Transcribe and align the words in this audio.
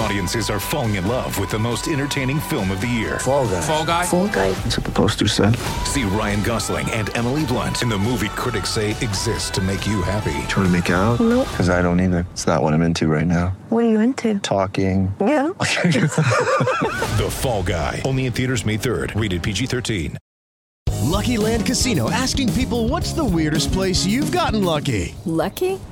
Audiences 0.00 0.48
are 0.48 0.58
falling 0.58 0.94
in 0.94 1.06
love 1.06 1.38
with 1.38 1.50
the 1.50 1.58
most 1.58 1.86
entertaining 1.86 2.40
film 2.40 2.70
of 2.70 2.80
the 2.80 2.86
year. 2.86 3.18
Fall 3.18 3.46
guy. 3.46 3.60
Fall 3.60 3.84
guy. 3.84 4.04
Fall 4.06 4.28
guy. 4.28 4.50
That's 4.52 4.78
what 4.78 4.86
the 4.86 4.92
poster 4.92 5.28
said. 5.28 5.56
See 5.84 6.04
Ryan 6.04 6.42
Gosling 6.42 6.90
and 6.92 7.14
Emily 7.14 7.44
Blunt 7.44 7.82
in 7.82 7.90
the 7.90 7.98
movie 7.98 8.30
critics 8.30 8.70
say 8.70 8.92
exists 8.92 9.50
to 9.50 9.60
make 9.60 9.86
you 9.86 10.00
happy. 10.00 10.32
Trying 10.48 10.66
to 10.66 10.70
make 10.70 10.88
it 10.88 10.94
out? 10.94 11.20
Nope. 11.20 11.46
Because 11.50 11.68
I 11.68 11.82
don't 11.82 12.00
either. 12.00 12.26
It's 12.32 12.46
not 12.46 12.62
what 12.62 12.72
I'm 12.72 12.80
into 12.80 13.08
right 13.08 13.26
now. 13.26 13.48
What 13.68 13.84
are 13.84 13.88
you 13.90 14.00
into? 14.00 14.38
Talking. 14.38 15.14
Yeah. 15.20 15.50
The 17.20 17.28
Fall 17.30 17.62
Guy. 17.62 18.00
Only 18.06 18.24
in 18.24 18.32
theaters 18.32 18.64
May 18.64 18.78
3rd. 18.78 19.20
Rated 19.20 19.42
PG-13. 19.42 20.16
Lucky 21.02 21.36
Land 21.36 21.66
Casino 21.66 22.10
asking 22.10 22.50
people 22.54 22.88
what's 22.88 23.12
the 23.12 23.24
weirdest 23.24 23.72
place 23.72 24.06
you've 24.06 24.32
gotten 24.32 24.64
lucky? 24.64 25.14
Lucky? 25.26 25.78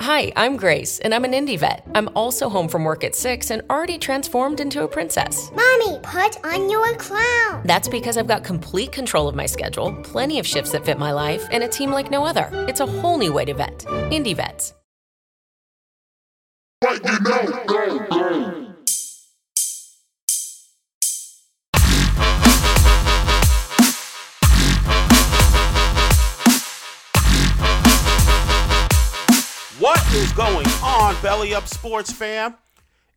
Hi, 0.00 0.32
I'm 0.34 0.56
Grace, 0.56 0.98
and 1.00 1.12
I'm 1.12 1.24
an 1.24 1.32
indie 1.32 1.58
vet. 1.58 1.86
I'm 1.94 2.08
also 2.16 2.48
home 2.48 2.68
from 2.68 2.84
work 2.84 3.04
at 3.04 3.14
6 3.14 3.50
and 3.50 3.60
already 3.68 3.98
transformed 3.98 4.60
into 4.60 4.82
a 4.82 4.88
princess. 4.88 5.50
Mommy, 5.54 5.98
put 6.02 6.42
on 6.42 6.70
your 6.70 6.94
crown. 6.96 7.60
That's 7.66 7.86
because 7.86 8.16
I've 8.16 8.26
got 8.26 8.44
complete 8.44 8.92
control 8.92 9.28
of 9.28 9.34
my 9.34 9.44
schedule, 9.44 9.92
plenty 10.02 10.38
of 10.38 10.46
shifts 10.46 10.72
that 10.72 10.86
fit 10.86 10.98
my 10.98 11.12
life, 11.12 11.46
and 11.52 11.62
a 11.62 11.68
team 11.68 11.90
like 11.90 12.10
no 12.10 12.24
other. 12.24 12.48
It's 12.66 12.80
a 12.80 12.86
whole 12.86 13.18
new 13.18 13.30
way 13.30 13.44
to 13.44 13.52
vet. 13.52 13.80
Indie 14.10 14.34
vets. 14.34 14.72
What 16.80 17.04
you 17.04 17.20
know, 17.20 17.64
on, 31.04 31.20
Belly 31.20 31.54
Up 31.54 31.68
Sports 31.68 32.10
fam? 32.10 32.54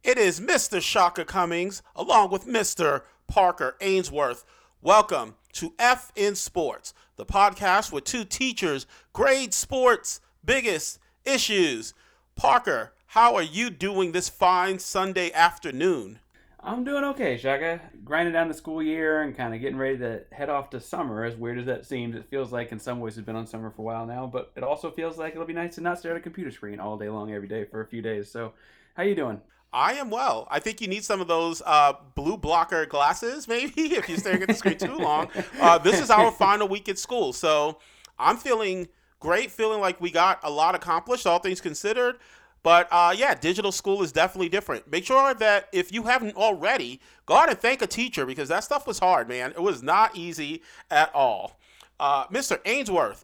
It 0.04 0.18
is 0.18 0.42
Mr. 0.42 0.82
Shaka 0.82 1.24
Cummings 1.24 1.82
along 1.96 2.32
with 2.32 2.46
Mr. 2.46 3.04
Parker 3.28 3.78
Ainsworth. 3.80 4.44
Welcome 4.82 5.36
to 5.54 5.74
F 5.80 6.12
in 6.14 6.36
Sports, 6.36 6.94
the 7.16 7.26
podcast 7.26 7.94
with 7.94 8.04
two 8.04 8.26
teachers 8.26 8.88
grade 9.14 9.54
sports' 9.54 10.20
biggest 10.44 11.00
issues. 11.24 11.94
Parker, 12.36 12.92
how 13.06 13.36
are 13.36 13.42
you 13.42 13.70
doing 13.70 14.12
this 14.12 14.28
fine 14.28 14.80
Sunday 14.80 15.32
afternoon? 15.32 16.20
I'm 16.60 16.84
doing 16.84 17.04
okay, 17.04 17.38
Shaka. 17.38 17.80
Grinding 18.04 18.34
down 18.34 18.48
the 18.48 18.54
school 18.54 18.82
year 18.82 19.22
and 19.22 19.36
kind 19.36 19.54
of 19.54 19.62
getting 19.62 19.78
ready 19.78 19.98
to 20.00 20.22
head 20.32 20.50
off 20.50 20.70
to 20.72 20.80
summer. 20.80 21.24
As 21.24 21.36
weird 21.36 21.60
as 21.60 21.66
that 21.68 21.86
seems, 21.86 22.16
it 22.16 22.26
feels 22.30 22.52
like 22.52 22.72
in 22.72 22.80
some 22.80 23.00
ways 23.00 23.18
it's 23.18 23.26
been 23.26 23.36
on 23.36 23.46
summer 23.46 23.70
for 23.70 23.84
a 23.84 23.86
while 23.86 24.06
now, 24.06 24.26
but 24.26 24.52
it 24.56 24.64
also 24.64 24.90
feels 24.90 25.18
like 25.18 25.34
it'll 25.34 25.46
be 25.46 25.54
nice 25.54 25.76
to 25.76 25.82
not 25.82 26.00
stare 26.00 26.12
at 26.12 26.18
a 26.18 26.22
computer 26.22 26.52
screen 26.52 26.80
all 26.80 26.98
day 26.98 27.10
long 27.10 27.32
every 27.32 27.48
day 27.48 27.64
for 27.66 27.82
a 27.82 27.86
few 27.86 28.02
days. 28.02 28.30
So, 28.32 28.54
how 28.96 29.04
you 29.04 29.16
doing? 29.16 29.40
I 29.72 29.94
am 29.94 30.10
well. 30.10 30.48
I 30.50 30.60
think 30.60 30.82
you 30.82 30.88
need 30.88 31.04
some 31.04 31.22
of 31.22 31.28
those 31.28 31.62
uh, 31.66 31.94
blue 32.16 32.38
blocker 32.38 32.86
glasses, 32.86 33.48
maybe, 33.48 33.94
if 33.96 34.10
you're 34.10 34.18
staring 34.18 34.42
at 34.42 34.48
the 34.48 34.54
screen 34.56 34.78
too 34.78 34.96
long. 34.96 35.30
Uh, 35.60 35.78
this 35.78 36.00
is 36.00 36.10
our 36.10 36.32
final 36.38 36.68
week 36.68 36.90
at 36.90 36.98
school, 36.98 37.34
so 37.34 37.78
I'm 38.18 38.38
feeling 38.38 38.88
great, 39.20 39.52
feeling 39.52 39.80
like 39.80 40.02
we 40.02 40.10
got 40.10 40.40
a 40.44 40.50
lot 40.50 40.74
accomplished, 40.74 41.28
all 41.28 41.40
things 41.40 41.62
considered. 41.62 42.18
But 42.68 42.90
uh, 42.92 43.16
yeah, 43.18 43.34
digital 43.34 43.72
school 43.72 44.04
is 44.04 44.12
definitely 44.12 44.50
different. 44.50 44.92
Make 44.92 45.06
sure 45.06 45.34
that 45.34 45.70
if 45.72 45.94
you 45.94 46.04
haven't 46.04 46.36
already, 46.36 47.00
go 47.26 47.36
out 47.36 47.50
and 47.50 47.58
thank 47.58 47.82
a 47.82 47.88
teacher 47.88 48.26
because 48.26 48.50
that 48.50 48.62
stuff 48.62 48.86
was 48.86 49.00
hard, 49.00 49.30
man. 49.30 49.52
It 49.52 49.62
was 49.62 49.82
not 49.82 50.18
easy 50.18 50.64
at 50.92 51.10
all. 51.16 51.62
Uh, 51.98 52.28
Mr. 52.28 52.60
Ainsworth, 52.66 53.24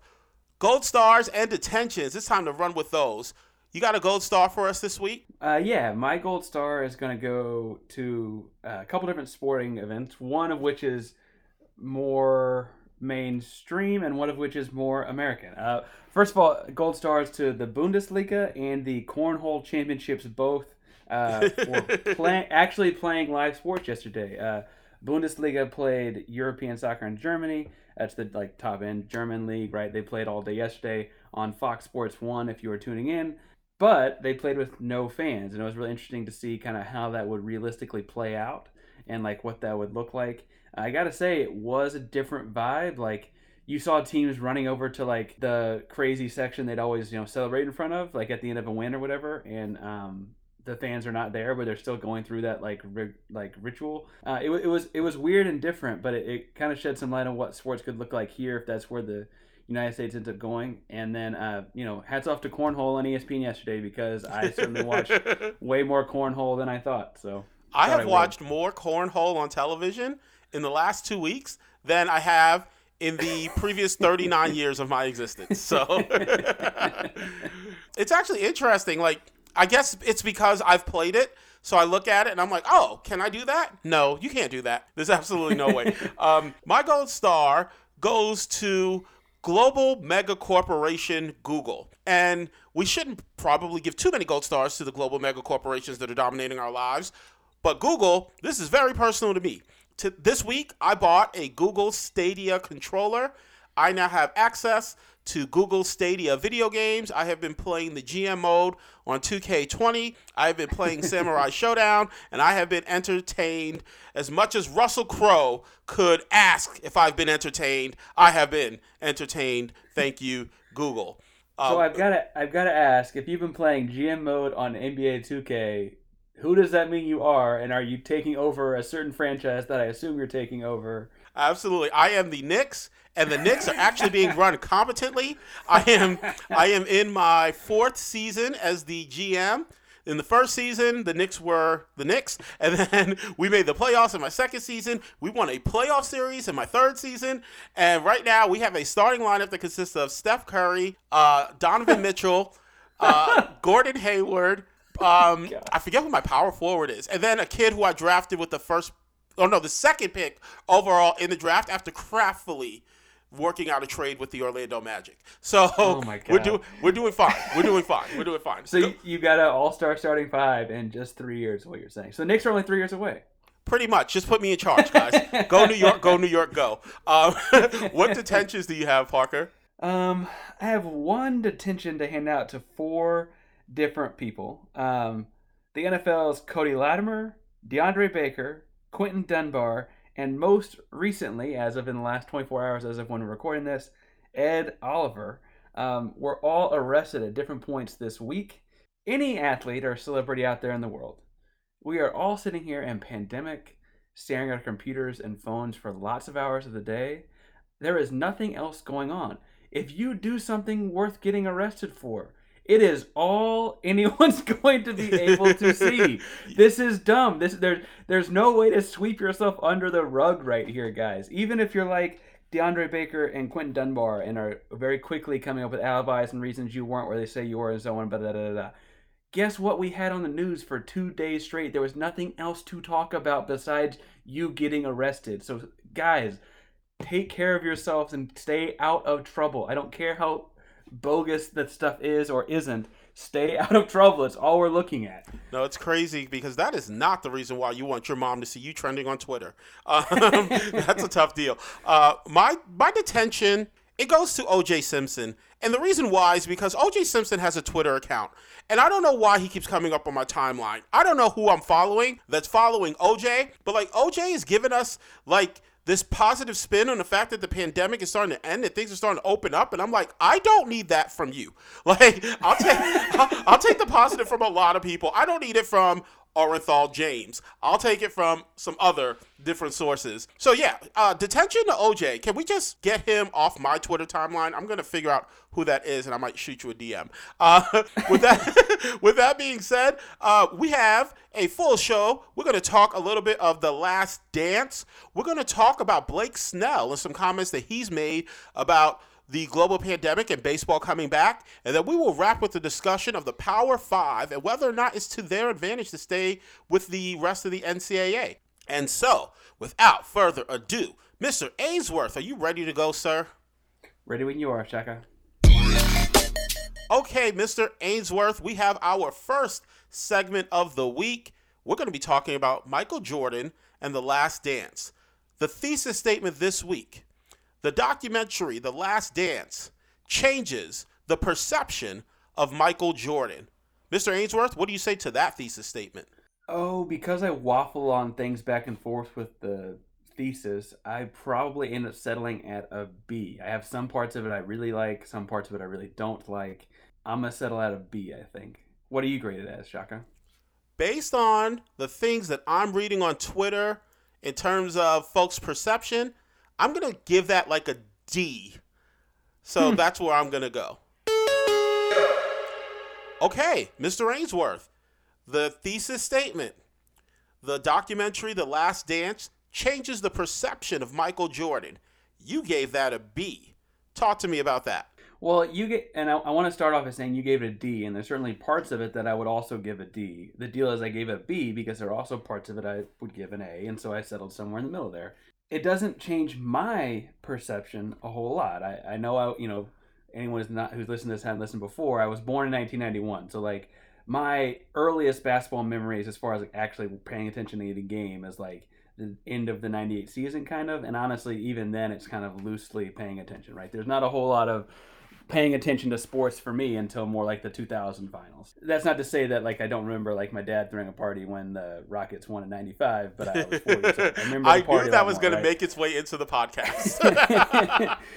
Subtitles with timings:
[0.59, 2.15] gold stars and detentions.
[2.15, 3.33] It's time to run with those.
[3.73, 5.25] You got a gold star for us this week?
[5.41, 9.77] Uh, yeah, my gold star is going to go to uh, a couple different sporting
[9.77, 11.15] events, one of which is
[11.75, 12.71] more
[13.01, 15.53] mainstream and one of which is more American.
[16.13, 20.75] First of all, gold stars to the Bundesliga and the Cornhole Championships, both
[21.09, 21.81] uh, for
[22.15, 24.37] play- actually playing live sports yesterday.
[24.37, 24.61] Uh,
[25.03, 27.69] Bundesliga played European soccer in Germany.
[27.97, 29.91] That's the like top end German league, right?
[29.91, 32.47] They played all day yesterday on Fox Sports One.
[32.47, 33.37] If you were tuning in,
[33.79, 36.83] but they played with no fans, and it was really interesting to see kind of
[36.83, 38.69] how that would realistically play out
[39.07, 40.47] and like what that would look like.
[40.75, 42.99] I gotta say, it was a different vibe.
[42.99, 43.33] Like
[43.65, 47.63] you saw teams running over to like the crazy section they'd always you know celebrate
[47.63, 50.27] in front of, like at the end of a win or whatever, and um,
[50.65, 54.07] the fans are not there, but they're still going through that like ri- like ritual.
[54.25, 56.97] Uh, it, it was it was weird and different, but it, it kind of shed
[56.97, 59.27] some light on what sports could look like here if that's where the
[59.67, 60.79] United States ends up going.
[60.89, 64.83] And then uh, you know, hats off to cornhole on ESPN yesterday because I certainly
[64.83, 65.11] watched
[65.61, 67.17] way more cornhole than I thought.
[67.21, 68.11] So I thought have would.
[68.11, 70.19] watched more cornhole on television
[70.51, 72.67] in the last two weeks than I have
[73.03, 75.59] in the previous 39 years of my existence.
[75.59, 75.85] So
[77.97, 78.99] it's actually interesting.
[78.99, 79.21] Like,
[79.55, 81.35] I guess it's because I've played it.
[81.61, 83.71] So I look at it and I'm like, oh, can I do that?
[83.83, 84.87] No, you can't do that.
[84.95, 85.95] There's absolutely no way.
[86.17, 87.69] um, my gold star
[87.99, 89.05] goes to
[89.41, 91.89] global mega corporation Google.
[92.05, 96.09] And we shouldn't probably give too many gold stars to the global mega corporations that
[96.09, 97.11] are dominating our lives.
[97.63, 99.61] But Google, this is very personal to me.
[99.97, 103.33] To, this week, I bought a Google Stadia controller.
[103.75, 104.95] I now have access
[105.25, 107.11] to Google Stadia video games.
[107.11, 108.75] I have been playing the GM mode
[109.07, 110.15] on 2K20.
[110.35, 115.05] I have been playing Samurai Shodown, and I have been entertained as much as Russell
[115.05, 117.95] Crowe could ask if I've been entertained.
[118.17, 119.73] I have been entertained.
[119.95, 121.19] Thank you, Google.
[121.59, 124.53] So Um, I've got to I've got to ask if you've been playing GM mode
[124.55, 125.93] on NBA 2K,
[126.37, 129.79] who does that mean you are, and are you taking over a certain franchise that
[129.79, 131.09] I assume you're taking over?
[131.35, 131.91] Absolutely.
[131.91, 135.37] I am the Knicks, and the Knicks are actually being run competently.
[135.67, 136.19] I am
[136.49, 139.65] I am in my fourth season as the GM.
[140.05, 144.13] In the first season, the Knicks were the Knicks, and then we made the playoffs
[144.13, 145.01] in my second season.
[145.21, 147.41] We won a playoff series in my third season,
[147.75, 152.01] and right now we have a starting lineup that consists of Steph Curry, uh, Donovan
[152.01, 152.53] Mitchell,
[152.99, 154.65] uh, Gordon Hayward.
[155.03, 158.39] Um, I forget who my power forward is, and then a kid who I drafted
[158.39, 158.91] with the first,
[159.37, 162.83] oh no, the second pick overall in the draft after craftfully
[163.37, 165.17] working out a trade with the Orlando Magic.
[165.41, 167.33] So Oh we're doing we're doing fine.
[167.55, 168.05] We're doing fine.
[168.17, 168.65] We're doing fine.
[168.65, 171.65] So you, you got an All Star starting five in just three years.
[171.65, 172.13] What you're saying?
[172.13, 173.23] So the Knicks are only three years away.
[173.65, 174.13] Pretty much.
[174.13, 175.13] Just put me in charge, guys.
[175.47, 176.01] go New York.
[176.01, 176.53] Go New York.
[176.53, 176.79] Go.
[177.07, 177.33] Um,
[177.93, 179.51] what detentions do you have, Parker?
[179.79, 180.27] Um,
[180.59, 183.29] I have one detention to hand out to four
[183.73, 184.69] different people.
[184.75, 185.27] Um,
[185.73, 187.37] the NFL's Cody Latimer,
[187.67, 192.99] DeAndre Baker, Quinton Dunbar, and most recently, as of in the last 24 hours, as
[192.99, 193.89] of when we're recording this,
[194.35, 195.41] Ed Oliver,
[195.75, 198.61] um, were all arrested at different points this week.
[199.07, 201.21] Any athlete or celebrity out there in the world,
[201.83, 203.77] we are all sitting here in pandemic,
[204.15, 207.25] staring at our computers and phones for lots of hours of the day.
[207.81, 209.39] There is nothing else going on.
[209.71, 212.35] If you do something worth getting arrested for,
[212.65, 216.19] it is all anyone's going to be able to see.
[216.55, 217.39] This is dumb.
[217.39, 221.29] This there's there's no way to sweep yourself under the rug right here, guys.
[221.31, 222.21] Even if you're like
[222.51, 226.75] DeAndre Baker and Quinton Dunbar and are very quickly coming up with alibis and reasons
[226.75, 228.69] you weren't where they say you were and so on, da da da da.
[229.31, 231.73] Guess what we had on the news for two days straight?
[231.73, 235.43] There was nothing else to talk about besides you getting arrested.
[235.43, 236.37] So, guys,
[237.01, 239.65] take care of yourselves and stay out of trouble.
[239.67, 240.49] I don't care how
[240.93, 242.87] bogus that stuff is or isn't.
[243.13, 244.23] Stay out of trouble.
[244.23, 245.27] It's all we're looking at.
[245.51, 248.45] No, it's crazy because that is not the reason why you want your mom to
[248.45, 249.53] see you trending on Twitter.
[249.85, 251.57] Um, that's a tough deal.
[251.85, 253.67] Uh, my my detention
[253.97, 254.81] it goes to O.J.
[254.81, 257.03] Simpson, and the reason why is because O.J.
[257.03, 258.31] Simpson has a Twitter account,
[258.69, 260.81] and I don't know why he keeps coming up on my timeline.
[260.91, 264.33] I don't know who I'm following that's following O.J., but like O.J.
[264.33, 264.97] is giving us
[265.27, 268.73] like this positive spin on the fact that the pandemic is starting to end and
[268.73, 271.53] things are starting to open up and i'm like i don't need that from you.
[271.85, 272.77] Like i'll take
[273.19, 275.11] I'll, I'll take the positive from a lot of people.
[275.13, 276.03] I don't need it from
[276.35, 277.41] Orenthal James.
[277.61, 280.27] I'll take it from some other different sources.
[280.37, 282.21] So yeah, uh, detention to OJ.
[282.21, 284.53] Can we just get him off my Twitter timeline?
[284.55, 287.09] I'm gonna figure out who that is, and I might shoot you a DM.
[287.39, 287.63] Uh,
[288.09, 292.23] with that, with that being said, uh, we have a full show.
[292.35, 294.85] We're gonna talk a little bit of the Last Dance.
[295.13, 299.79] We're gonna talk about Blake Snell and some comments that he's made about the global
[299.79, 303.33] pandemic and baseball coming back, and then we will wrap with the discussion of the
[303.33, 307.45] Power Five and whether or not it's to their advantage to stay with the rest
[307.45, 308.37] of the NCAA.
[308.67, 311.49] And so, without further ado, Mr.
[311.59, 313.27] Ainsworth, are you ready to go, sir?
[314.05, 315.01] Ready when you are, Shaka.
[316.91, 317.69] Okay, Mr.
[317.81, 321.33] Ainsworth, we have our first segment of the week.
[321.63, 324.91] We're going to be talking about Michael Jordan and The Last Dance.
[325.39, 327.05] The thesis statement this week
[327.63, 329.71] the documentary The Last Dance
[330.07, 332.03] changes the perception
[332.37, 333.49] of Michael Jordan.
[333.91, 334.13] Mr.
[334.13, 336.07] Ainsworth, what do you say to that thesis statement?
[336.49, 339.77] Oh, because I waffle on things back and forth with the
[340.15, 343.39] thesis, I probably end up settling at a B.
[343.43, 345.91] I have some parts of it I really like, some parts of it I really
[345.95, 346.67] don't like.
[347.05, 348.59] I'm gonna settle at a B, I think.
[348.89, 350.03] What are you graded as, Shaka?
[350.77, 353.81] Based on the things that I'm reading on Twitter
[354.21, 356.13] in terms of folks' perception,
[356.63, 357.75] I'm to give that like a
[358.07, 358.55] D.
[359.41, 359.75] So hmm.
[359.75, 360.77] that's where I'm to go.
[363.21, 364.15] Okay, Mr.
[364.15, 364.69] Ainsworth,
[365.27, 366.55] the thesis statement.
[367.41, 371.79] The documentary The Last Dance changes the perception of Michael Jordan.
[372.23, 373.55] You gave that a B.
[373.93, 374.87] Talk to me about that.
[375.19, 377.47] Well, you get, and I, I want to start off by saying you gave it
[377.47, 380.31] a D, and there's certainly parts of it that I would also give a D.
[380.37, 382.65] The deal is I gave it a B because there are also parts of it
[382.65, 385.15] I would give an A, and so I settled somewhere in the middle there.
[385.49, 388.63] It doesn't change my perception a whole lot.
[388.63, 389.67] I, I know I, you know,
[390.13, 392.01] anyone who's not who's listened to this hadn't listened before.
[392.01, 393.69] I was born in 1991, so like
[394.05, 398.39] my earliest basketball memories, as far as like actually paying attention to the game, is
[398.39, 402.23] like the end of the 98 season kind of and honestly even then it's kind
[402.23, 404.67] of loosely paying attention right there's not a whole lot of
[405.27, 408.55] paying attention to sports for me until more like the 2000 finals.
[408.61, 411.25] That's not to say that like I don't remember like my dad throwing a party
[411.25, 414.13] when the Rockets won in '95, but I was four years old.
[414.17, 414.49] I remember.
[414.49, 415.39] I the party knew that was going right?
[415.39, 416.99] to make its way into the podcast.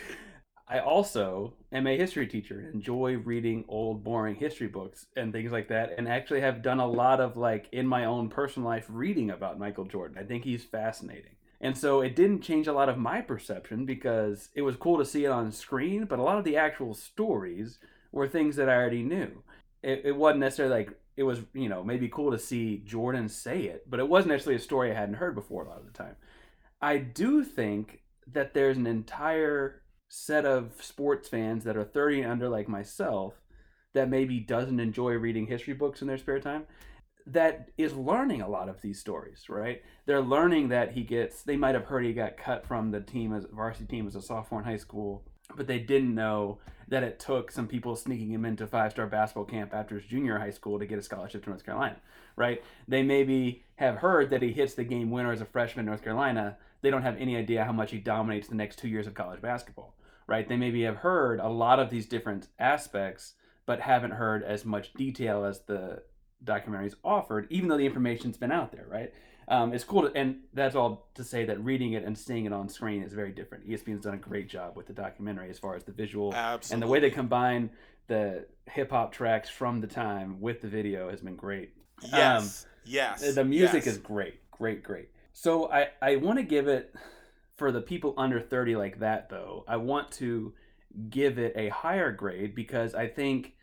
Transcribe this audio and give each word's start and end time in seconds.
I 0.68 0.80
also 0.80 1.54
am 1.70 1.86
a 1.86 1.96
history 1.96 2.26
teacher 2.26 2.58
and 2.58 2.75
enjoy 2.75 3.18
reading 3.18 3.64
old, 3.68 4.02
boring 4.02 4.34
history 4.34 4.66
books 4.66 5.06
and 5.16 5.32
things 5.32 5.52
like 5.52 5.68
that, 5.68 5.94
and 5.96 6.08
actually 6.08 6.40
have 6.40 6.60
done 6.60 6.80
a 6.80 6.86
lot 6.86 7.20
of 7.20 7.36
like 7.36 7.68
in 7.70 7.86
my 7.86 8.06
own 8.06 8.28
personal 8.28 8.68
life 8.68 8.86
reading 8.88 9.30
about 9.30 9.60
Michael 9.60 9.84
Jordan. 9.84 10.18
I 10.18 10.25
think 10.25 10.42
he's 10.44 10.64
fascinating. 10.64 11.36
And 11.60 11.76
so 11.76 12.00
it 12.00 12.14
didn't 12.14 12.42
change 12.42 12.66
a 12.66 12.72
lot 12.72 12.88
of 12.88 12.98
my 12.98 13.20
perception 13.20 13.86
because 13.86 14.50
it 14.54 14.62
was 14.62 14.76
cool 14.76 14.98
to 14.98 15.04
see 15.04 15.25
it 15.25 15.30
on 15.30 15.50
screen, 15.52 16.04
but 16.04 16.18
a 16.18 16.22
lot 16.22 16.38
of 16.38 16.44
the 16.44 16.56
actual 16.56 16.94
stories 16.94 17.78
were 18.12 18.28
things 18.28 18.56
that 18.56 18.68
I 18.68 18.75
already 18.75 19.02
knew. 19.02 19.42
It, 19.82 20.02
it 20.04 20.16
wasn't 20.16 20.40
necessarily 20.40 20.75
like 20.75 20.90
it 21.16 21.22
was, 21.22 21.40
you 21.54 21.68
know, 21.68 21.82
maybe 21.82 22.08
cool 22.08 22.30
to 22.30 22.38
see 22.38 22.82
Jordan 22.84 23.28
say 23.28 23.62
it, 23.62 23.88
but 23.88 24.00
it 24.00 24.08
wasn't 24.08 24.32
necessarily 24.32 24.60
a 24.60 24.64
story 24.64 24.90
I 24.90 24.94
hadn't 24.94 25.14
heard 25.14 25.34
before 25.34 25.64
a 25.64 25.68
lot 25.68 25.80
of 25.80 25.86
the 25.86 25.92
time. 25.92 26.16
I 26.80 26.98
do 26.98 27.42
think 27.42 28.02
that 28.32 28.52
there's 28.52 28.76
an 28.76 28.86
entire 28.86 29.82
set 30.08 30.44
of 30.44 30.72
sports 30.80 31.28
fans 31.28 31.64
that 31.64 31.76
are 31.76 31.84
30 31.84 32.22
and 32.22 32.32
under 32.32 32.48
like 32.48 32.68
myself 32.68 33.34
that 33.94 34.10
maybe 34.10 34.38
doesn't 34.40 34.78
enjoy 34.78 35.12
reading 35.12 35.46
history 35.46 35.72
books 35.72 36.02
in 36.02 36.08
their 36.08 36.18
spare 36.18 36.38
time 36.38 36.64
that 37.26 37.71
is 37.76 37.95
learning 37.95 38.40
a 38.40 38.49
lot 38.49 38.68
of 38.68 38.80
these 38.83 38.99
stories 38.99 39.49
right 39.49 39.83
they're 40.06 40.21
learning 40.21 40.68
that 40.68 40.92
he 40.92 41.02
gets 41.02 41.42
they 41.42 41.56
might 41.56 41.75
have 41.75 41.85
heard 41.85 42.04
he 42.04 42.12
got 42.12 42.37
cut 42.37 42.66
from 42.66 42.90
the 42.90 43.00
team 43.00 43.33
as 43.33 43.47
varsity 43.52 43.87
team 43.87 44.06
as 44.06 44.14
a 44.14 44.23
sophomore 44.23 44.61
in 44.61 44.66
high 44.66 44.76
school 44.76 45.23
but 45.54 45.66
they 45.66 45.78
didn't 45.78 46.14
know 46.14 46.59
that 46.88 47.02
it 47.02 47.18
took 47.18 47.50
some 47.50 47.66
people 47.66 47.97
sneaking 47.97 48.30
him 48.30 48.45
into 48.45 48.66
five 48.66 48.92
star 48.92 49.06
basketball 49.06 49.45
camp 49.45 49.75
after 49.75 49.97
his 49.97 50.04
junior 50.04 50.38
high 50.38 50.50
school 50.50 50.78
to 50.78 50.87
get 50.87 50.99
a 50.99 51.02
scholarship 51.02 51.42
to 51.42 51.50
North 51.50 51.64
Carolina, 51.64 51.97
right? 52.37 52.62
They 52.87 53.02
maybe 53.02 53.64
have 53.76 53.97
heard 53.97 54.30
that 54.30 54.42
he 54.42 54.52
hits 54.52 54.75
the 54.75 54.85
game 54.85 55.11
winner 55.11 55.33
as 55.33 55.40
a 55.40 55.45
freshman 55.45 55.85
in 55.85 55.87
North 55.87 56.02
Carolina. 56.02 56.59
They 56.83 56.90
don't 56.90 57.02
have 57.02 57.16
any 57.16 57.37
idea 57.37 57.64
how 57.64 57.73
much 57.73 57.90
he 57.90 57.99
dominates 57.99 58.49
the 58.49 58.54
next 58.54 58.78
two 58.78 58.88
years 58.88 59.06
of 59.06 59.14
college 59.14 59.40
basketball 59.40 59.97
right? 60.26 60.49
They 60.49 60.56
maybe 60.56 60.83
have 60.83 60.97
heard 60.97 61.40
a 61.40 61.49
lot 61.49 61.78
of 61.78 61.90
these 61.90 62.06
different 62.06 62.49
aspects, 62.59 63.35
but 63.64 63.80
haven't 63.80 64.12
heard 64.12 64.42
as 64.42 64.64
much 64.64 64.92
detail 64.95 65.45
as 65.45 65.61
the 65.61 66.02
documentaries 66.46 66.94
offered, 67.04 67.46
even 67.50 67.68
though 67.68 67.76
the 67.76 67.86
information's 67.86 68.36
been 68.36 68.52
out 68.52 68.72
there, 68.72 68.86
right? 68.88 69.12
Um, 69.48 69.72
it's 69.72 69.84
cool, 69.84 70.08
to, 70.08 70.16
and 70.16 70.40
that's 70.54 70.74
all 70.74 71.08
to 71.14 71.22
say 71.22 71.44
that 71.44 71.62
reading 71.62 71.92
it 71.92 72.04
and 72.04 72.16
seeing 72.18 72.46
it 72.46 72.52
on 72.52 72.68
screen 72.68 73.02
is 73.02 73.12
very 73.12 73.30
different. 73.30 73.68
ESPN's 73.68 74.02
done 74.02 74.14
a 74.14 74.18
great 74.18 74.48
job 74.48 74.76
with 74.76 74.86
the 74.86 74.92
documentary 74.92 75.50
as 75.50 75.58
far 75.58 75.76
as 75.76 75.84
the 75.84 75.92
visual 75.92 76.34
Absolutely. 76.34 76.74
and 76.74 76.82
the 76.82 76.86
way 76.86 77.00
they 77.00 77.10
combine 77.10 77.70
the 78.08 78.46
hip 78.70 78.90
hop 78.90 79.12
tracks 79.12 79.48
from 79.48 79.80
the 79.80 79.86
time 79.86 80.40
with 80.40 80.60
the 80.62 80.68
video 80.68 81.10
has 81.10 81.20
been 81.20 81.36
great. 81.36 81.74
Yes, 82.02 82.64
um, 82.64 82.70
yes. 82.84 83.34
The 83.34 83.44
music 83.44 83.84
yes. 83.86 83.94
is 83.94 83.98
great, 83.98 84.50
great, 84.50 84.82
great. 84.82 85.10
So 85.32 85.70
I 85.70 85.88
I 86.02 86.16
want 86.16 86.38
to 86.38 86.44
give 86.44 86.66
it 86.66 86.94
for 87.56 87.72
the 87.72 87.80
people 87.80 88.14
under 88.16 88.40
30 88.40 88.76
like 88.76 88.98
that 89.00 89.28
though 89.28 89.64
i 89.66 89.76
want 89.76 90.10
to 90.12 90.52
give 91.10 91.38
it 91.38 91.52
a 91.56 91.68
higher 91.70 92.12
grade 92.12 92.54
because 92.54 92.94
i 92.94 93.06
think 93.06 93.54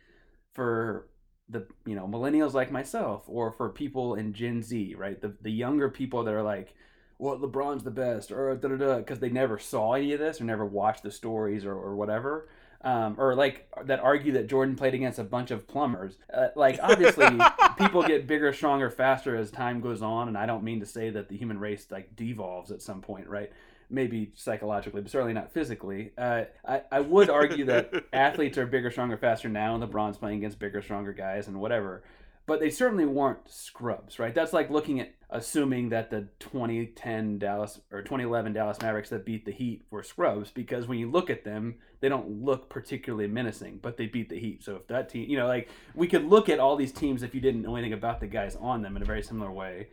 for 0.52 1.08
the 1.48 1.66
you 1.84 1.94
know 1.94 2.06
millennials 2.06 2.54
like 2.54 2.72
myself 2.72 3.24
or 3.26 3.52
for 3.52 3.68
people 3.68 4.14
in 4.14 4.32
gen 4.32 4.62
z 4.62 4.94
right 4.96 5.20
the, 5.20 5.34
the 5.42 5.50
younger 5.50 5.90
people 5.90 6.24
that 6.24 6.32
are 6.32 6.42
like 6.42 6.74
well 7.18 7.38
lebron's 7.38 7.84
the 7.84 7.90
best 7.90 8.32
or 8.32 8.54
da 8.56 8.68
da 8.68 8.76
da 8.76 8.96
because 8.98 9.18
they 9.18 9.28
never 9.28 9.58
saw 9.58 9.92
any 9.92 10.12
of 10.12 10.20
this 10.20 10.40
or 10.40 10.44
never 10.44 10.64
watched 10.64 11.02
the 11.02 11.10
stories 11.10 11.64
or, 11.64 11.74
or 11.74 11.94
whatever 11.94 12.48
um, 12.84 13.16
or 13.18 13.34
like 13.34 13.66
that 13.84 14.00
argue 14.00 14.32
that 14.32 14.46
Jordan 14.46 14.76
played 14.76 14.92
against 14.92 15.18
a 15.18 15.24
bunch 15.24 15.50
of 15.50 15.66
plumbers. 15.66 16.18
Uh, 16.32 16.48
like 16.54 16.78
obviously, 16.82 17.26
people 17.78 18.02
get 18.02 18.26
bigger, 18.26 18.52
stronger, 18.52 18.90
faster 18.90 19.34
as 19.34 19.50
time 19.50 19.80
goes 19.80 20.02
on, 20.02 20.28
and 20.28 20.36
I 20.36 20.44
don't 20.44 20.62
mean 20.62 20.80
to 20.80 20.86
say 20.86 21.08
that 21.08 21.30
the 21.30 21.36
human 21.36 21.58
race 21.58 21.86
like 21.90 22.14
devolves 22.14 22.70
at 22.70 22.82
some 22.82 23.00
point, 23.00 23.26
right? 23.26 23.50
Maybe 23.94 24.32
psychologically, 24.34 25.00
but 25.00 25.10
certainly 25.10 25.32
not 25.32 25.52
physically. 25.52 26.12
Uh, 26.18 26.44
I, 26.66 26.82
I 26.90 27.00
would 27.00 27.30
argue 27.30 27.64
that 27.66 27.92
athletes 28.12 28.58
are 28.58 28.66
bigger, 28.66 28.90
stronger, 28.90 29.16
faster 29.16 29.48
now, 29.48 29.74
and 29.74 29.82
LeBron's 29.82 30.18
playing 30.18 30.38
against 30.38 30.58
bigger, 30.58 30.82
stronger 30.82 31.12
guys 31.12 31.48
and 31.48 31.60
whatever. 31.60 32.02
But 32.46 32.60
they 32.60 32.68
certainly 32.68 33.06
weren't 33.06 33.50
scrubs, 33.50 34.18
right? 34.18 34.34
That's 34.34 34.52
like 34.52 34.68
looking 34.68 35.00
at 35.00 35.14
assuming 35.30 35.88
that 35.88 36.10
the 36.10 36.28
2010 36.40 37.38
Dallas 37.38 37.80
or 37.90 38.02
2011 38.02 38.52
Dallas 38.52 38.80
Mavericks 38.82 39.08
that 39.08 39.24
beat 39.24 39.46
the 39.46 39.50
Heat 39.50 39.82
were 39.90 40.02
scrubs 40.02 40.50
because 40.50 40.86
when 40.86 40.98
you 40.98 41.10
look 41.10 41.30
at 41.30 41.44
them, 41.44 41.76
they 42.00 42.10
don't 42.10 42.44
look 42.44 42.68
particularly 42.68 43.26
menacing, 43.28 43.78
but 43.80 43.96
they 43.96 44.06
beat 44.06 44.28
the 44.28 44.38
Heat. 44.38 44.62
So 44.62 44.76
if 44.76 44.86
that 44.88 45.08
team, 45.08 45.28
you 45.28 45.38
know, 45.38 45.46
like 45.46 45.70
we 45.94 46.06
could 46.06 46.26
look 46.26 46.50
at 46.50 46.58
all 46.58 46.76
these 46.76 46.92
teams 46.92 47.22
if 47.22 47.34
you 47.34 47.40
didn't 47.40 47.62
know 47.62 47.76
anything 47.76 47.94
about 47.94 48.20
the 48.20 48.26
guys 48.26 48.56
on 48.56 48.82
them 48.82 48.94
in 48.94 49.02
a 49.02 49.06
very 49.06 49.22
similar 49.22 49.50
way. 49.50 49.88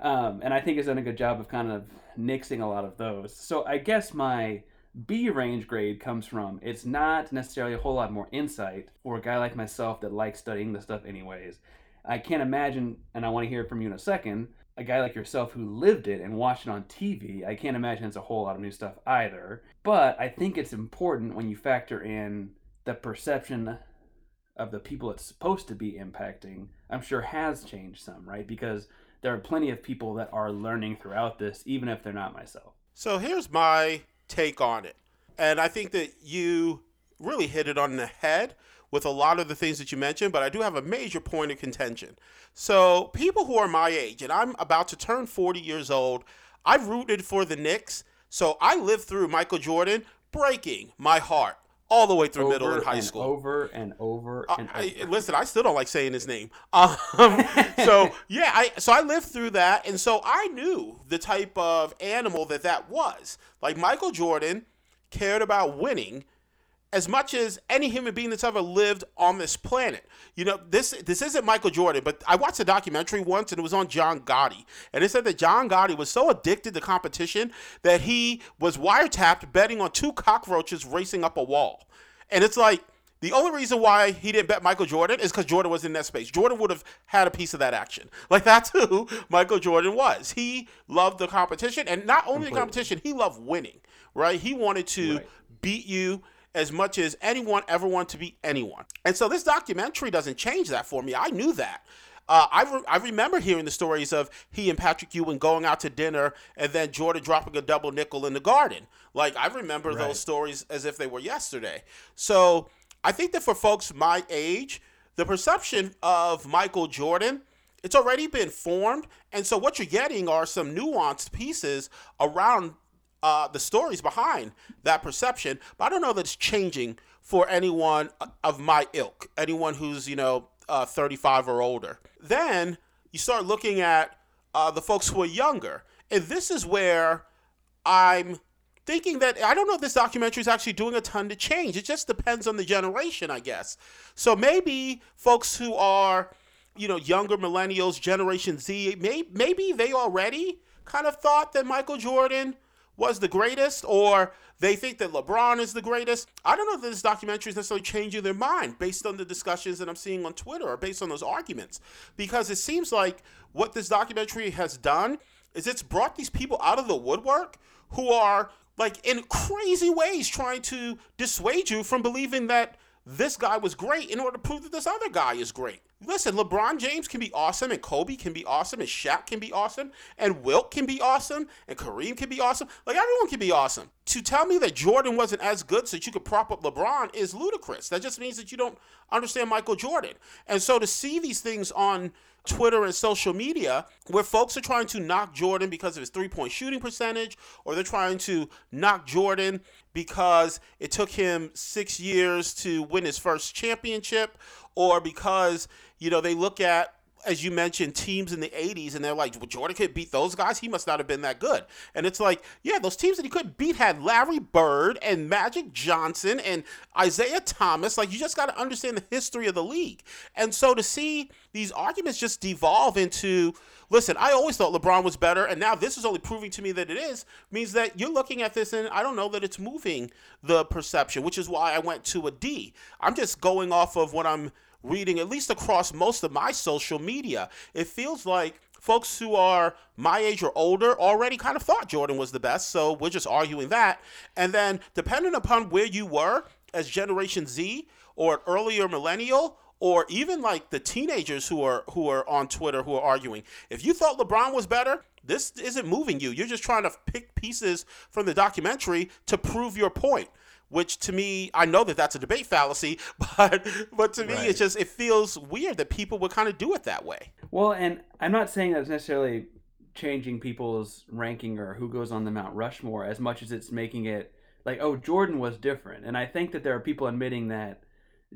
Um, 0.00 0.40
and 0.42 0.54
I 0.54 0.60
think 0.60 0.78
has 0.78 0.86
done 0.86 0.98
a 0.98 1.02
good 1.02 1.18
job 1.18 1.40
of 1.40 1.48
kind 1.48 1.70
of 1.70 1.84
nixing 2.18 2.62
a 2.62 2.66
lot 2.66 2.84
of 2.84 2.96
those. 2.96 3.34
So 3.36 3.64
I 3.66 3.78
guess 3.78 4.14
my 4.14 4.62
B 5.06 5.30
range 5.30 5.66
grade 5.66 6.00
comes 6.00 6.26
from 6.26 6.58
it's 6.62 6.84
not 6.84 7.32
necessarily 7.32 7.74
a 7.74 7.78
whole 7.78 7.94
lot 7.94 8.12
more 8.12 8.28
insight 8.32 8.88
for 9.02 9.16
a 9.16 9.20
guy 9.20 9.38
like 9.38 9.54
myself 9.54 10.00
that 10.00 10.12
likes 10.12 10.38
studying 10.38 10.72
the 10.72 10.80
stuff 10.80 11.04
anyways. 11.04 11.58
I 12.04 12.18
can't 12.18 12.42
imagine, 12.42 12.96
and 13.14 13.26
I 13.26 13.28
want 13.28 13.44
to 13.44 13.50
hear 13.50 13.64
from 13.64 13.82
you 13.82 13.88
in 13.88 13.92
a 13.92 13.98
second, 13.98 14.48
a 14.76 14.84
guy 14.84 15.00
like 15.00 15.14
yourself 15.14 15.52
who 15.52 15.66
lived 15.66 16.08
it 16.08 16.22
and 16.22 16.34
watched 16.34 16.66
it 16.66 16.70
on 16.70 16.84
TV. 16.84 17.46
I 17.46 17.54
can't 17.54 17.76
imagine 17.76 18.04
it's 18.04 18.16
a 18.16 18.22
whole 18.22 18.44
lot 18.44 18.56
of 18.56 18.62
new 18.62 18.70
stuff 18.70 18.94
either. 19.06 19.62
But 19.82 20.18
I 20.18 20.28
think 20.28 20.56
it's 20.56 20.72
important 20.72 21.34
when 21.34 21.48
you 21.48 21.56
factor 21.56 22.02
in 22.02 22.52
the 22.84 22.94
perception 22.94 23.78
of 24.56 24.70
the 24.70 24.78
people 24.78 25.10
it's 25.10 25.24
supposed 25.24 25.68
to 25.68 25.74
be 25.74 25.92
impacting, 25.92 26.68
I'm 26.88 27.02
sure 27.02 27.20
has 27.20 27.64
changed 27.64 28.02
some, 28.02 28.28
right? 28.28 28.46
Because 28.46 28.88
there 29.22 29.34
are 29.34 29.38
plenty 29.38 29.70
of 29.70 29.82
people 29.82 30.14
that 30.14 30.30
are 30.32 30.50
learning 30.50 30.96
throughout 31.00 31.38
this, 31.38 31.62
even 31.66 31.88
if 31.88 32.02
they're 32.02 32.12
not 32.12 32.32
myself. 32.32 32.72
So 32.94 33.18
here's 33.18 33.50
my 33.50 34.02
take 34.28 34.60
on 34.60 34.84
it. 34.84 34.96
And 35.38 35.60
I 35.60 35.68
think 35.68 35.90
that 35.92 36.12
you 36.22 36.82
really 37.18 37.46
hit 37.46 37.68
it 37.68 37.78
on 37.78 37.96
the 37.96 38.06
head 38.06 38.54
with 38.90 39.04
a 39.04 39.10
lot 39.10 39.38
of 39.38 39.48
the 39.48 39.54
things 39.54 39.78
that 39.78 39.92
you 39.92 39.98
mentioned, 39.98 40.32
but 40.32 40.42
I 40.42 40.48
do 40.48 40.62
have 40.62 40.74
a 40.74 40.82
major 40.82 41.20
point 41.20 41.52
of 41.52 41.58
contention. 41.58 42.16
So, 42.54 43.04
people 43.14 43.44
who 43.44 43.56
are 43.56 43.68
my 43.68 43.88
age, 43.88 44.22
and 44.22 44.32
I'm 44.32 44.56
about 44.58 44.88
to 44.88 44.96
turn 44.96 45.26
40 45.26 45.60
years 45.60 45.90
old, 45.90 46.24
I've 46.64 46.88
rooted 46.88 47.24
for 47.24 47.44
the 47.44 47.56
Knicks. 47.56 48.02
So, 48.28 48.58
I 48.60 48.76
lived 48.76 49.04
through 49.04 49.28
Michael 49.28 49.58
Jordan 49.58 50.04
breaking 50.32 50.92
my 50.98 51.20
heart 51.20 51.56
all 51.90 52.06
the 52.06 52.14
way 52.14 52.28
through 52.28 52.44
over 52.44 52.52
middle 52.52 52.72
and 52.72 52.84
high 52.84 52.94
and 52.94 53.04
school. 53.04 53.22
Over 53.22 53.66
and 53.66 53.92
over 53.98 54.46
and 54.48 54.68
over. 54.68 54.78
I, 54.78 55.04
listen, 55.08 55.34
I 55.34 55.44
still 55.44 55.62
don't 55.62 55.74
like 55.74 55.88
saying 55.88 56.12
his 56.12 56.26
name. 56.26 56.50
Um, 56.72 57.44
so 57.84 58.10
yeah, 58.28 58.50
I 58.54 58.72
so 58.78 58.92
I 58.92 59.00
lived 59.00 59.26
through 59.26 59.50
that, 59.50 59.86
and 59.86 59.98
so 59.98 60.20
I 60.24 60.46
knew 60.48 61.00
the 61.08 61.18
type 61.18 61.56
of 61.58 61.94
animal 62.00 62.46
that 62.46 62.62
that 62.62 62.88
was. 62.88 63.36
Like 63.60 63.76
Michael 63.76 64.10
Jordan 64.12 64.64
cared 65.10 65.42
about 65.42 65.76
winning 65.78 66.24
as 66.92 67.08
much 67.08 67.34
as 67.34 67.58
any 67.68 67.88
human 67.88 68.14
being 68.14 68.30
that's 68.30 68.42
ever 68.42 68.60
lived 68.60 69.04
on 69.16 69.38
this 69.38 69.56
planet. 69.56 70.04
You 70.34 70.44
know, 70.44 70.60
this 70.68 70.90
this 71.04 71.22
isn't 71.22 71.44
Michael 71.44 71.70
Jordan, 71.70 72.02
but 72.04 72.22
I 72.26 72.36
watched 72.36 72.60
a 72.60 72.64
documentary 72.64 73.20
once 73.20 73.52
and 73.52 73.58
it 73.58 73.62
was 73.62 73.74
on 73.74 73.88
John 73.88 74.20
Gotti. 74.20 74.64
And 74.92 75.04
it 75.04 75.10
said 75.10 75.24
that 75.24 75.38
John 75.38 75.68
Gotti 75.68 75.96
was 75.96 76.10
so 76.10 76.30
addicted 76.30 76.74
to 76.74 76.80
competition 76.80 77.52
that 77.82 78.02
he 78.02 78.42
was 78.58 78.76
wiretapped 78.76 79.52
betting 79.52 79.80
on 79.80 79.92
two 79.92 80.12
cockroaches 80.12 80.84
racing 80.84 81.22
up 81.22 81.36
a 81.36 81.42
wall. 81.42 81.86
And 82.28 82.42
it's 82.42 82.56
like 82.56 82.82
the 83.20 83.32
only 83.32 83.54
reason 83.54 83.80
why 83.80 84.12
he 84.12 84.32
didn't 84.32 84.48
bet 84.48 84.62
Michael 84.62 84.86
Jordan 84.86 85.20
is 85.20 85.30
because 85.30 85.44
Jordan 85.44 85.70
was 85.70 85.84
in 85.84 85.92
that 85.92 86.06
space. 86.06 86.30
Jordan 86.30 86.58
would 86.58 86.70
have 86.70 86.82
had 87.06 87.26
a 87.26 87.30
piece 87.30 87.54
of 87.54 87.60
that 87.60 87.74
action. 87.74 88.08
Like 88.30 88.44
that's 88.44 88.70
who 88.70 89.08
Michael 89.28 89.58
Jordan 89.58 89.94
was. 89.94 90.32
He 90.32 90.68
loved 90.86 91.18
the 91.18 91.26
competition, 91.26 91.88
and 91.88 92.06
not 92.06 92.24
only 92.26 92.46
Completely. 92.46 92.54
the 92.54 92.60
competition, 92.60 93.00
he 93.02 93.12
loved 93.12 93.40
winning. 93.40 93.80
Right? 94.14 94.40
He 94.40 94.54
wanted 94.54 94.86
to 94.88 95.16
right. 95.16 95.28
beat 95.60 95.86
you 95.86 96.22
as 96.54 96.72
much 96.72 96.98
as 96.98 97.16
anyone 97.20 97.62
ever 97.68 97.86
wanted 97.86 98.08
to 98.10 98.18
be 98.18 98.36
anyone. 98.42 98.84
And 99.04 99.16
so 99.16 99.28
this 99.28 99.42
documentary 99.42 100.10
doesn't 100.10 100.36
change 100.36 100.68
that 100.68 100.86
for 100.86 101.02
me. 101.02 101.14
I 101.14 101.28
knew 101.28 101.52
that. 101.54 101.84
Uh, 102.28 102.46
I, 102.52 102.62
re- 102.62 102.84
I 102.86 102.96
remember 102.98 103.40
hearing 103.40 103.64
the 103.64 103.70
stories 103.70 104.12
of 104.12 104.30
he 104.50 104.70
and 104.70 104.78
Patrick 104.78 105.14
Ewing 105.14 105.38
going 105.38 105.64
out 105.64 105.80
to 105.80 105.90
dinner 105.90 106.34
and 106.56 106.72
then 106.72 106.92
Jordan 106.92 107.22
dropping 107.22 107.56
a 107.56 107.62
double 107.62 107.90
nickel 107.90 108.24
in 108.26 108.34
the 108.34 108.40
garden. 108.40 108.86
Like, 109.14 109.36
I 109.36 109.48
remember 109.48 109.90
right. 109.90 109.98
those 109.98 110.20
stories 110.20 110.64
as 110.70 110.84
if 110.84 110.96
they 110.96 111.08
were 111.08 111.18
yesterday. 111.18 111.82
So 112.14 112.68
I 113.02 113.10
think 113.12 113.32
that 113.32 113.42
for 113.42 113.54
folks 113.54 113.92
my 113.92 114.22
age, 114.30 114.80
the 115.16 115.26
perception 115.26 115.94
of 116.02 116.46
Michael 116.46 116.86
Jordan 116.86 117.42
it's 117.82 117.94
already 117.94 118.26
been 118.26 118.50
formed 118.50 119.06
and 119.32 119.46
so 119.46 119.56
what 119.56 119.78
you're 119.78 119.86
getting 119.86 120.28
are 120.28 120.46
some 120.46 120.74
nuanced 120.74 121.32
pieces 121.32 121.88
around 122.20 122.74
uh, 123.22 123.48
the 123.48 123.58
stories 123.58 124.00
behind 124.00 124.52
that 124.82 125.02
perception. 125.02 125.58
But 125.76 125.86
I 125.86 125.88
don't 125.90 126.02
know 126.02 126.12
that 126.12 126.22
it's 126.22 126.36
changing 126.36 126.98
for 127.20 127.48
anyone 127.48 128.10
of 128.42 128.58
my 128.58 128.86
ilk, 128.92 129.30
anyone 129.36 129.74
who's, 129.74 130.08
you 130.08 130.16
know, 130.16 130.48
uh, 130.68 130.86
35 130.86 131.48
or 131.48 131.62
older. 131.62 131.98
Then 132.20 132.78
you 133.12 133.18
start 133.18 133.44
looking 133.44 133.80
at 133.80 134.16
uh, 134.54 134.70
the 134.70 134.82
folks 134.82 135.08
who 135.08 135.22
are 135.22 135.26
younger. 135.26 135.84
And 136.10 136.24
this 136.24 136.50
is 136.50 136.66
where 136.66 137.24
I'm 137.84 138.38
thinking 138.86 139.20
that 139.20 139.40
I 139.42 139.54
don't 139.54 139.68
know 139.68 139.74
if 139.74 139.80
this 139.80 139.94
documentary 139.94 140.40
is 140.40 140.48
actually 140.48 140.72
doing 140.72 140.94
a 140.94 141.00
ton 141.00 141.28
to 141.28 141.36
change. 141.36 141.76
It 141.76 141.84
just 141.84 142.06
depends 142.06 142.46
on 142.46 142.56
the 142.56 142.64
generation, 142.64 143.30
I 143.30 143.40
guess. 143.40 143.76
So 144.14 144.34
maybe 144.34 145.02
folks 145.14 145.56
who 145.56 145.74
are, 145.74 146.30
you 146.76 146.88
know, 146.88 146.96
younger 146.96 147.36
millennials, 147.36 148.00
Generation 148.00 148.58
Z, 148.58 148.96
may, 148.98 149.24
maybe 149.32 149.72
they 149.72 149.92
already 149.92 150.58
kind 150.84 151.06
of 151.06 151.16
thought 151.16 151.52
that 151.52 151.66
Michael 151.66 151.98
Jordan 151.98 152.56
was 152.96 153.18
the 153.18 153.28
greatest 153.28 153.84
or 153.86 154.32
they 154.60 154.76
think 154.76 154.98
that 154.98 155.12
LeBron 155.12 155.58
is 155.58 155.72
the 155.72 155.80
greatest. 155.82 156.28
I 156.44 156.54
don't 156.54 156.66
know 156.66 156.74
if 156.74 156.82
this 156.82 157.02
documentary 157.02 157.50
is 157.50 157.56
necessarily 157.56 157.82
changing 157.82 158.22
their 158.22 158.34
mind 158.34 158.78
based 158.78 159.06
on 159.06 159.16
the 159.16 159.24
discussions 159.24 159.78
that 159.78 159.88
I'm 159.88 159.96
seeing 159.96 160.24
on 160.26 160.34
Twitter 160.34 160.66
or 160.66 160.76
based 160.76 161.02
on 161.02 161.08
those 161.08 161.22
arguments. 161.22 161.80
Because 162.16 162.50
it 162.50 162.58
seems 162.58 162.92
like 162.92 163.22
what 163.52 163.72
this 163.72 163.88
documentary 163.88 164.50
has 164.50 164.76
done 164.76 165.18
is 165.54 165.66
it's 165.66 165.82
brought 165.82 166.16
these 166.16 166.30
people 166.30 166.60
out 166.62 166.78
of 166.78 166.88
the 166.88 166.96
woodwork 166.96 167.56
who 167.90 168.10
are 168.10 168.50
like 168.76 169.04
in 169.06 169.22
crazy 169.24 169.90
ways 169.90 170.28
trying 170.28 170.62
to 170.62 170.98
dissuade 171.16 171.70
you 171.70 171.82
from 171.82 172.02
believing 172.02 172.46
that 172.48 172.76
this 173.06 173.36
guy 173.36 173.56
was 173.56 173.74
great 173.74 174.10
in 174.10 174.20
order 174.20 174.36
to 174.36 174.42
prove 174.42 174.62
that 174.62 174.72
this 174.72 174.86
other 174.86 175.08
guy 175.10 175.34
is 175.34 175.52
great. 175.52 175.80
Listen, 176.06 176.34
LeBron 176.34 176.78
James 176.78 177.06
can 177.06 177.20
be 177.20 177.30
awesome, 177.32 177.70
and 177.70 177.82
Kobe 177.82 178.16
can 178.16 178.32
be 178.32 178.44
awesome, 178.46 178.80
and 178.80 178.88
Shaq 178.88 179.26
can 179.26 179.38
be 179.38 179.52
awesome, 179.52 179.92
and 180.16 180.42
Wilt 180.42 180.70
can 180.70 180.86
be 180.86 180.98
awesome, 181.00 181.46
and 181.68 181.76
Kareem 181.76 182.16
can 182.16 182.30
be 182.30 182.40
awesome. 182.40 182.68
Like 182.86 182.96
everyone 182.96 183.28
can 183.28 183.38
be 183.38 183.52
awesome. 183.52 183.90
To 184.06 184.22
tell 184.22 184.46
me 184.46 184.58
that 184.58 184.74
Jordan 184.74 185.16
wasn't 185.16 185.42
as 185.42 185.62
good 185.62 185.86
so 185.86 185.96
that 185.96 186.06
you 186.06 186.12
could 186.12 186.24
prop 186.24 186.50
up 186.50 186.62
LeBron 186.62 187.14
is 187.14 187.34
ludicrous. 187.34 187.90
That 187.90 188.00
just 188.00 188.18
means 188.18 188.38
that 188.38 188.50
you 188.50 188.56
don't 188.56 188.78
understand 189.12 189.50
Michael 189.50 189.76
Jordan. 189.76 190.14
And 190.46 190.62
so 190.62 190.78
to 190.78 190.86
see 190.86 191.18
these 191.18 191.40
things 191.40 191.70
on 191.72 192.12
Twitter 192.46 192.84
and 192.84 192.94
social 192.94 193.34
media 193.34 193.86
where 194.08 194.24
folks 194.24 194.56
are 194.56 194.62
trying 194.62 194.86
to 194.86 195.00
knock 195.00 195.34
Jordan 195.34 195.68
because 195.68 195.96
of 195.96 196.00
his 196.00 196.10
three 196.10 196.28
point 196.28 196.52
shooting 196.52 196.80
percentage, 196.80 197.36
or 197.64 197.74
they're 197.74 197.84
trying 197.84 198.18
to 198.18 198.48
knock 198.72 199.06
Jordan 199.06 199.60
because 199.92 200.60
it 200.78 200.90
took 200.90 201.10
him 201.10 201.50
six 201.54 202.00
years 202.00 202.54
to 202.54 202.82
win 202.84 203.04
his 203.04 203.18
first 203.18 203.54
championship, 203.54 204.38
or 204.74 205.00
because, 205.00 205.68
you 206.00 206.10
know, 206.10 206.20
they 206.20 206.34
look 206.34 206.60
at 206.60 206.94
as 207.26 207.44
you 207.44 207.50
mentioned, 207.50 207.94
teams 207.94 208.32
in 208.32 208.40
the 208.40 208.48
80s, 208.48 208.94
and 208.94 209.04
they're 209.04 209.14
like, 209.14 209.34
well, 209.36 209.46
Jordan 209.46 209.76
could 209.76 209.94
beat 209.94 210.10
those 210.10 210.34
guys. 210.34 210.58
He 210.58 210.68
must 210.68 210.86
not 210.86 211.00
have 211.00 211.06
been 211.06 211.22
that 211.22 211.38
good. 211.38 211.64
And 211.94 212.06
it's 212.06 212.20
like, 212.20 212.42
yeah, 212.62 212.78
those 212.78 212.96
teams 212.96 213.16
that 213.16 213.24
he 213.24 213.30
could 213.30 213.56
beat 213.56 213.76
had 213.76 214.02
Larry 214.02 214.38
Bird 214.38 214.98
and 215.02 215.28
Magic 215.28 215.72
Johnson 215.72 216.40
and 216.40 216.64
Isiah 217.00 217.40
Thomas. 217.40 217.98
Like, 217.98 218.12
you 218.12 218.18
just 218.18 218.36
got 218.36 218.46
to 218.46 218.58
understand 218.58 218.96
the 218.96 219.04
history 219.10 219.46
of 219.46 219.54
the 219.54 219.62
league. 219.62 220.02
And 220.34 220.54
so 220.54 220.74
to 220.74 220.82
see 220.82 221.30
these 221.52 221.72
arguments 221.72 222.18
just 222.18 222.40
devolve 222.40 222.96
into, 222.96 223.52
listen, 223.90 224.16
I 224.18 224.32
always 224.32 224.56
thought 224.56 224.72
LeBron 224.72 225.04
was 225.04 225.16
better, 225.16 225.44
and 225.44 225.60
now 225.60 225.74
this 225.74 225.98
is 225.98 226.04
only 226.04 226.20
proving 226.20 226.50
to 226.52 226.62
me 226.62 226.72
that 226.72 226.90
it 226.90 226.96
is, 226.96 227.26
means 227.50 227.72
that 227.72 227.98
you're 227.98 228.12
looking 228.12 228.42
at 228.42 228.54
this 228.54 228.72
and 228.72 228.88
I 228.88 229.02
don't 229.02 229.16
know 229.16 229.28
that 229.30 229.44
it's 229.44 229.58
moving 229.58 230.10
the 230.42 230.64
perception, 230.64 231.22
which 231.22 231.38
is 231.38 231.48
why 231.48 231.74
I 231.74 231.80
went 231.80 232.04
to 232.04 232.26
a 232.26 232.30
D. 232.30 232.72
I'm 233.00 233.14
just 233.14 233.40
going 233.40 233.72
off 233.72 233.96
of 233.96 234.12
what 234.12 234.26
I'm 234.26 234.52
reading, 234.82 235.18
at 235.18 235.28
least 235.28 235.50
across 235.50 235.92
most 235.92 236.22
of 236.22 236.32
my 236.32 236.52
social 236.52 236.98
media. 236.98 237.48
It 237.74 237.86
feels 237.86 238.26
like 238.26 238.60
folks 238.80 239.18
who 239.18 239.34
are 239.34 239.74
my 239.96 240.18
age 240.18 240.42
or 240.42 240.52
older 240.54 240.98
already 240.98 241.36
kind 241.36 241.56
of 241.56 241.62
thought 241.62 241.88
Jordan 241.88 242.16
was 242.16 242.32
the 242.32 242.40
best, 242.40 242.70
so 242.70 242.94
we're 242.94 243.10
just 243.10 243.26
arguing 243.26 243.68
that. 243.68 244.00
And 244.36 244.52
then, 244.52 244.80
depending 244.94 245.34
upon 245.34 245.70
where 245.70 245.86
you 245.86 246.06
were 246.06 246.44
as 246.72 246.88
Generation 246.88 247.46
Z 247.46 247.88
or 248.16 248.34
an 248.34 248.40
earlier 248.46 248.88
millennial, 248.88 249.58
or 249.80 250.04
even 250.08 250.42
like 250.42 250.68
the 250.70 250.78
teenagers 250.78 251.48
who 251.48 251.62
are 251.62 251.84
who 251.92 252.08
are 252.08 252.28
on 252.28 252.48
Twitter 252.48 252.82
who 252.82 252.94
are 252.94 253.02
arguing, 253.02 253.42
if 253.70 253.84
you 253.84 253.94
thought 253.94 254.18
LeBron 254.18 254.54
was 254.54 254.66
better, 254.66 255.02
this 255.24 255.52
isn't 255.52 255.86
moving 255.86 256.20
you. 256.20 256.30
You're 256.30 256.46
just 256.46 256.62
trying 256.62 256.82
to 256.84 256.92
pick 257.06 257.34
pieces 257.34 257.86
from 258.10 258.26
the 258.26 258.34
documentary 258.34 259.10
to 259.26 259.38
prove 259.38 259.76
your 259.76 259.90
point 259.90 260.28
which 260.70 260.98
to 261.00 261.12
me 261.12 261.50
I 261.52 261.66
know 261.66 261.84
that 261.84 261.96
that's 261.96 262.14
a 262.14 262.18
debate 262.18 262.46
fallacy, 262.46 262.98
but 263.36 263.66
but 263.92 264.14
to 264.14 264.24
me 264.24 264.34
right. 264.34 264.48
it's 264.48 264.58
just 264.58 264.78
it 264.78 264.88
feels 264.88 265.38
weird 265.38 265.76
that 265.76 265.90
people 265.90 266.18
would 266.20 266.30
kind 266.30 266.48
of 266.48 266.56
do 266.56 266.74
it 266.74 266.84
that 266.84 267.04
way. 267.04 267.32
Well, 267.50 267.72
and 267.72 268.00
I'm 268.18 268.32
not 268.32 268.48
saying 268.48 268.72
that's 268.72 268.88
necessarily 268.88 269.46
changing 269.94 270.40
people's 270.40 271.04
ranking 271.10 271.58
or 271.58 271.74
who 271.74 271.88
goes 271.88 272.12
on 272.12 272.24
the 272.24 272.30
Mount 272.30 272.54
Rushmore 272.54 273.04
as 273.04 273.20
much 273.20 273.42
as 273.42 273.52
it's 273.52 273.70
making 273.70 274.06
it 274.06 274.32
like 274.64 274.78
oh 274.80 274.96
Jordan 274.96 275.38
was 275.38 275.58
different, 275.58 276.06
and 276.06 276.16
I 276.16 276.26
think 276.26 276.52
that 276.52 276.64
there 276.64 276.74
are 276.74 276.80
people 276.80 277.06
admitting 277.06 277.48
that. 277.48 277.82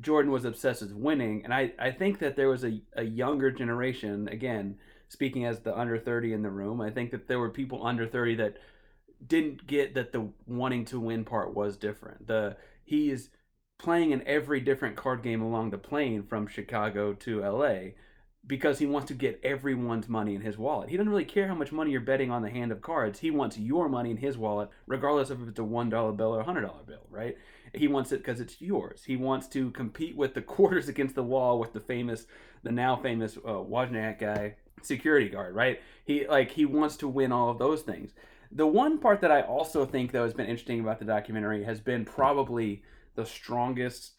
Jordan 0.01 0.29
was 0.29 0.43
obsessed 0.43 0.81
with 0.81 0.91
winning, 0.91 1.45
and 1.45 1.53
I, 1.53 1.71
I 1.79 1.89
think 1.89 2.19
that 2.19 2.35
there 2.35 2.49
was 2.49 2.65
a, 2.65 2.81
a 2.97 3.03
younger 3.03 3.49
generation, 3.49 4.27
again, 4.27 4.75
speaking 5.07 5.45
as 5.45 5.61
the 5.61 5.77
under 5.77 5.97
30 5.97 6.33
in 6.33 6.41
the 6.41 6.49
room, 6.49 6.81
I 6.81 6.89
think 6.89 7.11
that 7.11 7.29
there 7.29 7.39
were 7.39 7.49
people 7.49 7.85
under 7.85 8.05
30 8.05 8.35
that 8.35 8.57
didn't 9.25 9.67
get 9.67 9.93
that 9.95 10.11
the 10.11 10.29
wanting 10.47 10.85
to 10.85 10.99
win 10.99 11.25
part 11.25 11.53
was 11.53 11.77
different. 11.77 12.27
The 12.27 12.57
he 12.83 13.09
is 13.09 13.29
playing 13.77 14.11
in 14.11 14.25
every 14.27 14.61
different 14.61 14.95
card 14.95 15.21
game 15.21 15.41
along 15.41 15.69
the 15.69 15.77
plane 15.77 16.23
from 16.23 16.47
Chicago 16.47 17.13
to 17.13 17.41
LA 17.41 17.91
because 18.47 18.79
he 18.79 18.85
wants 18.85 19.07
to 19.07 19.13
get 19.13 19.39
everyone's 19.43 20.07
money 20.07 20.35
in 20.35 20.41
his 20.41 20.57
wallet. 20.57 20.89
He 20.89 20.97
doesn't 20.97 21.09
really 21.09 21.25
care 21.25 21.47
how 21.47 21.55
much 21.55 21.71
money 21.71 21.91
you're 21.91 22.01
betting 22.01 22.29
on 22.29 22.43
the 22.43 22.49
hand 22.49 22.71
of 22.71 22.81
cards. 22.81 23.19
He 23.19 23.31
wants 23.31 23.57
your 23.57 23.89
money 23.89 24.11
in 24.11 24.17
his 24.17 24.37
wallet, 24.37 24.69
regardless 24.85 25.29
of 25.29 25.41
if 25.41 25.49
it's 25.49 25.59
a 25.59 25.63
one 25.63 25.89
dollar 25.89 26.11
bill 26.11 26.35
or 26.35 26.41
a 26.41 26.45
hundred 26.45 26.61
dollar 26.61 26.83
bill, 26.85 27.07
right? 27.09 27.37
He 27.73 27.87
wants 27.87 28.11
it 28.11 28.17
because 28.17 28.39
it's 28.39 28.61
yours. 28.61 29.03
He 29.05 29.15
wants 29.15 29.47
to 29.49 29.71
compete 29.71 30.15
with 30.15 30.33
the 30.33 30.41
quarters 30.43 30.87
against 30.87 31.15
the 31.15 31.23
wall 31.23 31.59
with 31.59 31.73
the 31.73 31.79
famous, 31.79 32.27
the 32.63 32.71
now 32.71 32.95
famous 32.95 33.37
uh, 33.37 33.63
Wozniak 33.63 34.19
guy, 34.19 34.55
security 34.81 35.29
guard, 35.29 35.55
right? 35.55 35.81
He 36.05 36.27
like 36.27 36.51
he 36.51 36.65
wants 36.65 36.97
to 36.97 37.07
win 37.07 37.31
all 37.31 37.49
of 37.49 37.57
those 37.57 37.81
things. 37.81 38.13
The 38.51 38.67
one 38.67 38.99
part 38.99 39.21
that 39.21 39.31
I 39.31 39.41
also 39.41 39.85
think 39.85 40.11
though 40.11 40.23
has 40.23 40.33
been 40.33 40.47
interesting 40.47 40.79
about 40.79 40.99
the 40.99 41.05
documentary 41.05 41.63
has 41.63 41.79
been 41.79 42.05
probably 42.05 42.83
the 43.15 43.25
strongest. 43.25 44.13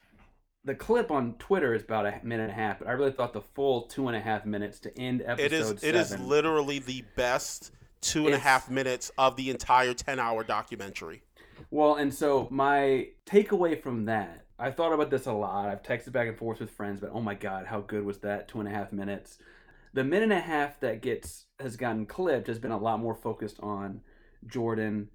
The 0.65 0.75
clip 0.75 1.11
on 1.11 1.35
Twitter 1.35 1.75
is 1.75 1.83
about 1.83 2.07
a 2.07 2.21
minute 2.25 2.45
and 2.45 2.53
a 2.53 2.55
half, 2.55 2.81
but 2.81 2.89
I 2.89 2.93
really 2.93 3.13
thought 3.13 3.33
the 3.33 3.41
full 3.41 3.83
two 3.83 4.09
and 4.09 4.17
a 4.17 4.21
half 4.21 4.45
minutes 4.45 4.81
to 4.81 4.99
end 4.99 5.23
episode. 5.25 5.45
It 5.45 5.53
is. 5.53 5.67
Seven, 5.69 5.89
it 5.89 5.95
is 5.95 6.19
literally 6.19 6.81
the 6.81 7.05
best 7.15 7.73
two 8.01 8.27
and 8.27 8.35
a 8.35 8.39
half 8.39 8.71
minutes 8.71 9.11
of 9.17 9.37
the 9.37 9.51
entire 9.51 9.95
ten-hour 9.95 10.45
documentary. 10.45 11.23
Well, 11.71 11.95
and 11.95 12.13
so 12.13 12.49
my 12.51 13.09
takeaway 13.27 13.81
from 13.81 14.05
that, 14.07 14.45
I 14.59 14.71
thought 14.71 14.93
about 14.93 15.11
this 15.11 15.27
a 15.27 15.33
lot. 15.33 15.69
I've 15.69 15.83
texted 15.83 16.13
back 16.13 16.29
and 16.29 16.37
forth 16.37 16.61
with 16.61 16.71
friends, 16.71 17.01
but 17.01 17.11
oh 17.13 17.21
my 17.21 17.35
god, 17.35 17.67
how 17.67 17.81
good 17.81 18.05
was 18.05 18.19
that 18.19 18.49
two 18.49 18.61
and 18.61 18.69
a 18.69 18.73
half 18.73 18.93
minutes? 18.93 19.39
The 19.95 20.05
minute 20.05 20.25
and 20.25 20.33
a 20.33 20.41
half 20.41 20.79
that 20.81 21.01
gets 21.01 21.47
has 21.59 21.77
gotten 21.77 22.07
clipped 22.07 22.49
has 22.49 22.59
been 22.59 22.71
a 22.71 22.79
lot 22.79 23.01
more 23.01 23.15
focused 23.15 23.59
on 23.61 24.03
Jordan 24.47 25.09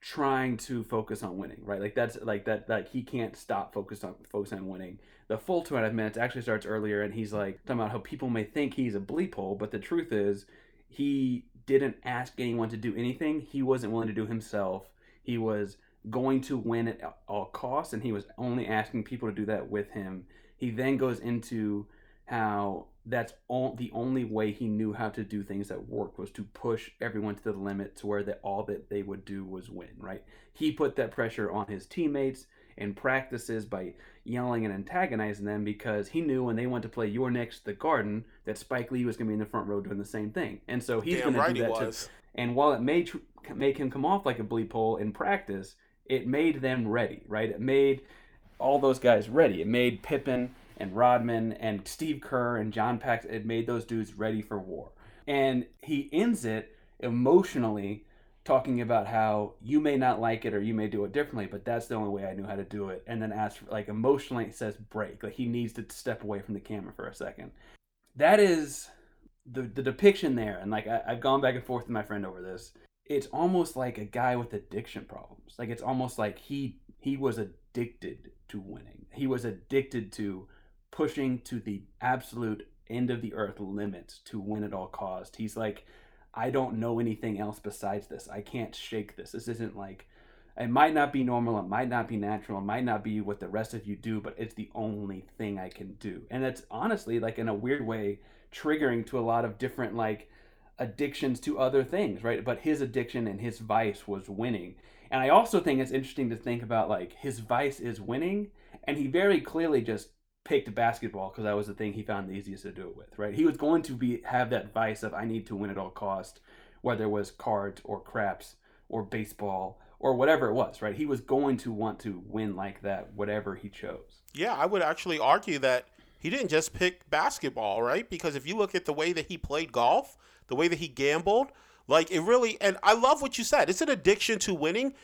trying 0.00 0.56
to 0.56 0.82
focus 0.82 1.22
on 1.22 1.36
winning, 1.36 1.60
right? 1.62 1.80
Like 1.80 1.94
that's 1.94 2.16
like 2.22 2.46
that 2.46 2.68
like 2.68 2.88
he 2.90 3.02
can't 3.02 3.36
stop 3.36 3.74
focused 3.74 4.04
on 4.04 4.14
focus 4.30 4.52
on 4.52 4.66
winning. 4.66 4.98
The 5.28 5.38
full 5.38 5.62
two 5.62 5.76
and 5.76 5.84
a 5.84 5.88
half 5.88 5.94
minutes 5.94 6.18
actually 6.18 6.42
starts 6.42 6.66
earlier 6.66 7.02
and 7.02 7.14
he's 7.14 7.32
like 7.32 7.62
talking 7.64 7.80
about 7.80 7.92
how 7.92 7.98
people 7.98 8.30
may 8.30 8.44
think 8.44 8.74
he's 8.74 8.94
a 8.94 9.00
bleep 9.00 9.34
hole, 9.34 9.54
but 9.54 9.70
the 9.70 9.78
truth 9.78 10.12
is 10.12 10.46
he 10.88 11.44
didn't 11.66 11.96
ask 12.04 12.32
anyone 12.38 12.68
to 12.70 12.76
do 12.76 12.94
anything. 12.96 13.40
He 13.40 13.62
wasn't 13.62 13.92
willing 13.92 14.08
to 14.08 14.14
do 14.14 14.26
himself. 14.26 14.90
He 15.22 15.38
was 15.38 15.76
going 16.08 16.40
to 16.40 16.56
win 16.56 16.88
at 16.88 17.18
all 17.28 17.46
costs 17.46 17.92
and 17.92 18.02
he 18.02 18.10
was 18.10 18.26
only 18.38 18.66
asking 18.66 19.04
people 19.04 19.28
to 19.28 19.34
do 19.34 19.44
that 19.46 19.70
with 19.70 19.90
him. 19.90 20.24
He 20.56 20.70
then 20.70 20.96
goes 20.96 21.20
into 21.20 21.86
how 22.24 22.86
that's 23.10 23.34
all 23.48 23.74
the 23.74 23.90
only 23.92 24.24
way 24.24 24.52
he 24.52 24.66
knew 24.66 24.92
how 24.92 25.08
to 25.08 25.22
do 25.22 25.42
things 25.42 25.68
that 25.68 25.88
worked 25.88 26.18
was 26.18 26.30
to 26.30 26.44
push 26.44 26.90
everyone 27.00 27.34
to 27.34 27.44
the 27.44 27.52
limit 27.52 27.96
to 27.96 28.06
where 28.06 28.22
that 28.22 28.40
all 28.42 28.62
that 28.62 28.88
they 28.88 29.02
would 29.02 29.24
do 29.24 29.44
was 29.44 29.68
win 29.68 29.90
right 29.98 30.22
he 30.52 30.72
put 30.72 30.96
that 30.96 31.10
pressure 31.10 31.50
on 31.50 31.66
his 31.66 31.86
teammates 31.86 32.46
in 32.76 32.94
practices 32.94 33.64
by 33.64 33.92
yelling 34.24 34.64
and 34.64 34.74
antagonizing 34.74 35.44
them 35.44 35.64
because 35.64 36.08
he 36.08 36.20
knew 36.20 36.42
when 36.42 36.56
they 36.56 36.66
went 36.66 36.82
to 36.82 36.88
play 36.88 37.06
You're 37.06 37.30
Next 37.30 37.64
the 37.64 37.72
Garden 37.72 38.24
that 38.46 38.58
Spike 38.58 38.90
Lee 38.90 39.04
was 39.04 39.16
going 39.16 39.26
to 39.26 39.30
be 39.30 39.34
in 39.34 39.40
the 39.40 39.46
front 39.46 39.68
row 39.68 39.80
doing 39.80 39.98
the 39.98 40.04
same 40.04 40.30
thing. 40.30 40.60
And 40.66 40.82
so 40.82 41.00
he's 41.00 41.20
going 41.20 41.34
right 41.34 41.48
to 41.48 41.54
do 41.54 41.62
that 41.62 41.92
too. 41.92 42.08
And 42.34 42.56
while 42.56 42.72
it 42.72 42.80
made 42.80 43.10
make 43.54 43.78
him 43.78 43.90
come 43.90 44.04
off 44.04 44.26
like 44.26 44.38
a 44.38 44.44
bleep 44.44 44.72
hole 44.72 44.96
in 44.96 45.12
practice, 45.12 45.76
it 46.06 46.26
made 46.26 46.60
them 46.60 46.88
ready, 46.88 47.22
right? 47.26 47.50
It 47.50 47.60
made 47.60 48.02
all 48.58 48.78
those 48.78 48.98
guys 48.98 49.28
ready. 49.28 49.60
It 49.60 49.66
made 49.66 50.02
Pippen 50.02 50.54
and 50.80 50.96
Rodman 50.96 51.52
and 51.52 51.86
Steve 51.86 52.20
Kerr 52.20 52.56
and 52.56 52.72
John 52.72 52.98
Paxson. 52.98 53.32
It 53.32 53.46
made 53.46 53.66
those 53.66 53.84
dudes 53.84 54.14
ready 54.14 54.42
for 54.42 54.58
war. 54.58 54.92
And 55.26 55.66
he 55.82 56.08
ends 56.12 56.44
it 56.44 56.76
emotionally 56.98 58.06
talking 58.44 58.80
about 58.80 59.06
how 59.06 59.54
you 59.60 59.80
may 59.80 59.96
not 59.96 60.20
like 60.20 60.44
it 60.44 60.54
or 60.54 60.60
you 60.60 60.74
may 60.74 60.88
do 60.88 61.04
it 61.04 61.12
differently, 61.12 61.46
but 61.46 61.64
that's 61.64 61.86
the 61.86 61.94
only 61.94 62.10
way 62.10 62.24
I 62.24 62.34
knew 62.34 62.46
how 62.46 62.56
to 62.56 62.64
do 62.64 62.88
it. 62.88 63.04
And 63.06 63.22
then 63.22 63.32
asks, 63.32 63.60
like, 63.70 63.88
emotionally 63.88 64.50
says 64.50 64.76
break. 64.76 65.22
Like, 65.22 65.34
he 65.34 65.46
needs 65.46 65.74
to 65.74 65.84
step 65.90 66.24
away 66.24 66.40
from 66.40 66.54
the 66.54 66.60
camera 66.60 66.92
for 66.92 67.06
a 67.06 67.14
second. 67.14 67.52
That 68.16 68.40
is 68.40 68.88
the, 69.50 69.62
the 69.62 69.82
depiction 69.82 70.34
there. 70.34 70.58
And, 70.58 70.70
like, 70.70 70.88
I, 70.88 71.02
I've 71.06 71.20
gone 71.20 71.42
back 71.42 71.54
and 71.54 71.64
forth 71.64 71.84
with 71.84 71.90
my 71.90 72.02
friend 72.02 72.24
over 72.24 72.40
this. 72.40 72.72
It's 73.04 73.26
almost 73.26 73.76
like 73.76 73.98
a 73.98 74.04
guy 74.04 74.36
with 74.36 74.54
addiction 74.54 75.04
problems. 75.04 75.54
Like, 75.58 75.68
it's 75.68 75.82
almost 75.82 76.18
like 76.18 76.38
he 76.38 76.80
he 76.98 77.16
was 77.16 77.38
addicted 77.38 78.30
to 78.48 78.60
winning. 78.60 79.06
He 79.12 79.26
was 79.26 79.44
addicted 79.44 80.12
to 80.12 80.48
pushing 80.90 81.38
to 81.40 81.60
the 81.60 81.82
absolute 82.00 82.66
end 82.88 83.10
of 83.10 83.22
the 83.22 83.34
earth 83.34 83.60
limits 83.60 84.18
to 84.26 84.40
win 84.40 84.64
at 84.64 84.72
all 84.72 84.88
cost. 84.88 85.36
He's 85.36 85.56
like, 85.56 85.86
I 86.34 86.50
don't 86.50 86.78
know 86.78 86.98
anything 86.98 87.38
else 87.38 87.58
besides 87.58 88.06
this. 88.06 88.28
I 88.28 88.40
can't 88.40 88.74
shake 88.74 89.16
this. 89.16 89.32
This 89.32 89.48
isn't 89.48 89.76
like 89.76 90.06
it 90.56 90.68
might 90.68 90.92
not 90.92 91.12
be 91.12 91.24
normal, 91.24 91.58
it 91.58 91.68
might 91.68 91.88
not 91.88 92.08
be 92.08 92.16
natural, 92.16 92.58
it 92.58 92.64
might 92.64 92.84
not 92.84 93.02
be 93.02 93.20
what 93.20 93.40
the 93.40 93.48
rest 93.48 93.72
of 93.72 93.86
you 93.86 93.96
do, 93.96 94.20
but 94.20 94.34
it's 94.36 94.54
the 94.54 94.70
only 94.74 95.24
thing 95.38 95.58
I 95.58 95.68
can 95.68 95.94
do. 95.94 96.22
And 96.30 96.44
it's 96.44 96.62
honestly 96.70 97.18
like 97.18 97.38
in 97.38 97.48
a 97.48 97.54
weird 97.54 97.86
way 97.86 98.18
triggering 98.52 99.06
to 99.06 99.18
a 99.18 99.22
lot 99.22 99.44
of 99.44 99.58
different 99.58 99.94
like 99.94 100.28
addictions 100.78 101.40
to 101.40 101.58
other 101.58 101.84
things, 101.84 102.22
right? 102.22 102.44
But 102.44 102.60
his 102.60 102.80
addiction 102.80 103.26
and 103.26 103.40
his 103.40 103.58
vice 103.58 104.06
was 104.06 104.28
winning. 104.28 104.74
And 105.10 105.22
I 105.22 105.28
also 105.28 105.60
think 105.60 105.80
it's 105.80 105.92
interesting 105.92 106.30
to 106.30 106.36
think 106.36 106.62
about 106.62 106.88
like 106.88 107.14
his 107.14 107.38
vice 107.38 107.80
is 107.80 108.00
winning, 108.00 108.48
and 108.84 108.96
he 108.96 109.06
very 109.06 109.40
clearly 109.40 109.82
just 109.82 110.10
picked 110.44 110.74
basketball 110.74 111.30
because 111.30 111.44
that 111.44 111.56
was 111.56 111.66
the 111.66 111.74
thing 111.74 111.92
he 111.92 112.02
found 112.02 112.28
the 112.28 112.32
easiest 112.32 112.62
to 112.62 112.72
do 112.72 112.88
it 112.88 112.96
with, 112.96 113.18
right? 113.18 113.34
He 113.34 113.44
was 113.44 113.56
going 113.56 113.82
to 113.82 113.92
be 113.92 114.22
have 114.24 114.50
that 114.50 114.72
vice 114.72 115.02
of 115.02 115.14
I 115.14 115.24
need 115.24 115.46
to 115.46 115.56
win 115.56 115.70
at 115.70 115.78
all 115.78 115.90
cost, 115.90 116.40
whether 116.80 117.04
it 117.04 117.10
was 117.10 117.30
cards 117.30 117.80
or 117.84 118.00
craps 118.00 118.56
or 118.88 119.02
baseball 119.02 119.80
or 119.98 120.14
whatever 120.14 120.48
it 120.48 120.54
was, 120.54 120.80
right? 120.80 120.96
He 120.96 121.06
was 121.06 121.20
going 121.20 121.58
to 121.58 121.72
want 121.72 121.98
to 122.00 122.22
win 122.26 122.56
like 122.56 122.82
that, 122.82 123.12
whatever 123.14 123.54
he 123.54 123.68
chose. 123.68 124.22
Yeah, 124.32 124.54
I 124.54 124.66
would 124.66 124.82
actually 124.82 125.18
argue 125.18 125.58
that 125.58 125.88
he 126.18 126.30
didn't 126.30 126.48
just 126.48 126.72
pick 126.72 127.08
basketball, 127.10 127.82
right? 127.82 128.08
Because 128.08 128.34
if 128.34 128.46
you 128.46 128.56
look 128.56 128.74
at 128.74 128.86
the 128.86 128.92
way 128.92 129.12
that 129.12 129.26
he 129.26 129.36
played 129.36 129.72
golf, 129.72 130.16
the 130.48 130.56
way 130.56 130.68
that 130.68 130.78
he 130.78 130.88
gambled, 130.88 131.48
like 131.86 132.10
it 132.10 132.20
really, 132.20 132.60
and 132.60 132.78
I 132.82 132.94
love 132.94 133.20
what 133.20 133.36
you 133.36 133.44
said. 133.44 133.68
It's 133.68 133.80
an 133.80 133.88
addiction 133.88 134.38
to 134.40 134.54
winning. 134.54 134.94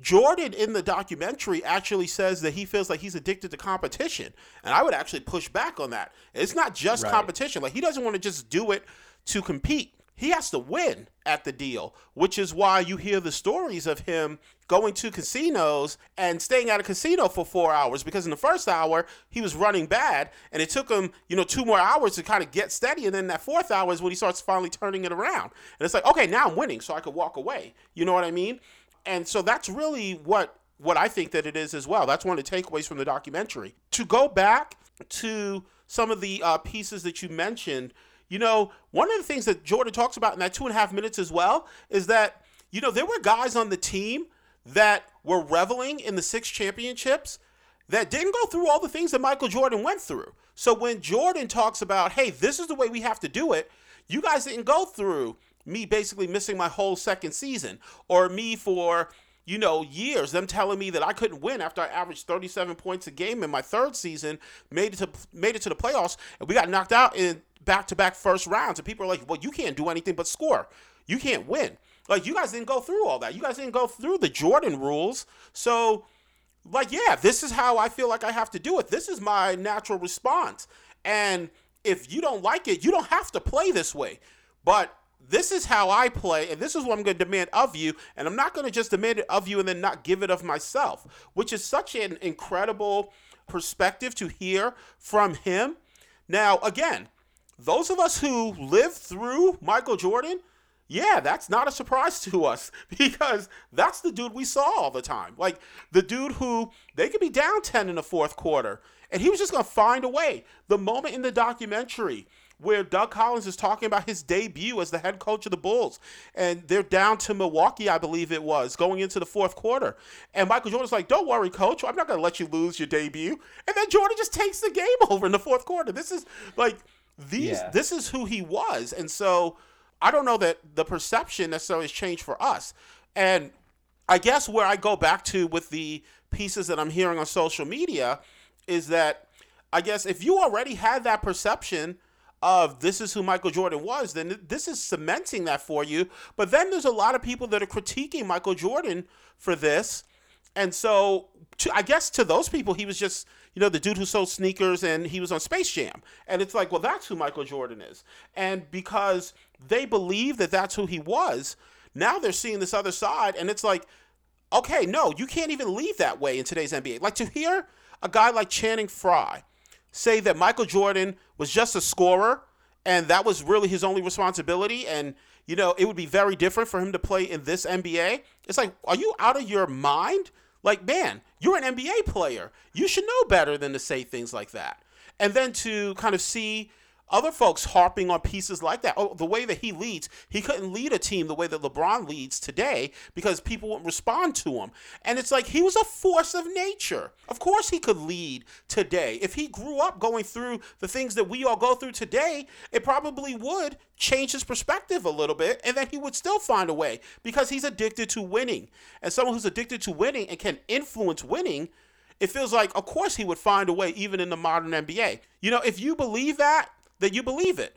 Jordan 0.00 0.52
in 0.52 0.72
the 0.72 0.82
documentary 0.82 1.64
actually 1.64 2.06
says 2.06 2.42
that 2.42 2.54
he 2.54 2.64
feels 2.64 2.90
like 2.90 3.00
he's 3.00 3.14
addicted 3.14 3.50
to 3.50 3.56
competition. 3.56 4.32
And 4.62 4.74
I 4.74 4.82
would 4.82 4.94
actually 4.94 5.20
push 5.20 5.48
back 5.48 5.80
on 5.80 5.90
that. 5.90 6.12
It's 6.34 6.54
not 6.54 6.74
just 6.74 7.04
right. 7.04 7.12
competition. 7.12 7.62
Like 7.62 7.72
he 7.72 7.80
doesn't 7.80 8.04
want 8.04 8.14
to 8.14 8.20
just 8.20 8.50
do 8.50 8.72
it 8.72 8.84
to 9.26 9.40
compete 9.40 9.96
he 10.16 10.30
has 10.30 10.50
to 10.50 10.58
win 10.58 11.08
at 11.26 11.44
the 11.44 11.52
deal, 11.52 11.94
which 12.14 12.38
is 12.38 12.54
why 12.54 12.80
you 12.80 12.96
hear 12.96 13.20
the 13.20 13.30
stories 13.30 13.86
of 13.86 14.00
him 14.00 14.38
going 14.66 14.94
to 14.94 15.10
casinos 15.10 15.98
and 16.16 16.40
staying 16.40 16.70
at 16.70 16.80
a 16.80 16.82
casino 16.82 17.28
for 17.28 17.44
four 17.44 17.72
hours 17.72 18.02
because 18.02 18.24
in 18.24 18.30
the 18.30 18.36
first 18.36 18.66
hour 18.66 19.06
he 19.28 19.40
was 19.40 19.54
running 19.54 19.86
bad 19.86 20.30
and 20.50 20.60
it 20.60 20.70
took 20.70 20.90
him 20.90 21.12
you 21.28 21.36
know 21.36 21.44
two 21.44 21.64
more 21.64 21.78
hours 21.78 22.16
to 22.16 22.22
kind 22.22 22.42
of 22.42 22.50
get 22.50 22.72
steady 22.72 23.06
and 23.06 23.14
then 23.14 23.28
that 23.28 23.40
fourth 23.40 23.70
hour 23.70 23.92
is 23.92 24.02
when 24.02 24.10
he 24.10 24.16
starts 24.16 24.40
finally 24.40 24.68
turning 24.68 25.04
it 25.04 25.12
around 25.12 25.52
and 25.78 25.84
it's 25.84 25.94
like 25.94 26.04
okay 26.04 26.26
now 26.26 26.48
i'm 26.48 26.56
winning 26.56 26.80
so 26.80 26.94
i 26.94 27.00
could 27.00 27.14
walk 27.14 27.36
away 27.36 27.74
you 27.94 28.04
know 28.04 28.12
what 28.12 28.24
i 28.24 28.30
mean 28.32 28.58
and 29.06 29.26
so 29.26 29.42
that's 29.42 29.68
really 29.68 30.12
what 30.12 30.58
what 30.78 30.96
i 30.96 31.08
think 31.08 31.30
that 31.30 31.46
it 31.46 31.56
is 31.56 31.74
as 31.74 31.86
well 31.86 32.06
that's 32.06 32.24
one 32.24 32.38
of 32.38 32.44
the 32.44 32.50
takeaways 32.50 32.86
from 32.86 32.98
the 32.98 33.04
documentary 33.04 33.74
to 33.90 34.04
go 34.04 34.28
back 34.28 34.76
to 35.08 35.64
some 35.86 36.10
of 36.10 36.20
the 36.20 36.42
uh, 36.42 36.58
pieces 36.58 37.02
that 37.02 37.22
you 37.22 37.28
mentioned 37.28 37.92
you 38.28 38.38
know, 38.38 38.72
one 38.90 39.10
of 39.10 39.18
the 39.18 39.24
things 39.24 39.44
that 39.44 39.64
Jordan 39.64 39.92
talks 39.92 40.16
about 40.16 40.32
in 40.32 40.40
that 40.40 40.52
two 40.52 40.64
and 40.64 40.74
a 40.74 40.78
half 40.78 40.92
minutes 40.92 41.18
as 41.18 41.30
well 41.30 41.68
is 41.90 42.06
that, 42.08 42.42
you 42.70 42.80
know, 42.80 42.90
there 42.90 43.06
were 43.06 43.20
guys 43.22 43.54
on 43.54 43.68
the 43.68 43.76
team 43.76 44.26
that 44.64 45.04
were 45.22 45.42
reveling 45.44 46.00
in 46.00 46.16
the 46.16 46.22
six 46.22 46.48
championships 46.48 47.38
that 47.88 48.10
didn't 48.10 48.34
go 48.34 48.46
through 48.46 48.68
all 48.68 48.80
the 48.80 48.88
things 48.88 49.12
that 49.12 49.20
Michael 49.20 49.48
Jordan 49.48 49.84
went 49.84 50.00
through. 50.00 50.32
So 50.56 50.74
when 50.74 51.00
Jordan 51.00 51.46
talks 51.46 51.82
about, 51.82 52.12
hey, 52.12 52.30
this 52.30 52.58
is 52.58 52.66
the 52.66 52.74
way 52.74 52.88
we 52.88 53.02
have 53.02 53.20
to 53.20 53.28
do 53.28 53.52
it, 53.52 53.70
you 54.08 54.20
guys 54.20 54.44
didn't 54.44 54.64
go 54.64 54.84
through 54.84 55.36
me 55.66 55.84
basically 55.84 56.26
missing 56.26 56.56
my 56.56 56.68
whole 56.68 56.96
second 56.96 57.32
season 57.32 57.78
or 58.08 58.28
me 58.28 58.56
for 58.56 59.08
you 59.46 59.58
know, 59.58 59.84
years, 59.84 60.32
them 60.32 60.46
telling 60.46 60.78
me 60.78 60.90
that 60.90 61.06
I 61.06 61.12
couldn't 61.12 61.40
win 61.40 61.60
after 61.60 61.80
I 61.80 61.86
averaged 61.86 62.26
37 62.26 62.74
points 62.74 63.06
a 63.06 63.12
game 63.12 63.44
in 63.44 63.50
my 63.50 63.62
third 63.62 63.94
season, 63.94 64.40
made 64.72 64.92
it 64.92 64.96
to 64.96 65.08
made 65.32 65.54
it 65.54 65.62
to 65.62 65.68
the 65.68 65.76
playoffs, 65.76 66.16
and 66.40 66.48
we 66.48 66.54
got 66.54 66.68
knocked 66.68 66.92
out 66.92 67.16
in 67.16 67.40
back-to-back 67.64 68.16
first 68.16 68.48
rounds. 68.48 68.80
And 68.80 68.86
people 68.86 69.06
are 69.06 69.08
like, 69.08 69.28
"Well, 69.28 69.38
you 69.40 69.52
can't 69.52 69.76
do 69.76 69.88
anything 69.88 70.16
but 70.16 70.26
score. 70.26 70.68
You 71.06 71.18
can't 71.18 71.46
win." 71.46 71.78
Like 72.08 72.26
you 72.26 72.34
guys 72.34 72.52
didn't 72.52 72.66
go 72.66 72.80
through 72.80 73.06
all 73.06 73.20
that. 73.20 73.34
You 73.34 73.40
guys 73.40 73.56
didn't 73.56 73.70
go 73.70 73.86
through 73.86 74.18
the 74.18 74.28
Jordan 74.28 74.80
rules. 74.80 75.26
So, 75.52 76.04
like, 76.64 76.90
yeah, 76.90 77.14
this 77.14 77.44
is 77.44 77.52
how 77.52 77.78
I 77.78 77.88
feel 77.88 78.08
like 78.08 78.24
I 78.24 78.32
have 78.32 78.50
to 78.50 78.58
do 78.58 78.80
it. 78.80 78.88
This 78.88 79.08
is 79.08 79.20
my 79.20 79.54
natural 79.54 79.98
response. 79.98 80.66
And 81.04 81.50
if 81.84 82.12
you 82.12 82.20
don't 82.20 82.42
like 82.42 82.66
it, 82.66 82.84
you 82.84 82.90
don't 82.90 83.06
have 83.06 83.30
to 83.32 83.40
play 83.40 83.70
this 83.70 83.94
way. 83.94 84.18
But 84.64 84.96
this 85.28 85.52
is 85.52 85.66
how 85.66 85.90
I 85.90 86.08
play, 86.08 86.50
and 86.50 86.60
this 86.60 86.74
is 86.74 86.84
what 86.84 86.96
I'm 86.96 87.04
going 87.04 87.18
to 87.18 87.24
demand 87.24 87.50
of 87.52 87.74
you. 87.74 87.94
And 88.16 88.28
I'm 88.28 88.36
not 88.36 88.54
going 88.54 88.66
to 88.66 88.70
just 88.70 88.90
demand 88.90 89.18
it 89.20 89.26
of 89.28 89.48
you 89.48 89.58
and 89.58 89.68
then 89.68 89.80
not 89.80 90.04
give 90.04 90.22
it 90.22 90.30
of 90.30 90.44
myself, 90.44 91.28
which 91.34 91.52
is 91.52 91.64
such 91.64 91.94
an 91.94 92.18
incredible 92.20 93.12
perspective 93.46 94.14
to 94.16 94.28
hear 94.28 94.74
from 94.98 95.34
him. 95.34 95.76
Now, 96.28 96.58
again, 96.58 97.08
those 97.58 97.90
of 97.90 97.98
us 97.98 98.20
who 98.20 98.52
lived 98.52 98.96
through 98.96 99.58
Michael 99.60 99.96
Jordan, 99.96 100.40
yeah, 100.88 101.20
that's 101.20 101.48
not 101.48 101.68
a 101.68 101.72
surprise 101.72 102.20
to 102.22 102.44
us 102.44 102.70
because 102.98 103.48
that's 103.72 104.00
the 104.00 104.12
dude 104.12 104.32
we 104.32 104.44
saw 104.44 104.80
all 104.80 104.90
the 104.90 105.02
time. 105.02 105.34
Like 105.36 105.58
the 105.92 106.02
dude 106.02 106.32
who 106.32 106.70
they 106.94 107.08
could 107.08 107.20
be 107.20 107.30
down 107.30 107.62
10 107.62 107.88
in 107.88 107.96
the 107.96 108.02
fourth 108.02 108.36
quarter 108.36 108.80
and 109.10 109.22
he 109.22 109.30
was 109.30 109.38
just 109.38 109.52
going 109.52 109.64
to 109.64 109.70
find 109.70 110.04
a 110.04 110.08
way. 110.08 110.44
The 110.68 110.78
moment 110.78 111.14
in 111.14 111.22
the 111.22 111.32
documentary 111.32 112.26
where 112.58 112.82
Doug 112.82 113.10
Collins 113.10 113.46
is 113.46 113.56
talking 113.56 113.86
about 113.86 114.08
his 114.08 114.22
debut 114.22 114.80
as 114.80 114.90
the 114.90 114.98
head 114.98 115.18
coach 115.18 115.46
of 115.46 115.50
the 115.50 115.56
Bulls. 115.56 116.00
And 116.34 116.62
they're 116.66 116.82
down 116.82 117.18
to 117.18 117.34
Milwaukee, 117.34 117.88
I 117.88 117.98
believe 117.98 118.32
it 118.32 118.42
was, 118.42 118.76
going 118.76 119.00
into 119.00 119.18
the 119.18 119.26
fourth 119.26 119.54
quarter. 119.54 119.96
And 120.32 120.48
Michael 120.48 120.70
Jordan's 120.70 120.92
like, 120.92 121.08
Don't 121.08 121.28
worry, 121.28 121.50
coach, 121.50 121.84
I'm 121.84 121.96
not 121.96 122.06
going 122.06 122.18
to 122.18 122.22
let 122.22 122.40
you 122.40 122.46
lose 122.46 122.78
your 122.78 122.86
debut. 122.86 123.38
And 123.66 123.76
then 123.76 123.90
Jordan 123.90 124.16
just 124.16 124.32
takes 124.32 124.60
the 124.60 124.70
game 124.70 124.86
over 125.10 125.26
in 125.26 125.32
the 125.32 125.38
fourth 125.38 125.64
quarter. 125.64 125.92
This 125.92 126.10
is 126.10 126.24
like, 126.56 126.76
these, 127.30 127.58
yeah. 127.58 127.70
this 127.70 127.92
is 127.92 128.08
who 128.08 128.24
he 128.24 128.42
was. 128.42 128.92
And 128.92 129.10
so 129.10 129.56
I 130.00 130.10
don't 130.10 130.24
know 130.24 130.36
that 130.38 130.58
the 130.74 130.84
perception 130.84 131.50
necessarily 131.50 131.84
has 131.84 131.92
changed 131.92 132.22
for 132.22 132.40
us. 132.42 132.74
And 133.14 133.50
I 134.08 134.18
guess 134.18 134.48
where 134.48 134.66
I 134.66 134.76
go 134.76 134.96
back 134.96 135.24
to 135.26 135.46
with 135.46 135.70
the 135.70 136.02
pieces 136.30 136.66
that 136.66 136.78
I'm 136.78 136.90
hearing 136.90 137.18
on 137.18 137.26
social 137.26 137.64
media 137.64 138.20
is 138.66 138.88
that 138.88 139.26
I 139.72 139.80
guess 139.80 140.06
if 140.06 140.22
you 140.22 140.38
already 140.38 140.74
had 140.74 141.04
that 141.04 141.22
perception 141.22 141.98
of 142.46 142.78
this 142.78 143.00
is 143.00 143.12
who 143.12 143.24
Michael 143.24 143.50
Jordan 143.50 143.82
was, 143.82 144.12
then 144.12 144.38
this 144.46 144.68
is 144.68 144.80
cementing 144.80 145.46
that 145.46 145.60
for 145.60 145.82
you. 145.82 146.08
But 146.36 146.52
then 146.52 146.70
there's 146.70 146.84
a 146.84 146.92
lot 146.92 147.16
of 147.16 147.20
people 147.20 147.48
that 147.48 147.60
are 147.60 147.66
critiquing 147.66 148.24
Michael 148.24 148.54
Jordan 148.54 149.04
for 149.36 149.56
this. 149.56 150.04
And 150.54 150.72
so 150.72 151.26
to, 151.58 151.74
I 151.74 151.82
guess 151.82 152.08
to 152.10 152.22
those 152.22 152.48
people, 152.48 152.74
he 152.74 152.86
was 152.86 153.00
just, 153.00 153.26
you 153.54 153.60
know, 153.60 153.68
the 153.68 153.80
dude 153.80 153.96
who 153.96 154.04
sold 154.04 154.28
sneakers 154.28 154.84
and 154.84 155.08
he 155.08 155.18
was 155.18 155.32
on 155.32 155.40
Space 155.40 155.72
Jam. 155.72 156.02
And 156.28 156.40
it's 156.40 156.54
like, 156.54 156.70
well, 156.70 156.80
that's 156.80 157.08
who 157.08 157.16
Michael 157.16 157.42
Jordan 157.42 157.80
is. 157.80 158.04
And 158.36 158.70
because 158.70 159.34
they 159.66 159.84
believe 159.84 160.36
that 160.36 160.52
that's 160.52 160.76
who 160.76 160.86
he 160.86 161.00
was, 161.00 161.56
now 161.96 162.20
they're 162.20 162.30
seeing 162.30 162.60
this 162.60 162.72
other 162.72 162.92
side. 162.92 163.34
And 163.34 163.50
it's 163.50 163.64
like, 163.64 163.86
okay, 164.52 164.86
no, 164.86 165.12
you 165.16 165.26
can't 165.26 165.50
even 165.50 165.74
leave 165.74 165.96
that 165.96 166.20
way 166.20 166.38
in 166.38 166.44
today's 166.44 166.72
NBA. 166.72 167.02
Like 167.02 167.16
to 167.16 167.26
hear 167.26 167.66
a 168.02 168.08
guy 168.08 168.30
like 168.30 168.50
Channing 168.50 168.86
Frye, 168.86 169.42
say 169.90 170.20
that 170.20 170.36
Michael 170.36 170.64
Jordan 170.64 171.16
was 171.38 171.50
just 171.50 171.76
a 171.76 171.80
scorer 171.80 172.42
and 172.84 173.08
that 173.08 173.24
was 173.24 173.42
really 173.42 173.68
his 173.68 173.82
only 173.82 174.02
responsibility. 174.02 174.86
And 174.86 175.14
you 175.46 175.56
know 175.56 175.74
it 175.78 175.86
would 175.86 175.96
be 175.96 176.06
very 176.06 176.36
different 176.36 176.68
for 176.68 176.80
him 176.80 176.92
to 176.92 176.98
play 176.98 177.24
in 177.24 177.44
this 177.44 177.64
NBA 177.66 178.22
it's 178.48 178.58
like 178.58 178.74
are 178.84 178.96
you 178.96 179.14
out 179.18 179.36
of 179.36 179.48
your 179.48 179.66
mind? 179.66 180.30
Like 180.62 180.84
man 180.86 181.20
you're 181.40 181.56
an 181.56 181.76
NBA 181.76 182.06
player. 182.06 182.52
You 182.72 182.88
should 182.88 183.04
know 183.04 183.28
better 183.28 183.58
than 183.58 183.72
to 183.72 183.78
say 183.78 184.02
things 184.02 184.32
like 184.32 184.52
that. 184.52 184.82
And 185.18 185.34
then 185.34 185.52
to 185.54 185.94
kind 185.94 186.14
of 186.14 186.20
see 186.20 186.70
other 187.08 187.30
folks 187.30 187.64
harping 187.64 188.10
on 188.10 188.20
pieces 188.20 188.62
like 188.62 188.82
that. 188.82 188.94
Oh, 188.96 189.14
the 189.14 189.26
way 189.26 189.44
that 189.44 189.58
he 189.58 189.72
leads, 189.72 190.08
he 190.28 190.40
couldn't 190.40 190.72
lead 190.72 190.92
a 190.92 190.98
team 190.98 191.26
the 191.26 191.34
way 191.34 191.46
that 191.46 191.62
LeBron 191.62 192.08
leads 192.08 192.40
today 192.40 192.92
because 193.14 193.40
people 193.40 193.68
wouldn't 193.68 193.86
respond 193.86 194.34
to 194.36 194.54
him. 194.54 194.70
And 195.02 195.18
it's 195.18 195.30
like 195.30 195.46
he 195.46 195.62
was 195.62 195.76
a 195.76 195.84
force 195.84 196.34
of 196.34 196.44
nature. 196.52 197.12
Of 197.28 197.38
course, 197.38 197.70
he 197.70 197.78
could 197.78 197.98
lead 197.98 198.44
today. 198.68 199.18
If 199.22 199.34
he 199.34 199.48
grew 199.48 199.78
up 199.78 199.98
going 199.98 200.24
through 200.24 200.60
the 200.80 200.88
things 200.88 201.14
that 201.14 201.28
we 201.28 201.44
all 201.44 201.56
go 201.56 201.74
through 201.74 201.92
today, 201.92 202.46
it 202.72 202.84
probably 202.84 203.36
would 203.36 203.76
change 203.96 204.32
his 204.32 204.44
perspective 204.44 205.04
a 205.04 205.10
little 205.10 205.34
bit 205.34 205.60
and 205.64 205.76
then 205.76 205.86
he 205.90 205.96
would 205.96 206.14
still 206.14 206.38
find 206.38 206.68
a 206.68 206.74
way 206.74 207.00
because 207.22 207.48
he's 207.48 207.64
addicted 207.64 208.10
to 208.10 208.22
winning. 208.22 208.68
And 209.00 209.12
someone 209.12 209.34
who's 209.34 209.46
addicted 209.46 209.80
to 209.82 209.92
winning 209.92 210.28
and 210.28 210.38
can 210.38 210.58
influence 210.68 211.24
winning 211.24 211.68
it 212.18 212.30
feels 212.30 212.52
like, 212.52 212.74
of 212.74 212.86
course, 212.86 213.16
he 213.16 213.24
would 213.24 213.38
find 213.38 213.68
a 213.68 213.72
way 213.72 213.90
even 213.90 214.20
in 214.20 214.30
the 214.30 214.36
modern 214.36 214.70
NBA. 214.70 215.20
You 215.40 215.50
know, 215.50 215.60
if 215.60 215.78
you 215.78 215.94
believe 215.94 216.38
that, 216.38 216.70
then 216.98 217.14
you 217.14 217.22
believe 217.22 217.58
it. 217.58 217.76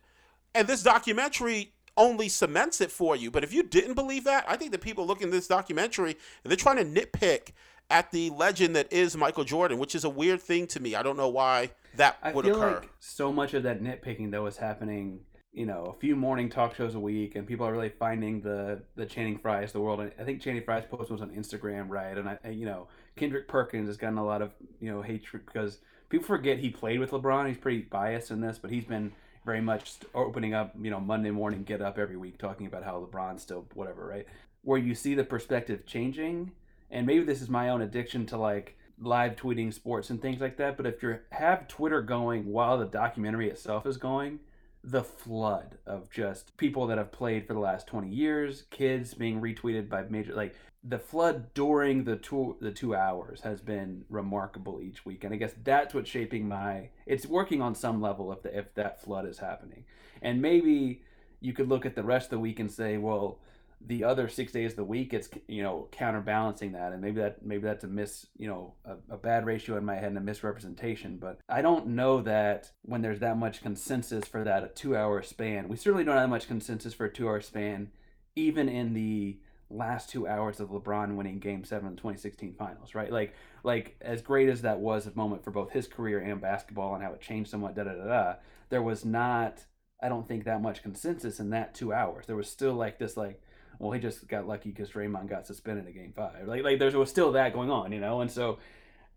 And 0.56 0.68
this 0.68 0.84
documentary 0.84 1.74
only 1.98 2.30
cements 2.30 2.82
it 2.82 2.92
for 2.92 3.16
you. 3.16 3.30
But 3.30 3.44
if 3.44 3.54
you 3.54 3.64
didn't 3.64 3.96
believe 3.96 4.24
that, 4.24 4.46
I 4.48 4.56
think 4.56 4.72
that 4.72 4.82
people 4.82 5.06
looking 5.06 5.28
at 5.28 5.32
this 5.32 5.48
documentary 5.48 6.12
and 6.44 6.50
they're 6.50 6.58
trying 6.58 6.78
to 6.78 6.86
nitpick 6.86 7.50
at 7.90 8.12
the 8.12 8.30
legend 8.32 8.76
that 8.76 8.92
is 8.92 9.18
Michael 9.18 9.44
Jordan, 9.44 9.78
which 9.80 9.96
is 9.96 10.04
a 10.04 10.10
weird 10.10 10.42
thing 10.42 10.68
to 10.68 10.80
me. 10.80 10.96
I 10.96 11.04
don't 11.04 11.18
know 11.18 11.30
why 11.30 11.72
that 11.96 12.18
I 12.22 12.32
would 12.32 12.46
occur. 12.46 12.80
Like 12.80 12.90
so 13.00 13.32
much 13.32 13.54
of 13.54 13.64
that 13.64 13.82
nitpicking 13.82 14.32
though 14.32 14.46
is 14.46 14.58
happening, 14.58 15.22
you 15.52 15.66
know, 15.66 15.94
a 15.96 16.00
few 16.00 16.16
morning 16.16 16.50
talk 16.50 16.76
shows 16.76 16.96
a 16.96 17.00
week, 17.00 17.36
and 17.36 17.48
people 17.48 17.66
are 17.66 17.72
really 17.72 17.90
finding 17.90 18.42
the 18.42 18.82
the 18.96 19.06
Channing 19.06 19.40
Frye's 19.40 19.72
the 19.72 19.82
world. 19.82 20.00
And 20.02 20.12
I 20.20 20.24
think 20.24 20.42
Channing 20.42 20.64
Frye's 20.64 20.86
post 20.86 21.10
was 21.10 21.22
on 21.22 21.32
Instagram, 21.32 21.90
right? 21.90 22.18
And 22.18 22.30
I, 22.30 22.38
you 22.50 22.66
know, 22.66 22.88
Kendrick 23.16 23.48
Perkins 23.48 23.88
has 23.88 23.98
gotten 23.98 24.20
a 24.20 24.26
lot 24.26 24.42
of 24.42 24.52
you 24.80 24.92
know 24.92 25.02
hatred 25.02 25.46
because 25.46 25.80
people 26.10 26.28
forget 26.28 26.60
he 26.60 26.70
played 26.70 27.00
with 27.00 27.12
LeBron. 27.12 27.48
He's 27.48 27.58
pretty 27.58 27.82
biased 27.82 28.32
in 28.32 28.42
this, 28.42 28.58
but 28.58 28.72
he's 28.72 28.86
been 28.86 29.14
very 29.46 29.62
much 29.62 29.94
opening 30.14 30.54
up, 30.54 30.76
you 30.80 30.92
know, 30.92 31.00
Monday 31.00 31.32
morning 31.32 31.64
get 31.64 31.82
up 31.82 31.98
every 31.98 32.18
week 32.18 32.38
talking 32.38 32.68
about 32.68 32.84
how 32.84 33.00
LeBron's 33.00 33.42
still 33.42 33.66
whatever, 33.74 34.06
right? 34.06 34.28
Where 34.64 34.78
you 34.78 34.94
see 34.96 35.16
the 35.16 35.24
perspective 35.24 35.86
changing, 35.86 36.52
and 36.92 37.08
maybe 37.08 37.24
this 37.24 37.42
is 37.42 37.50
my 37.50 37.70
own 37.70 37.82
addiction 37.82 38.26
to 38.28 38.38
like 38.38 38.78
live 39.02 39.36
tweeting 39.36 39.74
sports 39.74 40.10
and 40.10 40.22
things 40.22 40.42
like 40.42 40.58
that. 40.58 40.76
But 40.76 40.86
if 40.86 41.02
you 41.02 41.20
have 41.32 41.68
Twitter 41.68 42.02
going 42.02 42.46
while 42.46 42.78
the 42.78 42.86
documentary 42.86 43.50
itself 43.50 43.86
is 43.86 43.98
going, 43.98 44.40
the 44.84 45.04
flood 45.04 45.78
of 45.86 46.10
just 46.10 46.56
people 46.58 46.88
that 46.88 46.98
have 46.98 47.12
played 47.12 47.48
for 47.48 47.54
the 47.54 47.60
last 47.60 47.88
20 47.88 48.10
years, 48.10 48.64
kids 48.70 49.14
being 49.14 49.42
retweeted 49.42 49.90
by 49.90 50.04
major 50.04 50.34
like 50.34 50.56
the 50.84 51.00
flood 51.00 51.54
during 51.54 52.06
the 52.06 52.16
two 52.16 52.56
the 52.62 52.72
2 52.72 52.96
hours 52.96 53.42
has 53.42 53.60
been 53.62 54.06
remarkable 54.10 54.82
each 54.82 55.06
week. 55.06 55.24
And 55.24 55.34
I 55.34 55.38
guess 55.38 55.54
that's 55.64 55.94
what's 55.94 56.10
shaping 56.10 56.48
my 56.48 56.90
it's 57.06 57.26
working 57.26 57.62
on 57.62 57.76
some 57.76 58.02
level 58.02 58.32
if 58.32 58.44
the, 58.44 58.58
if 58.58 58.74
that 58.76 59.02
flood 59.02 59.28
is 59.28 59.40
happening. 59.40 59.86
And 60.22 60.42
maybe 60.42 61.04
you 61.42 61.54
could 61.54 61.70
look 61.70 61.86
at 61.86 61.96
the 61.96 62.04
rest 62.04 62.28
of 62.28 62.32
the 62.32 62.40
week 62.40 62.60
and 62.60 62.72
say, 62.72 62.98
well, 62.98 63.40
the 63.86 64.04
other 64.04 64.28
six 64.28 64.52
days 64.52 64.72
of 64.72 64.78
the 64.78 64.84
week 64.84 65.14
it's 65.14 65.30
you 65.48 65.64
know 65.64 65.88
counterbalancing 65.92 66.74
that 66.74 66.92
and 66.92 67.02
maybe 67.02 67.22
that 67.22 67.46
maybe 67.46 67.64
that's 67.64 67.86
a 67.86 67.88
miss 67.88 68.28
you 68.38 68.48
know 68.48 68.74
a, 68.84 69.14
a, 69.14 69.18
bad 69.18 69.46
ratio 69.46 69.78
in 69.78 69.86
my 69.86 69.96
head 69.96 70.10
and 70.10 70.18
a 70.18 70.22
misrepresentation 70.22 71.18
but 71.18 71.40
i 71.48 71.62
don't 71.62 71.88
know 71.88 72.22
that 72.22 72.72
when 72.82 73.02
there's 73.02 73.22
that 73.22 73.38
much 73.38 73.62
consensus 73.62 74.26
for 74.28 74.44
that 74.44 74.66
a 74.66 74.68
two 74.68 74.98
hour 74.98 75.22
span 75.22 75.70
we 75.70 75.78
certainly 75.78 76.04
don't 76.04 76.18
have 76.18 76.30
much 76.30 76.48
consensus 76.48 76.94
for 76.94 77.06
a 77.06 77.14
two 77.14 77.28
hour 77.28 77.40
span 77.40 77.90
even 78.36 78.68
in 78.68 78.94
the 78.94 79.40
last 79.70 80.10
two 80.10 80.28
hours 80.28 80.60
of 80.60 80.70
lebron 80.70 81.16
winning 81.16 81.40
game 81.40 81.64
seven 81.64 81.88
of 81.88 81.92
the 81.94 81.98
2016 81.98 82.54
finals 82.58 82.96
right 82.96 83.12
like 83.12 83.34
like 83.64 83.96
as 84.02 84.22
great 84.22 84.50
as 84.50 84.62
that 84.62 84.80
was 84.80 85.06
a 85.06 85.16
moment 85.16 85.44
for 85.44 85.52
both 85.52 85.72
his 85.72 85.88
career 85.88 86.20
and 86.20 86.42
basketball 86.42 86.96
and 86.96 87.04
how 87.04 87.12
it 87.14 87.22
changed 87.22 87.50
somewhat 87.52 87.76
da 87.76 87.84
da 87.84 87.94
da 87.94 88.06
da 88.06 88.34
there 88.70 88.82
was 88.82 89.06
not 89.06 89.66
i 90.02 90.10
don't 90.10 90.28
think 90.28 90.44
that 90.44 90.62
much 90.62 90.82
consensus 90.82 91.40
in 91.40 91.52
that 91.52 91.76
two 91.76 91.94
hours 91.94 92.26
there 92.26 92.36
was 92.36 92.50
still 92.50 92.74
like 92.74 92.98
this 92.98 93.16
like 93.16 93.42
well, 93.80 93.92
he 93.92 94.00
just 94.00 94.28
got 94.28 94.46
lucky 94.46 94.70
because 94.70 94.90
Draymond 94.90 95.30
got 95.30 95.48
suspended 95.48 95.88
in 95.88 95.94
Game 95.94 96.14
Five. 96.14 96.48
Like, 96.48 96.64
like 96.64 96.80
there 96.80 96.92
was 96.92 97.10
still 97.10 97.32
that 97.32 97.54
going 97.54 97.72
on, 97.72 97.94
you 97.94 98.00
know. 98.02 98.20
And 98.20 98.30
so, 98.30 98.60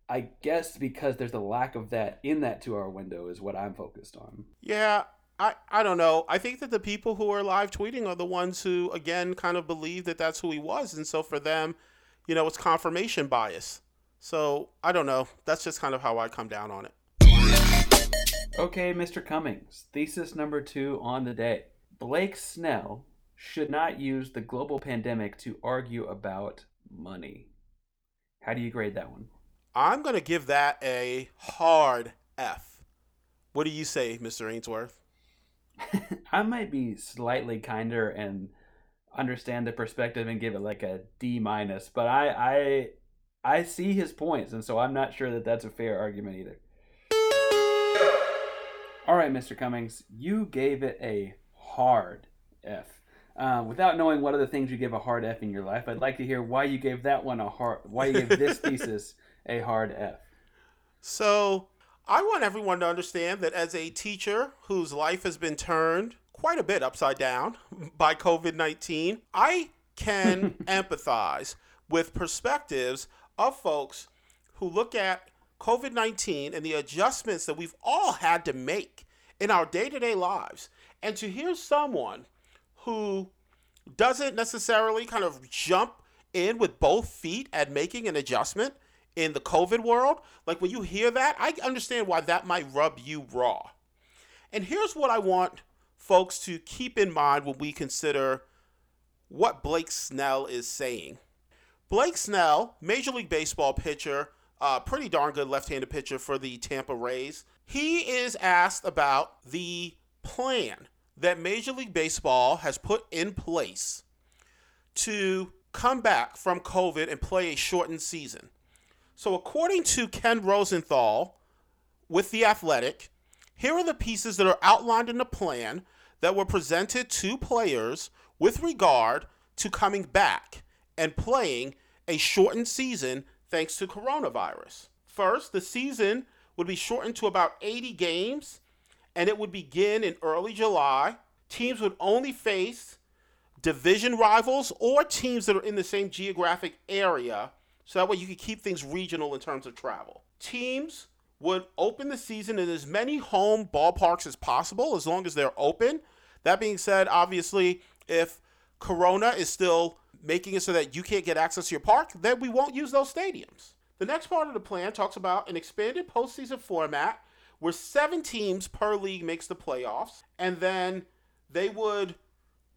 I 0.09 0.29
guess 0.41 0.79
because 0.79 1.17
there's 1.17 1.33
a 1.33 1.41
lack 1.41 1.75
of 1.75 1.91
that 1.91 2.21
in 2.23 2.41
that 2.41 2.62
two-hour 2.62 2.88
window 2.88 3.29
is 3.29 3.41
what 3.41 3.57
I'm 3.57 3.75
focused 3.75 4.17
on. 4.17 4.45
Yeah, 4.61 5.03
I, 5.42 5.55
I 5.68 5.83
don't 5.83 5.96
know. 5.96 6.24
I 6.28 6.38
think 6.38 6.61
that 6.61 6.70
the 6.70 6.78
people 6.78 7.16
who 7.16 7.28
are 7.31 7.42
live 7.42 7.72
tweeting 7.72 8.07
are 8.07 8.14
the 8.14 8.24
ones 8.24 8.62
who, 8.62 8.92
again, 8.92 9.35
kind 9.35 9.57
of 9.57 9.66
believe 9.66 10.05
that 10.05 10.16
that's 10.16 10.38
who 10.38 10.52
he 10.52 10.61
was. 10.61 10.94
And 10.94 11.05
so 11.05 11.20
for 11.20 11.40
them, 11.40 11.74
you 12.28 12.37
know, 12.37 12.46
it's 12.46 12.57
confirmation 12.57 13.26
bias. 13.26 13.81
So 14.20 14.68
I 14.85 14.92
don't 14.92 15.05
know. 15.05 15.26
That's 15.44 15.64
just 15.64 15.81
kind 15.81 15.96
of 15.96 16.00
how 16.00 16.16
I 16.20 16.28
come 16.28 16.46
down 16.46 16.70
on 16.70 16.87
it. 16.87 16.94
Okay, 18.57 18.94
Mr. 18.94 19.24
Cummings. 19.24 19.87
Thesis 19.92 20.37
number 20.37 20.61
two 20.61 21.00
on 21.02 21.24
the 21.24 21.35
day. 21.35 21.64
Blake 21.98 22.37
Snell 22.37 23.05
should 23.35 23.68
not 23.68 23.98
use 23.98 24.31
the 24.31 24.40
global 24.40 24.78
pandemic 24.78 25.37
to 25.38 25.57
argue 25.61 26.05
about 26.05 26.66
money. 26.88 27.48
How 28.42 28.55
do 28.55 28.61
you 28.61 28.70
grade 28.70 28.94
that 28.94 29.11
one? 29.11 29.26
I'm 29.74 30.02
going 30.02 30.14
to 30.14 30.20
give 30.20 30.46
that 30.46 30.78
a 30.85 31.31
hard 31.35 32.12
F. 32.38 32.85
What 33.52 33.64
do 33.64 33.70
you 33.70 33.85
say, 33.85 34.18
Mr. 34.18 34.48
Ainsworth? 34.48 35.02
I 36.33 36.42
might 36.42 36.71
be 36.71 36.97
slightly 36.97 37.59
kinder 37.59 38.09
and 38.09 38.49
understand 39.16 39.66
the 39.66 39.73
perspective 39.73 40.29
and 40.29 40.40
give 40.40 40.55
it 40.55 40.61
like 40.61 40.83
a 40.83 41.01
D 41.18 41.38
minus, 41.38 41.90
but 41.92 42.07
I 42.07 42.29
I 42.29 42.88
I 43.45 43.62
see 43.64 43.92
his 43.92 44.12
points, 44.12 44.53
and 44.53 44.64
so 44.64 44.79
I'm 44.79 44.95
not 44.95 45.14
sure 45.14 45.31
that 45.33 45.45
that's 45.45 45.64
a 45.64 45.71
fair 45.71 45.99
argument 45.99 46.37
either. 46.37 46.59
All 49.07 49.16
right, 49.16 49.33
Mr. 49.33 49.59
Cummings, 49.59 50.05
you 50.09 50.47
gave 50.47 50.83
it 50.83 50.97
a 51.01 51.35
hard 51.55 52.29
F. 52.62 53.01
Uh, 53.37 53.64
without 53.66 53.97
knowing 53.97 54.21
what 54.21 54.35
other 54.35 54.47
things 54.47 54.71
you 54.71 54.77
give 54.77 54.92
a 54.92 54.99
hard 54.99 55.25
F 55.25 55.42
in 55.42 55.51
your 55.51 55.64
life, 55.64 55.88
I'd 55.88 55.99
like 55.99 56.18
to 56.18 56.25
hear 56.25 56.40
why 56.42 56.64
you 56.64 56.79
gave 56.79 57.03
that 57.03 57.25
one 57.25 57.40
a 57.40 57.49
hard, 57.49 57.81
why 57.85 58.07
you 58.07 58.12
gave 58.23 58.38
this 58.38 58.59
thesis 58.61 59.14
a 59.47 59.61
hard 59.61 59.92
F. 59.97 60.16
So, 61.01 61.68
I 62.07 62.23
want 62.23 62.43
everyone 62.43 62.81
to 62.81 62.88
understand 62.88 63.41
that 63.41 63.53
as 63.53 63.75
a 63.75 63.91
teacher 63.91 64.53
whose 64.62 64.93
life 64.93 65.23
has 65.23 65.37
been 65.37 65.55
turned 65.55 66.17
quite 66.33 66.59
a 66.59 66.65
bit 66.65 66.83
upside 66.83 67.19
down 67.19 67.57
by 67.97 68.15
COVID 68.15 68.55
19, 68.55 69.19
I 69.33 69.71
can 69.95 70.51
empathize 70.65 71.55
with 71.88 72.15
perspectives 72.15 73.07
of 73.38 73.57
folks 73.57 74.09
who 74.55 74.69
look 74.69 74.95
at 74.95 75.31
COVID 75.61 75.93
19 75.93 76.55
and 76.55 76.65
the 76.65 76.73
adjustments 76.73 77.47
that 77.47 77.57
we've 77.57 77.75
all 77.85 78.12
had 78.12 78.45
to 78.47 78.53
make 78.53 79.07
in 79.38 79.51
our 79.51 79.65
day 79.65 79.88
to 79.88 80.01
day 80.01 80.15
lives. 80.15 80.69
And 81.05 81.17
to 81.17 81.31
hear 81.31 81.55
someone 81.55 82.27
who 82.79 83.31
doesn't 83.97 84.35
necessarily 84.35 85.07
kind 85.07 85.25
of 85.25 85.49
jump 85.51 85.95
in 86.33 86.59
with 86.59 86.81
both 86.81 87.09
feet 87.09 87.49
at 87.53 87.71
making 87.71 88.09
an 88.09 88.17
adjustment 88.17 88.75
in 89.16 89.33
the 89.33 89.40
COVID 89.40 89.85
world, 89.85 90.20
like 90.46 90.61
when 90.61 90.70
you 90.70 90.83
hear 90.83 91.11
that, 91.11 91.37
I 91.38 91.55
understand 91.64 92.07
why 92.07 92.20
that 92.22 92.46
might 92.46 92.72
rub 92.72 92.98
you 93.03 93.27
raw. 93.33 93.70
And 94.53 94.64
here's 94.64 94.94
what 94.94 95.11
I 95.11 95.18
want 95.18 95.62
folks 95.96 96.38
to 96.40 96.59
keep 96.59 96.98
in 96.98 97.12
mind 97.12 97.44
when 97.44 97.59
we 97.59 97.72
consider 97.72 98.42
what 99.29 99.62
Blake 99.62 99.90
Snell 99.90 100.46
is 100.46 100.68
saying. 100.68 101.18
Blake 101.88 102.16
Snell, 102.16 102.77
Major 102.81 103.11
League 103.11 103.29
Baseball 103.29 103.72
pitcher, 103.72 104.31
uh, 104.61 104.81
pretty 104.81 105.09
darn 105.09 105.33
good 105.33 105.48
left 105.48 105.68
handed 105.68 105.90
pitcher 105.90 106.18
for 106.18 106.38
the 106.38 106.59
Tampa 106.59 106.94
Rays, 106.94 107.44
he 107.64 108.01
is 108.01 108.37
asked 108.37 108.85
about 108.87 109.44
the 109.44 109.94
plan 110.22 110.88
that 111.16 111.38
Major 111.38 111.72
League 111.72 111.92
Baseball 111.92 112.57
has 112.57 112.79
put 112.79 113.05
in 113.11 113.33
place 113.33 114.05
to 114.94 115.53
come 115.72 116.01
back 116.01 116.37
from 116.37 116.61
COVID 116.61 117.11
and 117.11 117.20
play 117.20 117.53
a 117.53 117.57
shortened 117.57 118.03
season. 118.03 118.51
So, 119.23 119.37
according 119.37 119.85
to 119.85 120.09
Ken 120.09 120.43
Rosenthal 120.43 121.37
with 122.09 122.33
The 122.33 122.45
Athletic, 122.45 123.09
here 123.55 123.75
are 123.75 123.85
the 123.85 123.95
pieces 123.95 124.37
that 124.37 124.49
are 124.49 124.59
outlined 124.63 125.09
in 125.09 125.19
the 125.19 125.25
plan 125.25 125.83
that 126.23 126.35
were 126.35 126.45
presented 126.45 127.09
to 127.09 127.39
players 127.39 128.11
with 128.41 128.65
regard 128.65 129.27
to 129.59 129.71
coming 129.71 130.03
back 130.03 130.65
and 130.99 131.17
playing 131.17 131.77
a 132.09 132.17
shortened 132.17 132.67
season 132.67 133.23
thanks 133.49 133.77
to 133.77 133.87
coronavirus. 133.87 134.89
First, 135.07 135.53
the 135.53 135.61
season 135.61 136.27
would 136.57 136.67
be 136.67 136.75
shortened 136.75 137.15
to 137.15 137.29
about 137.29 137.53
80 137.61 137.93
games 137.93 138.61
and 139.15 139.29
it 139.29 139.39
would 139.39 139.53
begin 139.53 140.03
in 140.03 140.17
early 140.21 140.53
July. 140.53 141.15
Teams 141.49 141.81
would 141.81 141.95
only 142.01 142.33
face 142.33 142.99
division 143.61 144.17
rivals 144.17 144.73
or 144.81 145.05
teams 145.05 145.47
that 145.47 145.55
are 145.55 145.63
in 145.63 145.77
the 145.77 145.85
same 145.85 146.11
geographic 146.11 146.81
area, 146.89 147.53
so 147.85 147.99
that 147.99 148.09
way 148.09 148.16
you 148.16 148.27
could 148.27 148.38
keep 148.38 148.61
things 148.61 148.85
regional 148.85 149.35
in 149.35 149.40
terms 149.40 149.66
of 149.66 149.75
travel. 149.75 150.23
Teams 150.38 151.09
would 151.40 151.64
open 151.77 152.09
the 152.09 152.16
season 152.16 152.59
in 152.59 152.68
as 152.68 152.87
many 152.87 153.18
home 153.18 153.68
ballparks 153.73 154.27
as 154.27 154.37
possible 154.37 154.97
as 154.97 155.07
long 155.07 155.27
as 155.27 155.35
they're 155.35 155.53
open. 155.57 156.01
That 156.45 156.61
being 156.61 156.79
said, 156.79 157.09
obviously, 157.09 157.83
if 158.07 158.40
Corona 158.79 159.31
is 159.31 159.49
still 159.49 159.99
making 160.23 160.55
it 160.55 160.62
so 160.62 160.73
that 160.73 160.95
you 160.95 161.03
can't 161.03 161.25
get 161.25 161.37
access 161.37 161.68
to 161.68 161.73
your 161.73 161.81
park, 161.81 162.11
then 162.21 162.38
we 162.38 162.49
won't 162.49 162.75
use 162.75 162.92
those 162.92 163.12
stadiums. 163.12 163.73
The 163.99 164.07
next 164.07 164.29
part 164.29 164.49
of 164.49 164.55
the 164.55 164.61
plan 164.61 164.92
talks 164.92 165.16
about 165.16 165.49
an 165.49 165.57
expanded 165.57 166.09
postseason 166.09 166.61
format 166.61 167.21
where 167.59 167.73
seven 167.73 168.23
teams 168.23 168.66
per 168.66 168.97
league 168.97 169.23
makes 169.23 169.47
the 169.47 169.55
playoffs, 169.55 170.23
and 170.38 170.59
then 170.59 171.05
they 171.49 171.68
would 171.68 172.16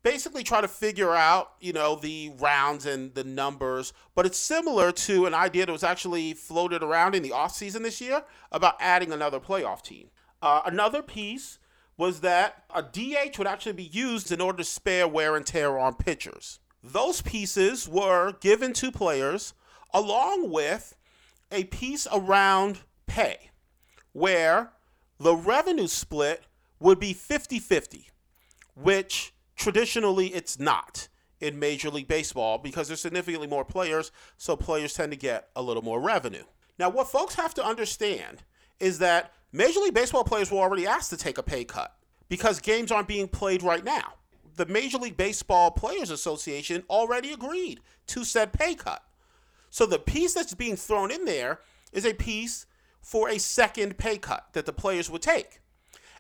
basically 0.06 0.44
try 0.44 0.62
to 0.62 0.68
figure 0.68 1.16
out, 1.16 1.54
you 1.60 1.74
know, 1.74 1.96
the 1.96 2.32
rounds 2.38 2.86
and 2.86 3.16
the 3.16 3.24
numbers. 3.24 3.92
But 4.14 4.28
it's 4.28 4.38
similar 4.38 4.92
to 4.92 5.26
an 5.26 5.34
idea 5.34 5.66
that 5.66 5.72
was 5.72 5.84
actually 5.84 6.36
floated 6.36 6.84
around 6.84 7.16
in 7.16 7.24
the 7.24 7.32
offseason 7.32 7.82
this 7.82 8.00
year 8.00 8.24
about 8.52 8.76
adding 8.80 9.12
another 9.12 9.40
playoff 9.40 9.82
team. 9.82 10.12
Uh, 10.44 10.62
another 10.64 11.02
piece 11.02 11.58
was 11.98 12.20
that 12.22 12.66
a 12.74 12.84
DH 12.84 13.40
would 13.40 13.48
actually 13.48 13.74
be 13.74 13.84
used 13.84 14.32
in 14.32 14.42
order 14.42 14.60
to 14.60 14.64
spare 14.64 15.08
wear 15.08 15.36
and 15.36 15.44
tear 15.44 15.80
on 15.80 15.96
pitchers. 15.96 16.60
Those 16.84 17.24
pieces 17.24 17.90
were 17.90 18.34
given 18.42 18.74
to 18.74 18.92
players 18.92 19.56
along 19.92 20.52
with 20.52 20.96
a 21.52 21.64
piece 21.64 22.06
around 22.14 22.82
pay, 23.08 23.50
where 24.14 24.72
the 25.20 25.36
revenue 25.36 25.88
split 25.88 26.44
would 26.80 27.00
be 27.00 27.14
50 27.14 27.58
50, 27.58 28.10
which 28.76 29.32
traditionally 29.56 30.28
it's 30.28 30.60
not 30.60 31.08
in 31.40 31.60
Major 31.60 31.90
League 31.90 32.08
Baseball 32.08 32.58
because 32.58 32.88
there's 32.88 33.02
significantly 33.02 33.48
more 33.48 33.66
players, 33.66 34.12
so 34.38 34.56
players 34.56 34.94
tend 34.94 35.12
to 35.12 35.18
get 35.18 35.50
a 35.56 35.62
little 35.62 35.84
more 35.84 36.00
revenue. 36.00 36.44
Now, 36.78 36.90
what 36.90 37.08
folks 37.08 37.36
have 37.36 37.54
to 37.56 37.66
understand 37.66 38.44
is 38.80 39.00
that 39.00 39.34
Major 39.52 39.80
League 39.80 39.94
Baseball 39.94 40.24
players 40.24 40.52
were 40.52 40.60
already 40.60 40.86
asked 40.86 41.10
to 41.12 41.18
take 41.18 41.38
a 41.38 41.44
pay 41.44 41.64
cut 41.64 41.96
because 42.28 42.60
games 42.60 42.92
aren't 42.92 43.08
being 43.08 43.28
played 43.28 43.64
right 43.64 43.84
now. 43.84 44.16
The 44.56 44.66
Major 44.66 44.98
League 44.98 45.18
Baseball 45.18 45.72
Players 45.72 46.10
Association 46.10 46.84
already 46.90 47.32
agreed 47.32 47.82
to 48.08 48.24
said 48.24 48.54
pay 48.54 48.76
cut. 48.76 49.04
So 49.70 49.86
the 49.86 50.00
piece 50.00 50.34
that's 50.34 50.54
being 50.54 50.76
thrown 50.76 51.12
in 51.12 51.26
there 51.26 51.60
is 51.92 52.06
a 52.06 52.14
piece 52.14 52.66
for 53.02 53.30
a 53.30 53.38
second 53.38 53.98
pay 53.98 54.18
cut 54.18 54.48
that 54.54 54.66
the 54.66 54.74
players 54.74 55.10
would 55.10 55.22
take. 55.22 55.62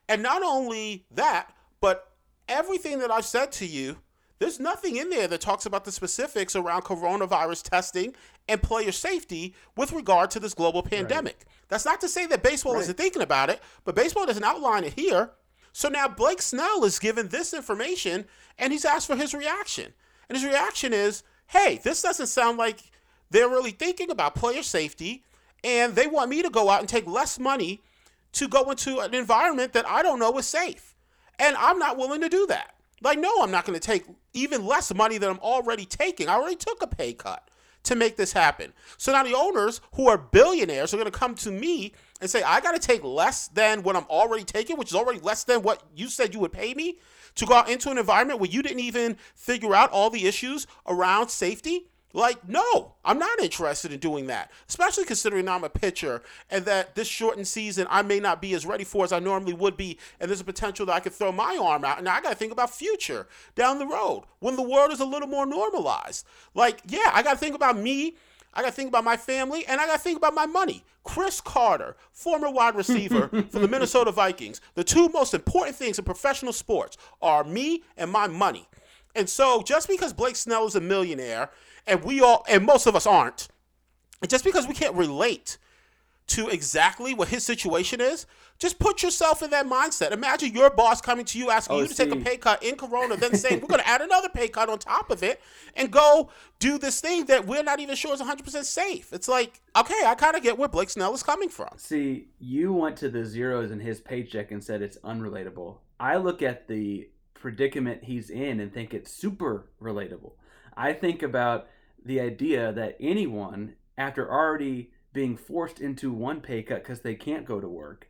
And 0.07 0.21
not 0.21 0.43
only 0.43 1.05
that, 1.11 1.53
but 1.81 2.11
everything 2.47 2.99
that 2.99 3.11
I've 3.11 3.25
said 3.25 3.51
to 3.53 3.65
you, 3.65 3.97
there's 4.39 4.59
nothing 4.59 4.97
in 4.97 5.09
there 5.09 5.27
that 5.27 5.39
talks 5.39 5.65
about 5.65 5.85
the 5.85 5.91
specifics 5.91 6.55
around 6.55 6.83
coronavirus 6.83 7.69
testing 7.69 8.13
and 8.47 8.61
player 8.61 8.91
safety 8.91 9.55
with 9.77 9.93
regard 9.93 10.29
to 10.31 10.39
this 10.39 10.53
global 10.53 10.83
pandemic. 10.83 11.37
Right. 11.39 11.55
That's 11.69 11.85
not 11.85 12.01
to 12.01 12.09
say 12.09 12.25
that 12.27 12.43
baseball 12.43 12.73
right. 12.73 12.81
isn't 12.81 12.97
thinking 12.97 13.21
about 13.21 13.49
it, 13.49 13.61
but 13.85 13.95
baseball 13.95 14.25
doesn't 14.25 14.43
outline 14.43 14.83
it 14.83 14.93
here. 14.93 15.31
So 15.71 15.89
now 15.89 16.07
Blake 16.07 16.41
Snell 16.41 16.83
is 16.83 16.99
given 16.99 17.29
this 17.29 17.53
information 17.53 18.25
and 18.57 18.73
he's 18.73 18.85
asked 18.85 19.07
for 19.07 19.15
his 19.15 19.33
reaction. 19.33 19.93
And 20.29 20.37
his 20.37 20.45
reaction 20.45 20.93
is, 20.93 21.23
hey, 21.47 21.79
this 21.83 22.01
doesn't 22.01 22.27
sound 22.27 22.57
like 22.57 22.79
they're 23.29 23.49
really 23.49 23.71
thinking 23.71 24.11
about 24.11 24.35
player 24.35 24.63
safety 24.63 25.23
and 25.63 25.95
they 25.95 26.07
want 26.07 26.29
me 26.29 26.41
to 26.41 26.49
go 26.49 26.69
out 26.69 26.81
and 26.81 26.89
take 26.89 27.07
less 27.07 27.39
money 27.39 27.81
to 28.33 28.47
go 28.47 28.69
into 28.69 28.99
an 28.99 29.13
environment 29.13 29.73
that 29.73 29.87
I 29.87 30.03
don't 30.03 30.19
know 30.19 30.37
is 30.37 30.47
safe. 30.47 30.94
And 31.39 31.55
I'm 31.57 31.79
not 31.79 31.97
willing 31.97 32.21
to 32.21 32.29
do 32.29 32.47
that. 32.47 32.75
Like, 33.01 33.19
no, 33.19 33.31
I'm 33.41 33.51
not 33.51 33.65
going 33.65 33.79
to 33.79 33.85
take 33.85 34.05
even 34.33 34.65
less 34.65 34.93
money 34.93 35.17
than 35.17 35.29
I'm 35.29 35.39
already 35.39 35.85
taking. 35.85 36.29
I 36.29 36.35
already 36.35 36.55
took 36.55 36.81
a 36.81 36.87
pay 36.87 37.13
cut 37.13 37.49
to 37.83 37.95
make 37.95 38.17
this 38.17 38.33
happen. 38.33 38.73
So 38.97 39.11
now 39.11 39.23
the 39.23 39.35
owners 39.35 39.79
who 39.93 40.09
are 40.09 40.17
billionaires 40.17 40.93
are 40.93 40.97
going 40.97 41.11
to 41.11 41.17
come 41.17 41.35
to 41.35 41.51
me 41.51 41.93
and 42.19 42.29
say, 42.29 42.41
I 42.41 42.59
got 42.61 42.73
to 42.73 42.79
take 42.79 43.03
less 43.03 43.47
than 43.49 43.83
what 43.83 43.95
I'm 43.95 44.05
already 44.09 44.43
taking, 44.43 44.77
which 44.77 44.89
is 44.89 44.95
already 44.95 45.19
less 45.19 45.43
than 45.43 45.61
what 45.61 45.83
you 45.95 46.07
said 46.09 46.33
you 46.33 46.39
would 46.39 46.53
pay 46.53 46.73
me 46.73 46.97
to 47.35 47.45
go 47.45 47.53
out 47.53 47.69
into 47.69 47.91
an 47.91 47.97
environment 47.97 48.39
where 48.39 48.49
you 48.49 48.63
didn't 48.63 48.79
even 48.79 49.17
figure 49.35 49.75
out 49.75 49.91
all 49.91 50.09
the 50.09 50.25
issues 50.25 50.65
around 50.87 51.29
safety. 51.29 51.87
Like, 52.15 52.47
no, 52.47 52.93
I'm 53.03 53.19
not 53.19 53.41
interested 53.41 53.91
in 53.91 53.99
doing 53.99 54.27
that, 54.27 54.49
especially 54.69 55.03
considering 55.03 55.49
I'm 55.49 55.65
a 55.65 55.69
pitcher 55.69 56.21
and 56.49 56.63
that 56.63 56.95
this 56.95 57.09
shortened 57.09 57.45
season 57.45 57.87
I 57.89 58.03
may 58.03 58.21
not 58.21 58.41
be 58.41 58.53
as 58.53 58.65
ready 58.65 58.85
for 58.85 59.03
as 59.03 59.11
I 59.11 59.19
normally 59.19 59.53
would 59.53 59.75
be. 59.75 59.99
And 60.21 60.29
there's 60.29 60.39
a 60.39 60.45
potential 60.45 60.85
that 60.85 60.93
I 60.93 61.01
could 61.01 61.11
throw 61.11 61.33
my 61.33 61.59
arm 61.61 61.83
out. 61.83 61.97
And 61.97 62.05
now 62.05 62.15
I 62.15 62.21
got 62.21 62.29
to 62.29 62.35
think 62.35 62.53
about 62.53 62.69
future 62.69 63.27
down 63.55 63.79
the 63.79 63.85
road 63.85 64.23
when 64.39 64.55
the 64.55 64.61
world 64.61 64.93
is 64.93 65.01
a 65.01 65.05
little 65.05 65.27
more 65.27 65.45
normalized. 65.45 66.25
Like, 66.53 66.79
yeah, 66.87 67.11
I 67.11 67.21
got 67.21 67.33
to 67.33 67.37
think 67.37 67.53
about 67.53 67.77
me. 67.77 68.15
I 68.53 68.61
got 68.61 68.69
to 68.69 68.73
think 68.73 68.87
about 68.87 69.03
my 69.03 69.17
family 69.17 69.65
and 69.65 69.81
I 69.81 69.85
got 69.85 69.97
to 69.97 70.01
think 70.01 70.17
about 70.17 70.33
my 70.33 70.45
money. 70.45 70.85
Cris 71.03 71.41
Carter, 71.41 71.97
former 72.13 72.49
wide 72.49 72.75
receiver 72.75 73.27
for 73.49 73.59
the 73.59 73.67
Minnesota 73.67 74.13
Vikings. 74.13 74.61
The 74.75 74.85
two 74.85 75.09
most 75.09 75.33
important 75.33 75.75
things 75.75 75.99
in 75.99 76.05
professional 76.05 76.53
sports 76.53 76.95
are 77.21 77.43
me 77.43 77.83
and 77.97 78.09
my 78.09 78.27
money. 78.27 78.69
And 79.15 79.29
so 79.29 79.61
just 79.61 79.87
because 79.87 80.13
Blake 80.13 80.35
Snell 80.35 80.65
is 80.65 80.75
a 80.75 80.81
millionaire 80.81 81.49
and 81.87 82.03
we 82.03 82.21
all 82.21 82.45
and 82.49 82.65
most 82.65 82.85
of 82.85 82.95
us 82.95 83.07
aren't 83.07 83.47
just 84.27 84.43
because 84.43 84.67
we 84.67 84.73
can't 84.73 84.95
relate 84.95 85.57
to 86.27 86.49
exactly 86.49 87.13
what 87.13 87.27
his 87.27 87.43
situation 87.43 88.01
is 88.01 88.25
just 88.57 88.79
put 88.79 89.03
yourself 89.03 89.43
in 89.43 89.49
that 89.49 89.67
mindset. 89.67 90.11
Imagine 90.11 90.53
your 90.53 90.69
boss 90.69 91.01
coming 91.01 91.25
to 91.25 91.37
you 91.37 91.49
asking 91.49 91.75
Oh, 91.75 91.81
you 91.81 91.87
to 91.87 91.93
take 91.93 92.11
a 92.11 92.15
pay 92.15 92.37
cut 92.37 92.63
in 92.63 92.77
corona 92.77 93.17
then 93.17 93.35
saying 93.35 93.59
we're 93.61 93.67
going 93.67 93.81
to 93.81 93.87
add 93.87 94.01
another 94.01 94.29
pay 94.29 94.47
cut 94.47 94.69
on 94.69 94.79
top 94.79 95.11
of 95.11 95.23
it 95.23 95.41
and 95.75 95.91
go 95.91 96.29
do 96.59 96.77
this 96.77 97.01
thing 97.01 97.25
that 97.25 97.45
we're 97.45 97.63
not 97.63 97.79
even 97.79 97.95
sure 97.95 98.13
is 98.13 98.21
100% 98.21 98.63
safe. 98.63 99.11
It's 99.11 99.27
like 99.27 99.61
okay 99.75 100.01
i 100.05 100.15
kind 100.15 100.35
of 100.35 100.43
get 100.43 100.57
where 100.57 100.69
blake 100.69 100.89
snell 100.89 101.13
is 101.13 101.21
coming 101.21 101.49
from. 101.49 101.69
See, 101.77 102.29
you 102.39 102.71
went 102.73 102.97
to 102.97 103.09
the 103.09 103.25
zeros 103.25 103.71
in 103.71 103.79
his 103.79 103.99
paycheck 103.99 104.51
and 104.51 104.63
said 104.63 104.81
it's 104.81 104.97
unrelatable. 104.99 105.77
I 105.99 106.17
look 106.17 106.41
at 106.41 106.67
the 106.67 107.09
predicament 107.45 108.03
he's 108.05 108.31
in 108.31 108.59
and 108.59 108.73
think 108.73 108.91
it's 108.91 109.11
super 109.11 109.69
relatable. 109.79 110.31
I 110.75 110.93
think 110.93 111.21
about 111.21 111.67
the 112.03 112.19
idea 112.19 112.73
that 112.73 112.97
anyone, 112.99 113.75
after 113.99 114.27
already 114.27 114.89
being 115.13 115.37
forced 115.37 115.79
into 115.79 116.11
one 116.11 116.41
pay 116.41 116.63
cut 116.63 116.81
because 116.81 117.01
they 117.01 117.13
can't 117.13 117.45
go 117.45 117.59
to 117.59 117.67
work, 117.67 118.09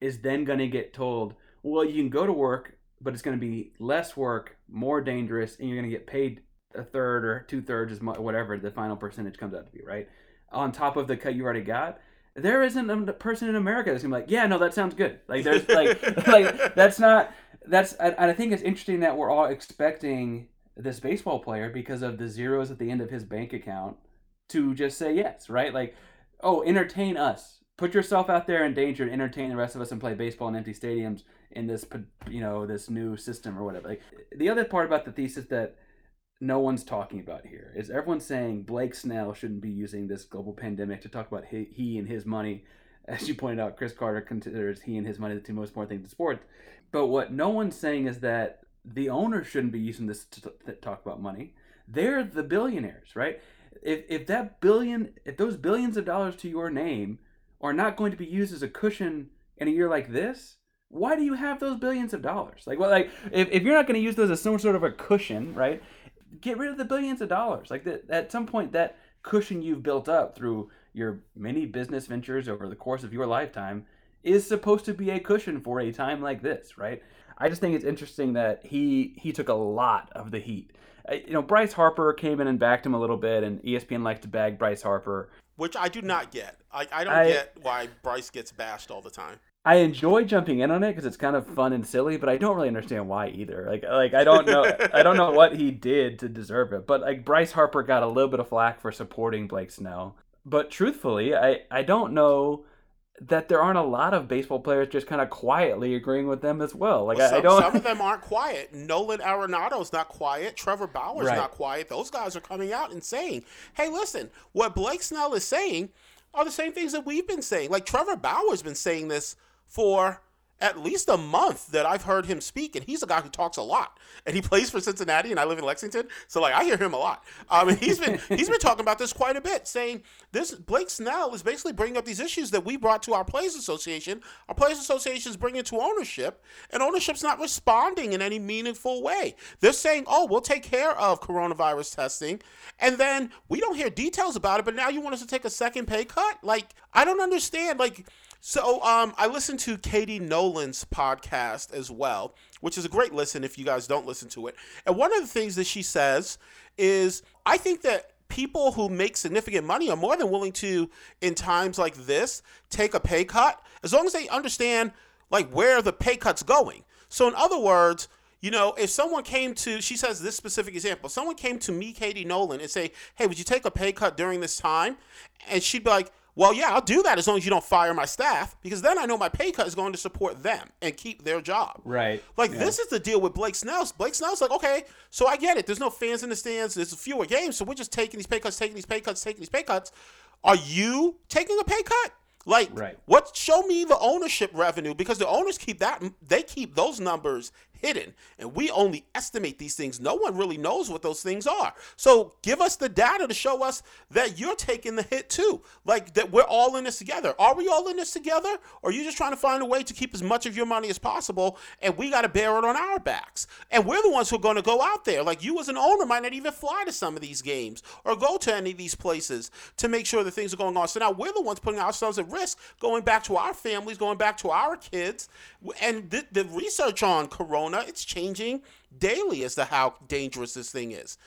is 0.00 0.20
then 0.20 0.44
going 0.44 0.60
to 0.60 0.68
get 0.68 0.94
told, 0.94 1.34
well, 1.64 1.84
you 1.84 2.00
can 2.00 2.10
go 2.10 2.26
to 2.26 2.32
work, 2.32 2.78
but 3.00 3.12
it's 3.12 3.24
going 3.24 3.36
to 3.36 3.44
be 3.44 3.72
less 3.80 4.16
work, 4.16 4.56
more 4.68 5.00
dangerous, 5.00 5.58
and 5.58 5.68
you're 5.68 5.78
going 5.78 5.90
to 5.90 5.96
get 5.96 6.06
paid 6.06 6.42
a 6.72 6.84
third 6.84 7.24
or 7.24 7.44
two 7.48 7.60
thirds 7.60 7.92
as 7.92 8.00
much, 8.00 8.18
whatever 8.18 8.56
the 8.56 8.70
final 8.70 8.94
percentage 8.94 9.36
comes 9.36 9.52
out 9.52 9.66
to 9.66 9.72
be, 9.72 9.82
right? 9.84 10.08
On 10.52 10.70
top 10.70 10.96
of 10.96 11.08
the 11.08 11.16
cut 11.16 11.34
you 11.34 11.42
already 11.42 11.62
got. 11.62 11.98
There 12.36 12.62
isn't 12.62 12.88
a 12.88 13.12
person 13.14 13.48
in 13.48 13.56
America 13.56 13.90
that's 13.90 14.04
gonna 14.04 14.14
be 14.14 14.20
like, 14.20 14.30
yeah, 14.30 14.46
no, 14.46 14.58
that 14.58 14.74
sounds 14.74 14.94
good. 14.94 15.18
Like, 15.26 15.42
there's 15.42 15.68
like, 15.68 16.00
like 16.28 16.76
that's 16.76 17.00
not 17.00 17.32
that's. 17.66 17.92
And 17.94 18.14
I 18.18 18.32
think 18.32 18.52
it's 18.52 18.62
interesting 18.62 19.00
that 19.00 19.16
we're 19.16 19.30
all 19.30 19.46
expecting 19.46 20.48
this 20.76 21.00
baseball 21.00 21.38
player 21.38 21.70
because 21.70 22.02
of 22.02 22.18
the 22.18 22.28
zeros 22.28 22.70
at 22.70 22.78
the 22.78 22.90
end 22.90 23.00
of 23.00 23.10
his 23.10 23.24
bank 23.24 23.52
account 23.52 23.96
to 24.50 24.74
just 24.74 24.98
say 24.98 25.14
yes, 25.14 25.48
right? 25.48 25.72
Like, 25.72 25.94
oh, 26.40 26.62
entertain 26.62 27.16
us. 27.16 27.58
Put 27.76 27.94
yourself 27.94 28.30
out 28.30 28.46
there 28.46 28.64
in 28.64 28.74
danger 28.74 29.02
and 29.02 29.12
entertain 29.12 29.50
the 29.50 29.56
rest 29.56 29.74
of 29.74 29.80
us 29.80 29.92
and 29.92 30.00
play 30.00 30.14
baseball 30.14 30.48
in 30.48 30.56
empty 30.56 30.72
stadiums 30.72 31.22
in 31.50 31.66
this, 31.66 31.84
you 32.28 32.40
know, 32.40 32.66
this 32.66 32.88
new 32.88 33.16
system 33.16 33.58
or 33.58 33.64
whatever. 33.64 33.88
Like, 33.88 34.02
the 34.36 34.48
other 34.48 34.64
part 34.64 34.86
about 34.86 35.04
the 35.04 35.12
thesis 35.12 35.46
that 35.46 35.76
no 36.40 36.58
one's 36.58 36.84
talking 36.84 37.20
about 37.20 37.46
here 37.46 37.72
is 37.76 37.90
everyone's 37.90 38.24
saying 38.24 38.62
Blake 38.62 38.94
Snell 38.94 39.34
shouldn't 39.34 39.62
be 39.62 39.70
using 39.70 40.06
this 40.06 40.24
global 40.24 40.52
pandemic 40.52 41.00
to 41.02 41.08
talk 41.08 41.28
about 41.28 41.46
he, 41.46 41.68
he 41.70 41.98
and 41.98 42.08
his 42.08 42.26
money. 42.26 42.64
As 43.08 43.28
you 43.28 43.34
pointed 43.34 43.60
out, 43.60 43.76
Cris 43.76 43.92
Carter 43.92 44.20
considers 44.20 44.82
he 44.82 44.96
and 44.96 45.06
his 45.06 45.18
money 45.18 45.34
the 45.34 45.40
two 45.40 45.52
most 45.52 45.68
important 45.68 45.90
things 45.90 46.04
in 46.04 46.10
sports. 46.10 46.44
But 46.96 47.08
what 47.08 47.30
no 47.30 47.50
one's 47.50 47.76
saying 47.76 48.06
is 48.06 48.20
that 48.20 48.60
the 48.82 49.10
owners 49.10 49.46
shouldn't 49.46 49.74
be 49.74 49.78
using 49.78 50.06
this 50.06 50.24
to, 50.24 50.40
to 50.64 50.72
talk 50.72 51.04
about 51.04 51.20
money. 51.20 51.52
They're 51.86 52.24
the 52.24 52.42
billionaires, 52.42 53.14
right? 53.14 53.38
If, 53.82 54.04
if 54.08 54.26
that 54.28 54.62
billion, 54.62 55.10
if 55.26 55.36
those 55.36 55.58
billions 55.58 55.98
of 55.98 56.06
dollars 56.06 56.36
to 56.36 56.48
your 56.48 56.70
name 56.70 57.18
are 57.60 57.74
not 57.74 57.96
going 57.96 58.12
to 58.12 58.16
be 58.16 58.24
used 58.24 58.54
as 58.54 58.62
a 58.62 58.68
cushion 58.68 59.28
in 59.58 59.68
a 59.68 59.72
year 59.72 59.90
like 59.90 60.10
this, 60.10 60.56
why 60.88 61.16
do 61.16 61.22
you 61.22 61.34
have 61.34 61.60
those 61.60 61.78
billions 61.78 62.14
of 62.14 62.22
dollars? 62.22 62.62
Like, 62.66 62.78
well, 62.78 62.88
like 62.88 63.10
if, 63.30 63.50
if 63.50 63.62
you're 63.62 63.74
not 63.74 63.86
going 63.86 64.00
to 64.00 64.04
use 64.06 64.16
those 64.16 64.30
as 64.30 64.40
some 64.40 64.58
sort 64.58 64.74
of 64.74 64.82
a 64.82 64.90
cushion, 64.90 65.54
right? 65.54 65.82
Get 66.40 66.56
rid 66.56 66.70
of 66.70 66.78
the 66.78 66.86
billions 66.86 67.20
of 67.20 67.28
dollars. 67.28 67.70
Like 67.70 67.84
that, 67.84 68.08
at 68.08 68.32
some 68.32 68.46
point, 68.46 68.72
that 68.72 68.96
cushion 69.22 69.60
you've 69.60 69.82
built 69.82 70.08
up 70.08 70.34
through 70.34 70.70
your 70.94 71.20
many 71.34 71.66
business 71.66 72.06
ventures 72.06 72.48
over 72.48 72.66
the 72.66 72.74
course 72.74 73.04
of 73.04 73.12
your 73.12 73.26
lifetime 73.26 73.84
is 74.26 74.46
supposed 74.46 74.84
to 74.86 74.94
be 74.94 75.10
a 75.10 75.20
cushion 75.20 75.60
for 75.60 75.80
a 75.80 75.92
time 75.92 76.20
like 76.20 76.42
this, 76.42 76.76
right? 76.76 77.02
I 77.38 77.48
just 77.48 77.60
think 77.60 77.74
it's 77.74 77.84
interesting 77.84 78.32
that 78.34 78.64
he 78.64 79.14
he 79.18 79.32
took 79.32 79.48
a 79.48 79.54
lot 79.54 80.10
of 80.14 80.30
the 80.30 80.38
heat. 80.40 80.72
Uh, 81.08 81.14
You 81.14 81.32
know, 81.32 81.42
Bryce 81.42 81.72
Harper 81.74 82.12
came 82.12 82.40
in 82.40 82.46
and 82.48 82.58
backed 82.58 82.84
him 82.86 82.94
a 82.94 83.00
little 83.00 83.16
bit, 83.18 83.42
and 83.44 83.62
ESPN 83.62 84.02
liked 84.02 84.22
to 84.22 84.28
bag 84.28 84.58
Bryce 84.58 84.82
Harper. 84.82 85.30
which 85.56 85.74
i 85.76 85.88
do 85.88 86.02
not 86.02 86.30
get 86.30 86.60
i, 86.70 86.86
I 86.92 87.04
don't 87.04 87.14
I- 87.14 87.28
get 87.28 87.56
why 87.62 87.88
bryce 88.02 88.28
gets 88.28 88.52
bashed 88.52 88.90
all 88.90 89.00
the 89.00 89.10
time 89.10 89.38
I 89.64 89.76
enjoy 89.76 90.22
jumping 90.24 90.60
in 90.60 90.70
on 90.70 90.84
it 90.84 90.90
because 90.90 91.06
it's 91.06 91.16
kind 91.16 91.34
of 91.34 91.44
fun 91.44 91.72
and 91.72 91.84
silly, 91.84 92.16
but 92.18 92.28
I 92.28 92.36
don't 92.36 92.54
really 92.54 92.68
understand 92.68 93.08
why 93.08 93.30
either. 93.30 93.66
Like, 93.68 93.82
like 93.82 94.14
I 94.14 94.22
don't 94.22 94.46
know, 94.46 94.62
I 94.94 95.02
don't 95.02 95.16
know 95.16 95.32
what 95.32 95.56
he 95.56 95.72
did 95.72 96.20
to 96.20 96.28
deserve 96.28 96.72
it. 96.72 96.86
But 96.86 97.00
like 97.00 97.24
Bryce 97.24 97.50
Harper 97.50 97.82
got 97.82 98.04
a 98.04 98.06
little 98.06 98.30
bit 98.30 98.38
of 98.38 98.48
flack 98.48 98.80
for 98.80 98.92
supporting 98.92 99.48
Blake 99.48 99.72
Snell, 99.72 100.14
but 100.44 100.70
truthfully, 100.70 101.34
I 101.34 101.62
I 101.68 101.82
don't 101.82 102.12
know 102.12 102.64
that 103.20 103.48
there 103.48 103.60
aren't 103.62 103.78
a 103.78 103.82
lot 103.82 104.12
of 104.12 104.28
baseball 104.28 104.60
players 104.60 104.88
just 104.88 105.06
kind 105.06 105.20
of 105.22 105.30
quietly 105.30 105.94
agreeing 105.94 106.26
with 106.28 106.42
them 106.42 106.60
as 106.60 106.74
well. 106.74 107.04
Like 107.06 107.16
Well, 107.18 107.26
I, 107.26 107.30
some, 107.30 107.38
I 107.38 107.42
don't. 107.42 107.62
some 107.62 107.76
of 107.76 107.82
them 107.82 108.00
aren't 108.00 108.20
quiet. 108.22 108.74
Nolan 108.74 109.20
Arenado's 109.22 109.92
not 109.92 110.08
quiet. 110.08 110.56
Trevor 110.56 110.86
Bauer's 110.86 111.26
Right. 111.26 111.36
not 111.36 111.52
quiet. 111.52 111.88
Those 111.88 112.10
guys 112.10 112.36
are 112.36 112.40
coming 112.40 112.72
out 112.72 112.92
and 112.92 113.02
saying, 113.02 113.44
"Hey, 113.74 113.88
listen, 113.88 114.30
what 114.52 114.74
Blake 114.74 115.02
Snell 115.02 115.32
is 115.34 115.44
saying 115.44 115.88
are 116.34 116.44
the 116.44 116.50
same 116.50 116.72
things 116.72 116.92
that 116.92 117.06
we've 117.06 117.26
been 117.26 117.42
saying." 117.42 117.70
Like 117.70 117.86
Trevor 117.86 118.16
Bauer's 118.16 118.62
been 118.62 118.74
saying 118.74 119.08
this 119.08 119.34
for 119.66 120.20
at 120.60 120.78
least 120.78 121.08
a 121.08 121.16
month 121.16 121.68
that 121.68 121.84
I've 121.84 122.04
heard 122.04 122.26
him 122.26 122.40
speak, 122.40 122.76
and 122.76 122.84
he's 122.84 123.02
a 123.02 123.06
guy 123.06 123.20
who 123.20 123.28
talks 123.28 123.58
a 123.58 123.62
lot, 123.62 123.98
and 124.24 124.34
he 124.34 124.40
plays 124.40 124.70
for 124.70 124.80
Cincinnati, 124.80 125.30
and 125.30 125.38
I 125.38 125.44
live 125.44 125.58
in 125.58 125.64
Lexington, 125.64 126.08
so 126.28 126.40
like 126.40 126.54
I 126.54 126.64
hear 126.64 126.76
him 126.76 126.94
a 126.94 126.98
lot. 126.98 127.24
Um, 127.50 127.68
and 127.68 127.78
he's 127.78 127.98
been 127.98 128.18
he's 128.28 128.48
been 128.48 128.58
talking 128.58 128.80
about 128.80 128.98
this 128.98 129.12
quite 129.12 129.36
a 129.36 129.40
bit, 129.40 129.68
saying 129.68 130.02
this 130.32 130.54
Blake 130.54 130.88
Snell 130.88 131.34
is 131.34 131.42
basically 131.42 131.72
bringing 131.72 131.96
up 131.98 132.04
these 132.04 132.20
issues 132.20 132.50
that 132.52 132.64
we 132.64 132.76
brought 132.76 133.02
to 133.04 133.14
our 133.14 133.24
Players 133.24 133.54
Association. 133.54 134.22
Our 134.48 134.54
Players 134.54 134.78
Association 134.78 135.30
is 135.30 135.36
bringing 135.36 135.62
to 135.64 135.80
ownership, 135.80 136.42
and 136.70 136.82
ownership's 136.82 137.22
not 137.22 137.38
responding 137.38 138.14
in 138.14 138.22
any 138.22 138.38
meaningful 138.38 139.02
way. 139.02 139.36
They're 139.60 139.72
saying, 139.72 140.04
"Oh, 140.06 140.26
we'll 140.26 140.40
take 140.40 140.62
care 140.62 140.92
of 140.98 141.20
coronavirus 141.20 141.96
testing," 141.96 142.40
and 142.78 142.96
then 142.96 143.30
we 143.48 143.60
don't 143.60 143.76
hear 143.76 143.90
details 143.90 144.36
about 144.36 144.60
it. 144.60 144.64
But 144.64 144.74
now 144.74 144.88
you 144.88 145.00
want 145.00 145.14
us 145.14 145.20
to 145.20 145.26
take 145.26 145.44
a 145.44 145.50
second 145.50 145.86
pay 145.86 146.04
cut? 146.04 146.38
Like 146.42 146.74
I 146.94 147.04
don't 147.04 147.20
understand. 147.20 147.78
Like 147.78 148.06
so 148.48 148.80
um, 148.84 149.12
I 149.18 149.26
listened 149.26 149.58
to 149.60 149.76
Katie 149.76 150.20
Nolan's 150.20 150.84
podcast 150.84 151.72
as 151.72 151.90
well, 151.90 152.36
which 152.60 152.78
is 152.78 152.84
a 152.84 152.88
great 152.88 153.12
listen 153.12 153.42
if 153.42 153.58
you 153.58 153.64
guys 153.64 153.88
don't 153.88 154.06
listen 154.06 154.28
to 154.28 154.46
it. 154.46 154.54
And 154.86 154.96
one 154.96 155.12
of 155.12 155.20
the 155.20 155.26
things 155.26 155.56
that 155.56 155.66
she 155.66 155.82
says 155.82 156.38
is, 156.78 157.24
I 157.44 157.56
think 157.56 157.82
that 157.82 158.12
people 158.28 158.70
who 158.70 158.88
make 158.88 159.16
significant 159.16 159.66
money 159.66 159.90
are 159.90 159.96
more 159.96 160.16
than 160.16 160.30
willing 160.30 160.52
to, 160.52 160.88
in 161.20 161.34
times 161.34 161.76
like 161.76 161.96
this, 161.96 162.40
take 162.70 162.94
a 162.94 163.00
pay 163.00 163.24
cut 163.24 163.60
as 163.82 163.92
long 163.92 164.06
as 164.06 164.12
they 164.12 164.28
understand 164.28 164.92
like 165.28 165.50
where 165.50 165.82
the 165.82 165.92
pay 165.92 166.16
cut's 166.16 166.44
going. 166.44 166.84
So 167.08 167.26
in 167.26 167.34
other 167.34 167.58
words, 167.58 168.06
you 168.40 168.52
know, 168.52 168.74
if 168.78 168.90
someone 168.90 169.24
came 169.24 169.54
to, 169.54 169.80
she 169.80 169.96
says 169.96 170.22
this 170.22 170.36
specific 170.36 170.74
example, 170.74 171.08
someone 171.08 171.34
came 171.34 171.58
to 171.58 171.72
me, 171.72 171.92
Katie 171.92 172.24
Nolan, 172.24 172.60
and 172.60 172.70
say, 172.70 172.92
hey, 173.16 173.26
would 173.26 173.40
you 173.40 173.44
take 173.44 173.64
a 173.64 173.72
pay 173.72 173.90
cut 173.90 174.16
during 174.16 174.38
this 174.38 174.56
time? 174.56 174.98
And 175.50 175.60
she'd 175.60 175.82
be 175.82 175.90
like, 175.90 176.12
well, 176.36 176.52
yeah, 176.54 176.72
I'll 176.74 176.80
do 176.82 177.02
that 177.02 177.18
as 177.18 177.26
long 177.26 177.38
as 177.38 177.44
you 177.44 177.50
don't 177.50 177.64
fire 177.64 177.92
my 177.94 178.04
staff, 178.04 178.54
because 178.62 178.82
then 178.82 178.98
I 178.98 179.06
know 179.06 179.16
my 179.18 179.28
pay 179.28 179.50
cut 179.50 179.66
is 179.66 179.74
going 179.74 179.90
to 179.92 179.98
support 179.98 180.42
them 180.42 180.68
and 180.82 180.96
keep 180.96 181.24
their 181.24 181.40
job. 181.40 181.80
Right. 181.84 182.22
Like 182.36 182.52
Yeah. 182.52 182.58
this 182.58 182.78
is 182.78 182.88
the 182.88 182.98
deal 183.00 183.20
with 183.20 183.32
Blake 183.34 183.54
Snell. 183.54 183.90
Blake 183.98 184.14
Snell's 184.14 184.40
like, 184.42 184.50
okay, 184.52 184.84
so 185.10 185.26
I 185.26 185.36
get 185.36 185.56
it. 185.56 185.66
There's 185.66 185.80
no 185.80 185.90
fans 185.90 186.22
in 186.22 186.28
the 186.28 186.36
stands. 186.36 186.74
There's 186.74 186.94
fewer 186.94 187.26
games, 187.26 187.56
so 187.56 187.64
we're 187.64 187.74
just 187.74 187.90
taking 187.90 188.18
these 188.18 188.26
pay 188.26 188.38
cuts, 188.38 188.56
taking 188.58 188.74
these 188.76 188.86
pay 188.86 189.00
cuts, 189.00 189.22
taking 189.24 189.40
these 189.40 189.48
pay 189.48 189.62
cuts. 189.62 189.90
Are 190.44 190.56
you 190.56 191.16
taking 191.28 191.58
a 191.58 191.64
pay 191.64 191.82
cut? 191.82 192.12
Like, 192.48 192.68
Right. 192.72 192.96
what? 193.06 193.34
Show 193.34 193.62
me 193.62 193.84
the 193.84 193.98
ownership 193.98 194.50
revenue 194.54 194.94
because 194.94 195.18
the 195.18 195.26
owners 195.26 195.58
keep 195.58 195.78
that. 195.80 196.00
They 196.22 196.44
keep 196.44 196.76
those 196.76 197.00
numbers 197.00 197.50
hidden, 197.80 198.14
and 198.38 198.54
we 198.54 198.70
only 198.70 199.06
estimate 199.14 199.58
these 199.58 199.74
things. 199.74 200.00
No 200.00 200.14
one 200.14 200.36
really 200.36 200.58
knows 200.58 200.90
what 200.90 201.02
those 201.02 201.22
things 201.22 201.46
are. 201.46 201.72
So 201.96 202.34
give 202.42 202.60
us 202.60 202.76
the 202.76 202.88
data 202.88 203.26
to 203.26 203.34
show 203.34 203.62
us 203.62 203.82
that 204.10 204.38
you're 204.38 204.56
taking 204.56 204.96
the 204.96 205.02
hit 205.02 205.28
too. 205.28 205.62
Like 205.84 206.14
that 206.14 206.30
we're 206.30 206.42
all 206.42 206.76
in 206.76 206.84
this 206.84 206.98
together. 206.98 207.34
Are 207.38 207.54
we 207.54 207.68
all 207.68 207.88
in 207.88 207.96
this 207.96 208.12
together, 208.12 208.56
or 208.82 208.90
are 208.90 208.92
you 208.92 209.04
just 209.04 209.16
trying 209.16 209.32
to 209.32 209.36
find 209.36 209.62
a 209.62 209.66
way 209.66 209.82
to 209.82 209.94
keep 209.94 210.14
as 210.14 210.22
much 210.22 210.46
of 210.46 210.56
your 210.56 210.66
money 210.66 210.88
as 210.88 210.98
possible, 210.98 211.58
and 211.82 211.96
we 211.96 212.10
got 212.10 212.22
to 212.22 212.28
bear 212.28 212.56
it 212.58 212.64
on 212.64 212.76
our 212.76 212.98
backs? 212.98 213.46
And 213.70 213.84
we're 213.84 214.02
the 214.02 214.10
ones 214.10 214.30
who 214.30 214.36
are 214.36 214.40
going 214.40 214.56
to 214.56 214.62
go 214.62 214.82
out 214.82 215.04
there. 215.04 215.22
Like 215.22 215.44
you 215.44 215.58
as 215.60 215.68
an 215.68 215.76
owner 215.76 216.06
might 216.06 216.22
not 216.22 216.32
even 216.32 216.52
fly 216.52 216.84
to 216.86 216.92
some 216.92 217.16
of 217.16 217.22
these 217.22 217.42
games 217.42 217.82
or 218.04 218.16
go 218.16 218.36
to 218.38 218.54
any 218.54 218.72
of 218.72 218.78
these 218.78 218.94
places 218.94 219.50
to 219.76 219.88
make 219.88 220.06
sure 220.06 220.24
that 220.24 220.30
things 220.30 220.52
are 220.54 220.56
going 220.56 220.76
on. 220.76 220.88
So 220.88 221.00
now 221.00 221.10
we're 221.10 221.32
the 221.32 221.42
ones 221.42 221.60
putting 221.60 221.80
ourselves 221.80 222.18
at 222.18 222.30
risk, 222.30 222.58
going 222.80 223.02
back 223.02 223.24
to 223.24 223.36
our 223.36 223.54
families, 223.54 223.98
going 223.98 224.18
back 224.18 224.36
to 224.38 224.50
our 224.50 224.76
kids, 224.76 225.28
and 225.82 226.08
the, 226.10 226.24
the 226.32 226.44
research 226.46 227.02
on 227.02 227.26
Corona, 227.26 227.65
it's 227.74 228.04
changing 228.04 228.62
daily 228.96 229.44
as 229.44 229.54
to 229.56 229.64
how 229.64 229.94
dangerous 230.08 230.54
this 230.54 230.70
thing 230.70 230.92
is. 230.92 231.18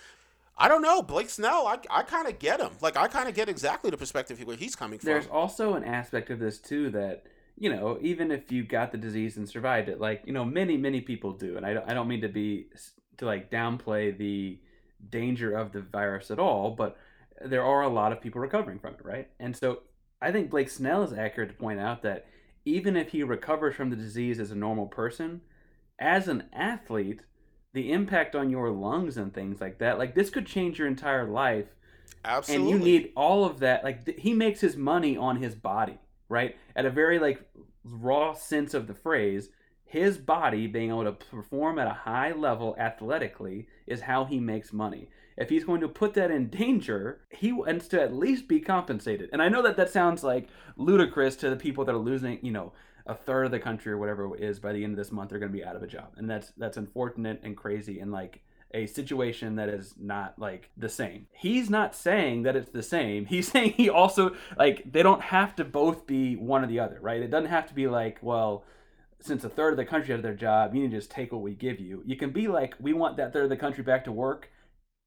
I 0.57 0.67
don't 0.67 0.81
know. 0.81 1.01
Blake 1.01 1.29
Snell, 1.29 1.67
I, 1.67 1.77
I 1.89 2.03
kind 2.03 2.27
of 2.27 2.37
get 2.37 2.59
him. 2.59 2.71
Like, 2.81 2.97
I 2.97 3.07
kind 3.07 3.29
of 3.29 3.35
get 3.35 3.47
exactly 3.47 3.91
the 3.91 3.97
perspective 3.97 4.43
where 4.43 4.57
he's 4.57 4.75
coming 4.75 4.99
from. 4.99 5.07
There's 5.07 5.27
also 5.27 5.75
an 5.75 5.85
aspect 5.85 6.29
of 6.29 6.39
this 6.39 6.59
too 6.59 6.89
that 6.91 7.23
you 7.59 7.69
know, 7.69 7.97
even 8.01 8.31
if 8.31 8.51
you 8.51 8.63
got 8.63 8.91
the 8.91 8.97
disease 8.97 9.35
and 9.35 9.47
survived 9.47 9.89
it, 9.89 9.99
like 9.99 10.23
you 10.25 10.31
know, 10.31 10.45
many 10.45 10.77
many 10.77 11.01
people 11.01 11.33
do, 11.33 11.57
and 11.57 11.65
I 11.65 11.81
I 11.85 11.93
don't 11.93 12.07
mean 12.07 12.21
to 12.21 12.29
be 12.29 12.67
to 13.17 13.25
like 13.25 13.51
downplay 13.51 14.17
the 14.17 14.57
danger 15.09 15.55
of 15.55 15.73
the 15.73 15.81
virus 15.81 16.31
at 16.31 16.39
all, 16.39 16.71
but 16.71 16.97
there 17.45 17.63
are 17.63 17.83
a 17.83 17.89
lot 17.89 18.11
of 18.11 18.21
people 18.21 18.41
recovering 18.41 18.79
from 18.79 18.93
it, 18.93 19.03
right? 19.03 19.29
And 19.39 19.55
so 19.55 19.81
I 20.21 20.31
think 20.31 20.49
Blake 20.49 20.69
Snell 20.69 21.03
is 21.03 21.13
accurate 21.13 21.49
to 21.49 21.55
point 21.55 21.79
out 21.79 22.01
that 22.03 22.27
even 22.65 22.95
if 22.95 23.09
he 23.09 23.23
recovers 23.23 23.75
from 23.75 23.89
the 23.89 23.95
disease 23.95 24.39
as 24.39 24.51
a 24.51 24.55
normal 24.55 24.87
person, 24.87 25.41
as 25.99 26.27
an 26.27 26.45
athlete, 26.53 27.21
the 27.73 27.91
impact 27.91 28.35
on 28.35 28.49
your 28.49 28.71
lungs 28.71 29.17
and 29.17 29.33
things 29.33 29.61
like 29.61 29.79
that, 29.79 29.99
like 29.99 30.15
this 30.15 30.29
could 30.29 30.45
change 30.45 30.79
your 30.79 30.87
entire 30.87 31.27
life. 31.27 31.67
Absolutely. 32.25 32.71
And 32.71 32.71
you 32.71 32.85
need 32.85 33.11
all 33.15 33.45
of 33.45 33.59
that. 33.59 33.83
Like 33.83 34.05
th- 34.05 34.19
he 34.19 34.33
makes 34.33 34.59
his 34.59 34.75
money 34.75 35.15
on 35.15 35.37
his 35.37 35.55
body, 35.55 35.99
right? 36.27 36.55
At 36.75 36.85
a 36.85 36.89
very 36.89 37.19
like 37.19 37.47
raw 37.83 38.33
sense 38.33 38.73
of 38.73 38.87
the 38.87 38.93
phrase, 38.93 39.49
his 39.85 40.17
body 40.17 40.67
being 40.67 40.89
able 40.89 41.05
to 41.05 41.11
perform 41.11 41.79
at 41.79 41.87
a 41.87 41.91
high 41.91 42.31
level 42.31 42.75
athletically 42.77 43.67
is 43.87 44.01
how 44.01 44.25
he 44.25 44.39
makes 44.39 44.73
money. 44.73 45.09
If 45.37 45.49
he's 45.49 45.63
going 45.63 45.81
to 45.81 45.87
put 45.87 46.13
that 46.15 46.31
in 46.31 46.49
danger, 46.49 47.21
he 47.29 47.53
wants 47.53 47.87
to 47.89 48.01
at 48.01 48.13
least 48.13 48.47
be 48.47 48.59
compensated. 48.59 49.29
And 49.31 49.41
I 49.41 49.47
know 49.47 49.61
that 49.61 49.77
that 49.77 49.89
sounds 49.89 50.21
like 50.21 50.49
ludicrous 50.75 51.37
to 51.37 51.49
the 51.49 51.55
people 51.55 51.85
that 51.85 51.95
are 51.95 51.99
losing, 51.99 52.39
you 52.41 52.51
know, 52.51 52.73
a 53.09 53.15
third 53.15 53.45
of 53.45 53.51
the 53.51 53.59
country 53.59 53.91
or 53.91 53.97
whatever 53.97 54.33
it 54.35 54.41
is 54.41 54.59
by 54.59 54.71
the 54.71 54.83
end 54.83 54.93
of 54.93 54.97
this 54.97 55.11
month 55.11 55.31
they're 55.31 55.39
going 55.39 55.51
to 55.51 55.57
be 55.57 55.65
out 55.65 55.75
of 55.75 55.83
a 55.83 55.87
job. 55.87 56.13
And 56.15 56.29
that's 56.29 56.51
that's 56.55 56.77
unfortunate 56.77 57.41
and 57.43 57.57
crazy 57.57 57.99
and 57.99 58.11
like 58.11 58.41
a 58.71 58.85
situation 58.85 59.55
that 59.55 59.67
is 59.67 59.95
not 59.99 60.37
like 60.37 60.69
the 60.77 60.89
same. 60.89 61.25
He's 61.31 61.71
not 61.71 61.95
saying 61.95 62.43
that 62.43 62.55
it's 62.55 62.69
the 62.69 62.83
same. 62.83 63.25
He's 63.25 63.47
saying 63.51 63.71
he 63.71 63.89
also 63.89 64.35
like 64.57 64.89
they 64.89 65.01
don't 65.03 65.21
have 65.21 65.55
to 65.55 65.65
both 65.65 66.05
be 66.05 66.35
one 66.35 66.63
or 66.63 66.67
the 66.67 66.79
other, 66.79 66.99
right? 67.01 67.21
It 67.21 67.31
doesn't 67.31 67.49
have 67.49 67.67
to 67.67 67.73
be 67.73 67.87
like, 67.87 68.19
well, 68.21 68.63
since 69.19 69.43
a 69.43 69.49
third 69.49 69.73
of 69.73 69.77
the 69.77 69.85
country 69.85 70.13
has 70.13 70.21
their 70.21 70.35
job, 70.35 70.73
you 70.73 70.81
need 70.83 70.91
to 70.91 70.97
just 70.97 71.11
take 71.11 71.33
what 71.33 71.41
we 71.41 71.53
give 71.53 71.79
you. 71.79 72.03
You 72.05 72.15
can 72.15 72.29
be 72.29 72.47
like, 72.47 72.75
we 72.79 72.93
want 72.93 73.17
that 73.17 73.33
third 73.33 73.43
of 73.43 73.49
the 73.49 73.57
country 73.57 73.83
back 73.83 74.05
to 74.05 74.11
work, 74.11 74.49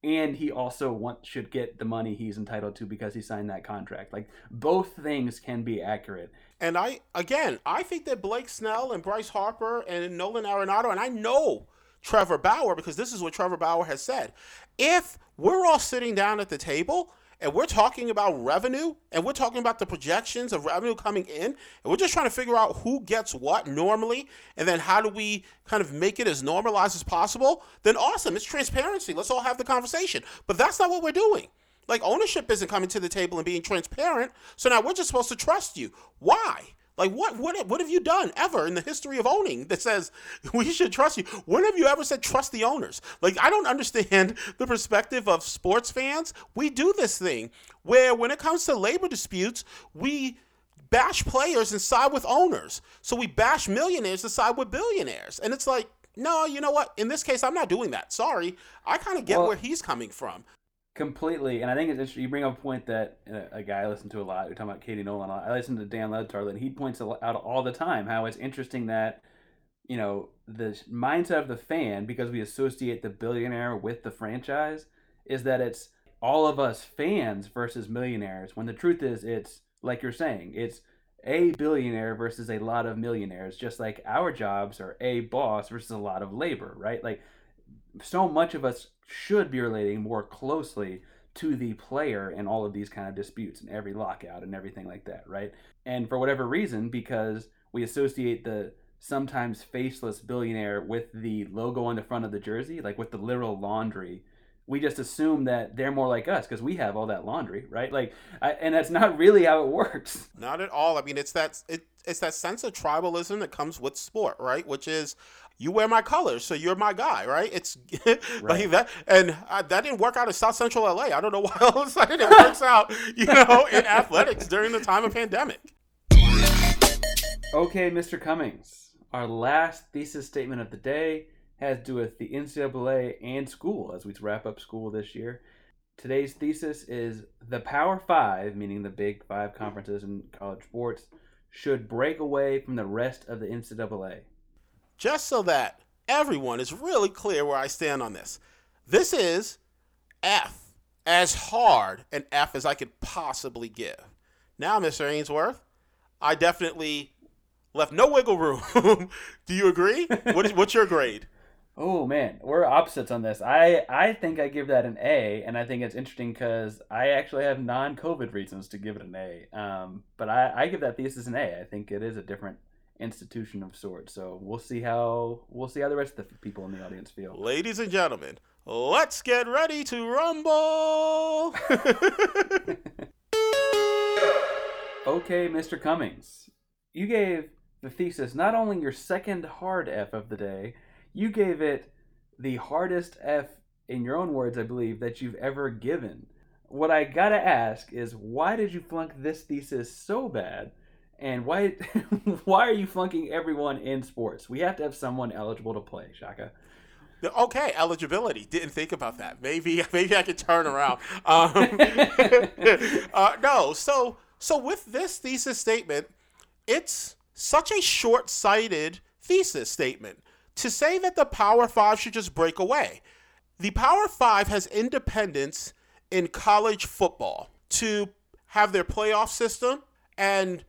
and 0.05 0.37
he 0.37 0.51
also 0.51 0.93
want 0.93 1.25
should 1.25 1.51
get 1.51 1.79
the 1.79 1.85
money 1.85 2.15
he's 2.15 2.37
entitled 2.37 2.75
to 2.77 2.87
because 2.87 3.15
he 3.15 3.23
signed 3.23 3.51
that 3.51 3.65
contract. 3.65 4.13
Like 4.13 4.29
both 4.51 4.97
things 4.97 5.39
can 5.39 5.63
be 5.63 5.81
accurate. 5.81 6.33
And 6.61 6.77
I 6.77 7.01
again, 7.15 7.61
I 7.65 7.83
think 7.83 8.05
that 8.07 8.23
Blake 8.23 8.49
Snell 8.49 8.93
and 8.93 9.03
Bryce 9.03 9.29
Harper 9.29 9.81
and 9.81 10.17
Nolan 10.19 10.45
Arenado, 10.45 10.91
and 10.91 11.01
I 11.01 11.09
know 11.09 11.67
Trevor 12.03 12.39
Bauer 12.39 12.75
because 12.75 12.97
this 12.97 13.13
is 13.13 13.23
what 13.23 13.33
Trevor 13.33 13.57
Bauer 13.57 13.85
has 13.85 14.03
said. 14.03 14.33
If 14.77 15.19
we're 15.37 15.65
all 15.67 15.79
sitting 15.79 16.15
down 16.15 16.41
at 16.41 16.49
the 16.49 16.59
table 16.59 17.13
and 17.43 17.53
we're 17.53 17.67
talking 17.67 18.09
about 18.09 18.33
revenue 18.43 18.95
and 19.11 19.25
we're 19.25 19.33
talking 19.33 19.59
about 19.59 19.81
the 19.81 19.85
projections 19.85 20.53
of 20.53 20.65
revenue 20.65 20.95
coming 20.95 21.27
in 21.27 21.47
and 21.47 21.57
we're 21.85 21.97
just 21.97 22.13
trying 22.13 22.27
to 22.27 22.31
figure 22.31 22.57
out 22.57 22.77
who 22.77 23.01
gets 23.01 23.35
what 23.35 23.67
normally 23.67 24.29
and 24.57 24.67
then 24.69 24.79
how 24.79 25.01
do 25.01 25.09
we 25.09 25.45
kind 25.67 25.81
of 25.81 25.93
make 25.93 26.21
it 26.21 26.29
as 26.29 26.43
normalized 26.43 26.95
as 26.95 27.03
possible? 27.03 27.65
Then 27.83 27.97
awesome 27.97 28.37
it's 28.37 28.45
transparency. 28.45 29.13
Let's 29.13 29.31
all 29.31 29.43
have 29.43 29.59
the 29.59 29.65
conversation. 29.65 30.23
But 30.47 30.57
that's 30.57 30.79
not 30.79 30.89
what 30.89 31.03
we're 31.03 31.11
doing. 31.11 31.49
Like 31.89 32.03
ownership 32.05 32.49
isn't 32.49 32.69
coming 32.69 32.89
to 32.91 33.01
the 33.01 33.09
table 33.09 33.39
and 33.39 33.45
being 33.45 33.63
transparent. 33.63 34.31
So 34.55 34.69
now 34.69 34.81
we're 34.81 34.95
just 34.95 35.09
supposed 35.09 35.29
to 35.31 35.37
trust 35.37 35.77
you. 35.77 35.91
Why 36.21 36.75
like 36.97 37.11
what 37.11 37.37
what 37.39 37.67
what 37.69 37.81
have 37.81 37.89
you 37.91 38.01
done 38.01 38.33
ever 38.37 38.67
in 38.67 38.75
the 38.75 38.81
history 38.81 39.19
of 39.19 39.27
owning 39.27 39.67
that 39.69 39.81
says 39.83 40.11
we 40.55 40.71
should 40.73 40.93
trust 40.93 41.17
you? 41.19 41.25
When 41.47 41.65
have 41.65 41.79
you 41.79 41.87
ever 41.87 42.05
said 42.05 42.23
trust 42.23 42.53
the 42.53 42.65
owners? 42.65 43.01
Like 43.21 43.37
I 43.41 43.51
don't 43.51 43.67
understand 43.67 44.35
the 44.59 44.67
perspective 44.67 45.29
of 45.29 45.43
sports 45.43 45.91
fans. 45.91 46.35
We 46.55 46.71
do 46.71 46.93
this 46.97 47.19
thing 47.19 47.51
where 47.83 48.15
when 48.15 48.31
it 48.31 48.39
comes 48.39 48.65
to 48.67 48.75
labor 48.77 49.09
disputes, 49.09 49.65
we 49.95 50.39
bash 50.91 51.25
players 51.25 51.73
and 51.73 51.81
side 51.81 52.13
with 52.13 52.27
owners. 52.29 52.83
So 53.01 53.17
we 53.17 53.27
bash 53.27 53.67
millionaires 53.69 54.23
and 54.25 54.31
side 54.31 54.57
with 54.59 54.71
billionaires. 54.71 55.39
And 55.39 55.55
it's 55.55 55.67
like, 55.67 55.89
no, 56.17 56.45
you 56.45 56.61
know 56.61 56.71
what? 56.71 56.93
In 56.99 57.09
this 57.09 57.23
case, 57.23 57.43
I'm 57.43 57.55
not 57.55 57.71
doing 57.71 57.93
that. 57.93 58.13
Sorry. 58.13 58.57
I 58.87 58.99
kind 58.99 59.19
of 59.19 59.25
get 59.25 59.39
Well- 59.39 59.49
where 59.49 59.57
he's 59.57 59.81
coming 59.81 60.11
from. 60.11 60.45
Completely, 60.95 61.63
and 61.63 61.71
I 61.71 61.75
think 61.75 61.89
it's 61.89 61.99
interesting. 61.99 62.23
You 62.23 62.29
bring 62.29 62.45
up 62.45 62.59
a 62.59 62.61
point 62.61 62.85
that 62.85 63.17
uh, 63.33 63.45
a 63.51 63.63
guy 63.63 63.81
I 63.81 63.89
listen 63.89 64.11
to 64.11 64.21
a 64.21 64.25
lot. 64.25 64.47
We're 64.47 64.55
talking 64.55 64.69
about 64.71 64.83
Katie 64.83 65.03
Nolan. 65.03 65.31
I 65.31 65.51
listen 65.51 65.77
to 65.79 65.87
Dan 65.87 66.11
Le 66.11 66.23
Batard, 66.23 66.51
and 66.51 66.59
he 66.59 66.69
points 66.69 67.01
out 67.01 67.35
all 67.35 67.63
the 67.63 67.73
time 67.73 68.07
how 68.07 68.27
it's 68.27 68.37
interesting 68.37 68.87
that 68.87 69.23
you 69.89 69.97
know 69.97 70.29
the 70.47 70.79
mindset 70.93 71.39
of 71.39 71.49
the 71.49 71.57
fan 71.57 72.05
because 72.05 72.31
we 72.31 72.43
associate 72.43 73.01
the 73.01 73.09
billionaire 73.09 73.75
with 73.75 74.03
the 74.03 74.11
franchise 74.11 74.85
is 75.25 75.45
that 75.45 75.63
it's 75.63 75.89
all 76.21 76.47
of 76.47 76.61
us 76.61 76.85
fans 76.85 77.47
versus 77.47 77.89
millionaires. 77.89 78.55
When 78.55 78.67
the 78.67 78.75
truth 78.75 79.03
is, 79.03 79.25
it's 79.25 79.63
like 79.83 80.03
you're 80.03 80.13
saying, 80.13 80.53
it's 80.55 80.83
a 81.25 81.53
billionaire 81.53 82.15
versus 82.15 82.51
a 82.51 82.59
lot 82.59 82.85
of 82.85 82.99
millionaires. 82.99 83.57
Just 83.57 83.81
like 83.81 84.03
our 84.05 84.31
jobs 84.31 84.79
are 84.79 84.99
a 85.01 85.21
boss 85.21 85.71
versus 85.71 85.91
a 85.91 85.97
lot 85.97 86.21
of 86.23 86.35
labor, 86.35 86.75
right? 86.77 87.03
Like 87.03 87.23
so 88.01 88.29
much 88.29 88.55
of 88.55 88.65
us 88.65 88.89
should 89.07 89.51
be 89.51 89.61
relating 89.61 90.03
more 90.03 90.23
closely 90.23 91.03
to 91.35 91.57
the 91.57 91.73
player 91.75 92.31
in 92.31 92.47
all 92.47 92.65
of 92.65 92.73
these 92.73 92.89
kind 92.89 93.09
of 93.09 93.15
disputes 93.15 93.61
and 93.61 93.71
every 93.71 93.95
lockout 93.95 94.43
and 94.43 94.55
everything 94.55 94.87
like 94.87 95.05
that, 95.05 95.25
right? 95.27 95.53
And 95.87 96.09
for 96.09 96.19
whatever 96.19 96.47
reason, 96.47 96.89
because 96.89 97.49
we 97.73 97.83
associate 97.83 98.45
the 98.45 98.73
sometimes 98.99 99.63
faceless 99.63 100.21
billionaire 100.21 100.83
with 100.83 101.07
the 101.13 101.47
logo 101.47 101.85
on 101.85 101.97
the 101.97 102.03
front 102.03 102.25
of 102.25 102.33
the 102.33 102.39
jersey, 102.39 102.81
like 102.81 102.99
with 102.99 103.11
the 103.11 103.17
literal 103.19 103.59
laundry, 103.59 104.23
we 104.67 104.79
just 104.79 104.99
assume 104.99 105.45
that 105.45 105.77
they're 105.77 105.91
more 105.91 106.07
like 106.09 106.29
us 106.29 106.47
because 106.47 106.63
we 106.63 106.77
have 106.77 106.97
all 106.97 107.07
that 107.07 107.25
laundry, 107.25 107.65
right? 107.69 107.93
Like, 107.93 108.13
I, 108.41 108.53
and 108.53 108.75
that's 108.75 108.91
not 108.91 109.19
really 109.19 109.45
how 109.45 109.65
it 109.65 109.69
works. 109.69 110.29
Not 110.39 110.61
at 110.61 110.71
all. 110.71 110.97
I 110.99 111.03
mean, 111.03 111.19
it's 111.19 111.33
that 111.33 111.63
it, 111.69 111.87
it's 112.07 112.21
that 112.21 112.35
sense 112.35 112.63
of 112.63 112.73
tribalism 112.73 113.41
that 113.41 113.51
comes 113.51 113.81
with 113.81 113.97
sport, 113.97 114.37
right? 114.39 114.67
Which 114.67 114.87
is 114.87 115.17
you 115.63 115.71
wear 115.71 115.87
my 115.87 116.03
colors, 116.03 116.45
so 116.45 116.55
you're 116.55 116.75
my 116.75 116.93
guy, 116.93 117.25
right? 117.25 117.49
It's 117.53 117.79
like 118.43 118.71
that, 118.71 118.89
and 119.07 119.37
uh, 119.49 119.63
that 119.63 119.85
didn't 119.85 120.01
work 120.01 120.17
out 120.17 120.27
in 120.27 120.33
South 120.33 120.57
Central 120.57 120.85
LA. 120.85 121.05
I 121.05 121.21
don't 121.21 121.33
know 121.33 121.41
why 121.41 121.57
all 121.61 121.83
of 121.83 121.89
a 121.89 121.91
sudden 121.91 122.21
it 122.21 122.29
works 122.29 122.63
out, 122.63 122.93
you 123.17 123.27
know, 123.27 123.67
in 123.71 123.87
athletics 123.87 124.49
during 124.49 124.73
the 124.73 124.81
time 124.81 125.05
of 125.05 125.15
pandemic. 125.15 125.61
Okay, 127.55 127.91
Mr. 127.91 128.21
Cummings, 128.21 128.91
our 129.13 129.29
last 129.29 129.85
thesis 129.93 130.27
statement 130.27 130.61
of 130.61 130.71
the 130.71 130.77
day 130.77 131.27
has 131.61 131.79
to 131.79 131.85
do 131.85 131.95
with 131.95 132.19
the 132.19 132.29
NCAA 132.31 133.15
and 133.23 133.49
school 133.49 133.93
as 133.95 134.05
we 134.05 134.13
wrap 134.21 134.47
up 134.47 134.59
school 134.59 134.91
this 134.91 135.15
year. 135.15 135.43
Today's 135.97 136.33
thesis 136.33 136.83
is 136.85 137.23
the 137.49 137.61
Power 137.61 138.03
Five, 138.09 138.57
meaning 138.57 138.83
the 138.83 138.91
big 138.91 139.25
five 139.27 139.55
conferences 139.55 140.03
in 140.03 140.25
college 140.33 140.65
sports, 140.65 141.07
should 141.51 141.89
break 141.89 142.19
away 142.19 142.61
from 142.61 142.75
the 142.75 142.87
rest 142.87 143.29
of 143.29 143.39
the 143.39 143.47
NCAA. 143.47 144.23
Just 145.03 145.27
so 145.27 145.43
that 145.43 145.81
everyone 146.07 146.61
is 146.61 146.73
really 146.73 147.09
clear 147.09 147.45
where 147.45 147.57
I 147.57 147.67
stand 147.67 148.05
on 148.05 148.13
this. 148.13 148.39
This 148.87 149.13
is 149.13 149.59
F, 150.23 150.57
as 151.05 151.35
hard 151.35 152.05
an 152.13 152.25
F 152.31 152.55
as 152.55 152.65
I 152.65 152.75
could 152.75 153.01
possibly 153.01 153.69
give. 153.69 153.97
Now, 154.61 154.79
Mr. 154.79 155.11
Ainsworth, 155.11 155.61
I 156.21 156.37
definitely 156.37 157.15
left 157.75 157.91
no 157.91 158.07
wiggle 158.13 158.39
room. 158.39 158.63
Do 159.45 159.55
you 159.55 159.67
agree? 159.67 160.07
What 160.07 160.47
is, 160.47 160.53
what's 160.53 160.73
your 160.73 160.87
grade? 160.87 161.27
Oh 161.75 162.07
man, 162.07 162.39
we're 162.43 162.67
opposites 162.67 163.11
on 163.11 163.23
this. 163.23 163.41
I 163.41 163.87
I 163.89 164.13
think 164.13 164.39
I 164.39 164.49
give 164.49 164.67
that 164.67 164.85
an 164.85 164.99
A, 165.01 165.43
and 165.43 165.57
I 165.57 165.65
think 165.65 165.83
it's 165.83 165.95
interesting 165.95 166.35
because 166.35 166.83
I 166.91 167.09
actually 167.09 167.45
have 167.45 167.65
non-COVID 167.65 168.35
reasons 168.35 168.69
to 168.69 168.79
give 168.79 168.97
it 168.97 169.03
an 169.03 169.15
A. 169.17 169.47
Um, 169.59 170.05
but 170.19 170.29
I, 170.29 170.53
I 170.55 170.67
give 170.69 170.81
that 170.83 170.99
thesis 170.99 171.27
an 171.29 171.35
A. 171.35 171.61
I 171.63 171.65
think 171.65 171.91
it 171.91 172.03
is 172.03 172.19
a 172.19 172.23
different 172.23 172.59
institution 173.03 173.63
of 173.63 173.77
sorts. 173.77 174.13
So 174.15 174.39
we'll 174.41 174.59
see 174.59 174.81
how 174.81 175.41
we'll 175.49 175.69
see 175.69 175.81
how 175.81 175.89
the 175.89 175.97
rest 175.97 176.19
of 176.19 176.29
the 176.29 176.35
people 176.37 176.65
in 176.67 176.73
the 176.73 176.85
audience 176.85 177.11
feel. 177.11 177.35
Ladies 177.39 177.79
and 177.79 177.91
gentlemen, 177.91 178.39
let's 178.65 179.21
get 179.23 179.49
ready 179.49 179.85
to 179.85 180.09
rumble. 180.09 181.55
Okay, 185.05 185.49
Mr. 185.49 185.81
Cummings, 185.81 186.49
you 186.95 187.09
gave 187.09 187.51
the 187.83 187.91
thesis 187.91 188.37
not 188.37 188.55
only 188.55 188.79
your 188.79 188.93
second 188.93 189.45
hard 189.45 189.89
F 189.89 190.13
of 190.13 190.29
the 190.29 190.37
day, 190.37 190.75
you 191.13 191.29
gave 191.29 191.61
it 191.61 191.93
the 192.39 192.55
hardest 192.55 193.19
F, 193.21 193.47
in 193.89 194.05
your 194.05 194.15
own 194.15 194.33
words, 194.33 194.57
I 194.57 194.63
believe, 194.63 195.01
that 195.01 195.21
you've 195.21 195.35
ever 195.35 195.71
given. 195.71 196.27
What 196.69 196.93
I 196.93 197.03
gotta 197.03 197.37
ask 197.37 197.93
is 197.93 198.15
why 198.15 198.55
did 198.55 198.73
you 198.73 198.81
flunk 198.81 199.13
this 199.19 199.43
thesis 199.43 199.93
so 199.93 200.29
bad? 200.29 200.71
And 201.23 201.47
why 201.47 201.69
why 202.45 202.69
are 202.69 202.73
you 202.73 202.87
flunking 202.87 203.31
everyone 203.31 203.79
in 203.79 204.03
sports? 204.03 204.51
We 204.51 204.59
have 204.61 204.77
to 204.77 204.83
have 204.83 204.95
someone 204.95 205.31
eligible 205.31 205.73
to 205.73 205.81
play, 205.81 206.07
Chaka. 206.19 206.51
Okay, 207.25 207.73
eligibility. 207.77 208.45
Didn't 208.45 208.71
think 208.71 208.91
about 208.91 209.19
that. 209.19 209.41
Maybe 209.41 209.85
maybe 209.93 210.17
I 210.17 210.23
could 210.23 210.37
turn 210.37 210.67
around. 210.67 210.99
Um, 211.25 211.79
uh, 213.15 213.37
no, 213.41 213.73
so 213.73 214.17
so 214.41 214.59
with 214.59 214.87
this 214.87 215.19
thesis 215.19 215.59
statement, 215.59 216.09
it's 216.67 217.15
such 217.33 217.71
a 217.71 217.81
short-sighted 217.81 218.99
thesis 219.21 219.71
statement 219.71 220.19
to 220.57 220.69
say 220.69 220.99
that 220.99 221.15
the 221.15 221.25
Power 221.25 221.69
Five 221.69 222.01
should 222.01 222.15
just 222.15 222.35
break 222.35 222.59
away. 222.59 223.03
The 223.61 223.71
Power 223.71 224.09
Five 224.09 224.49
has 224.49 224.67
independence 224.67 225.73
in 226.11 226.27
college 226.27 226.87
football 226.87 227.51
to 227.69 228.09
have 228.47 228.73
their 228.73 228.85
playoff 228.85 229.29
system, 229.29 229.85
and 230.19 230.65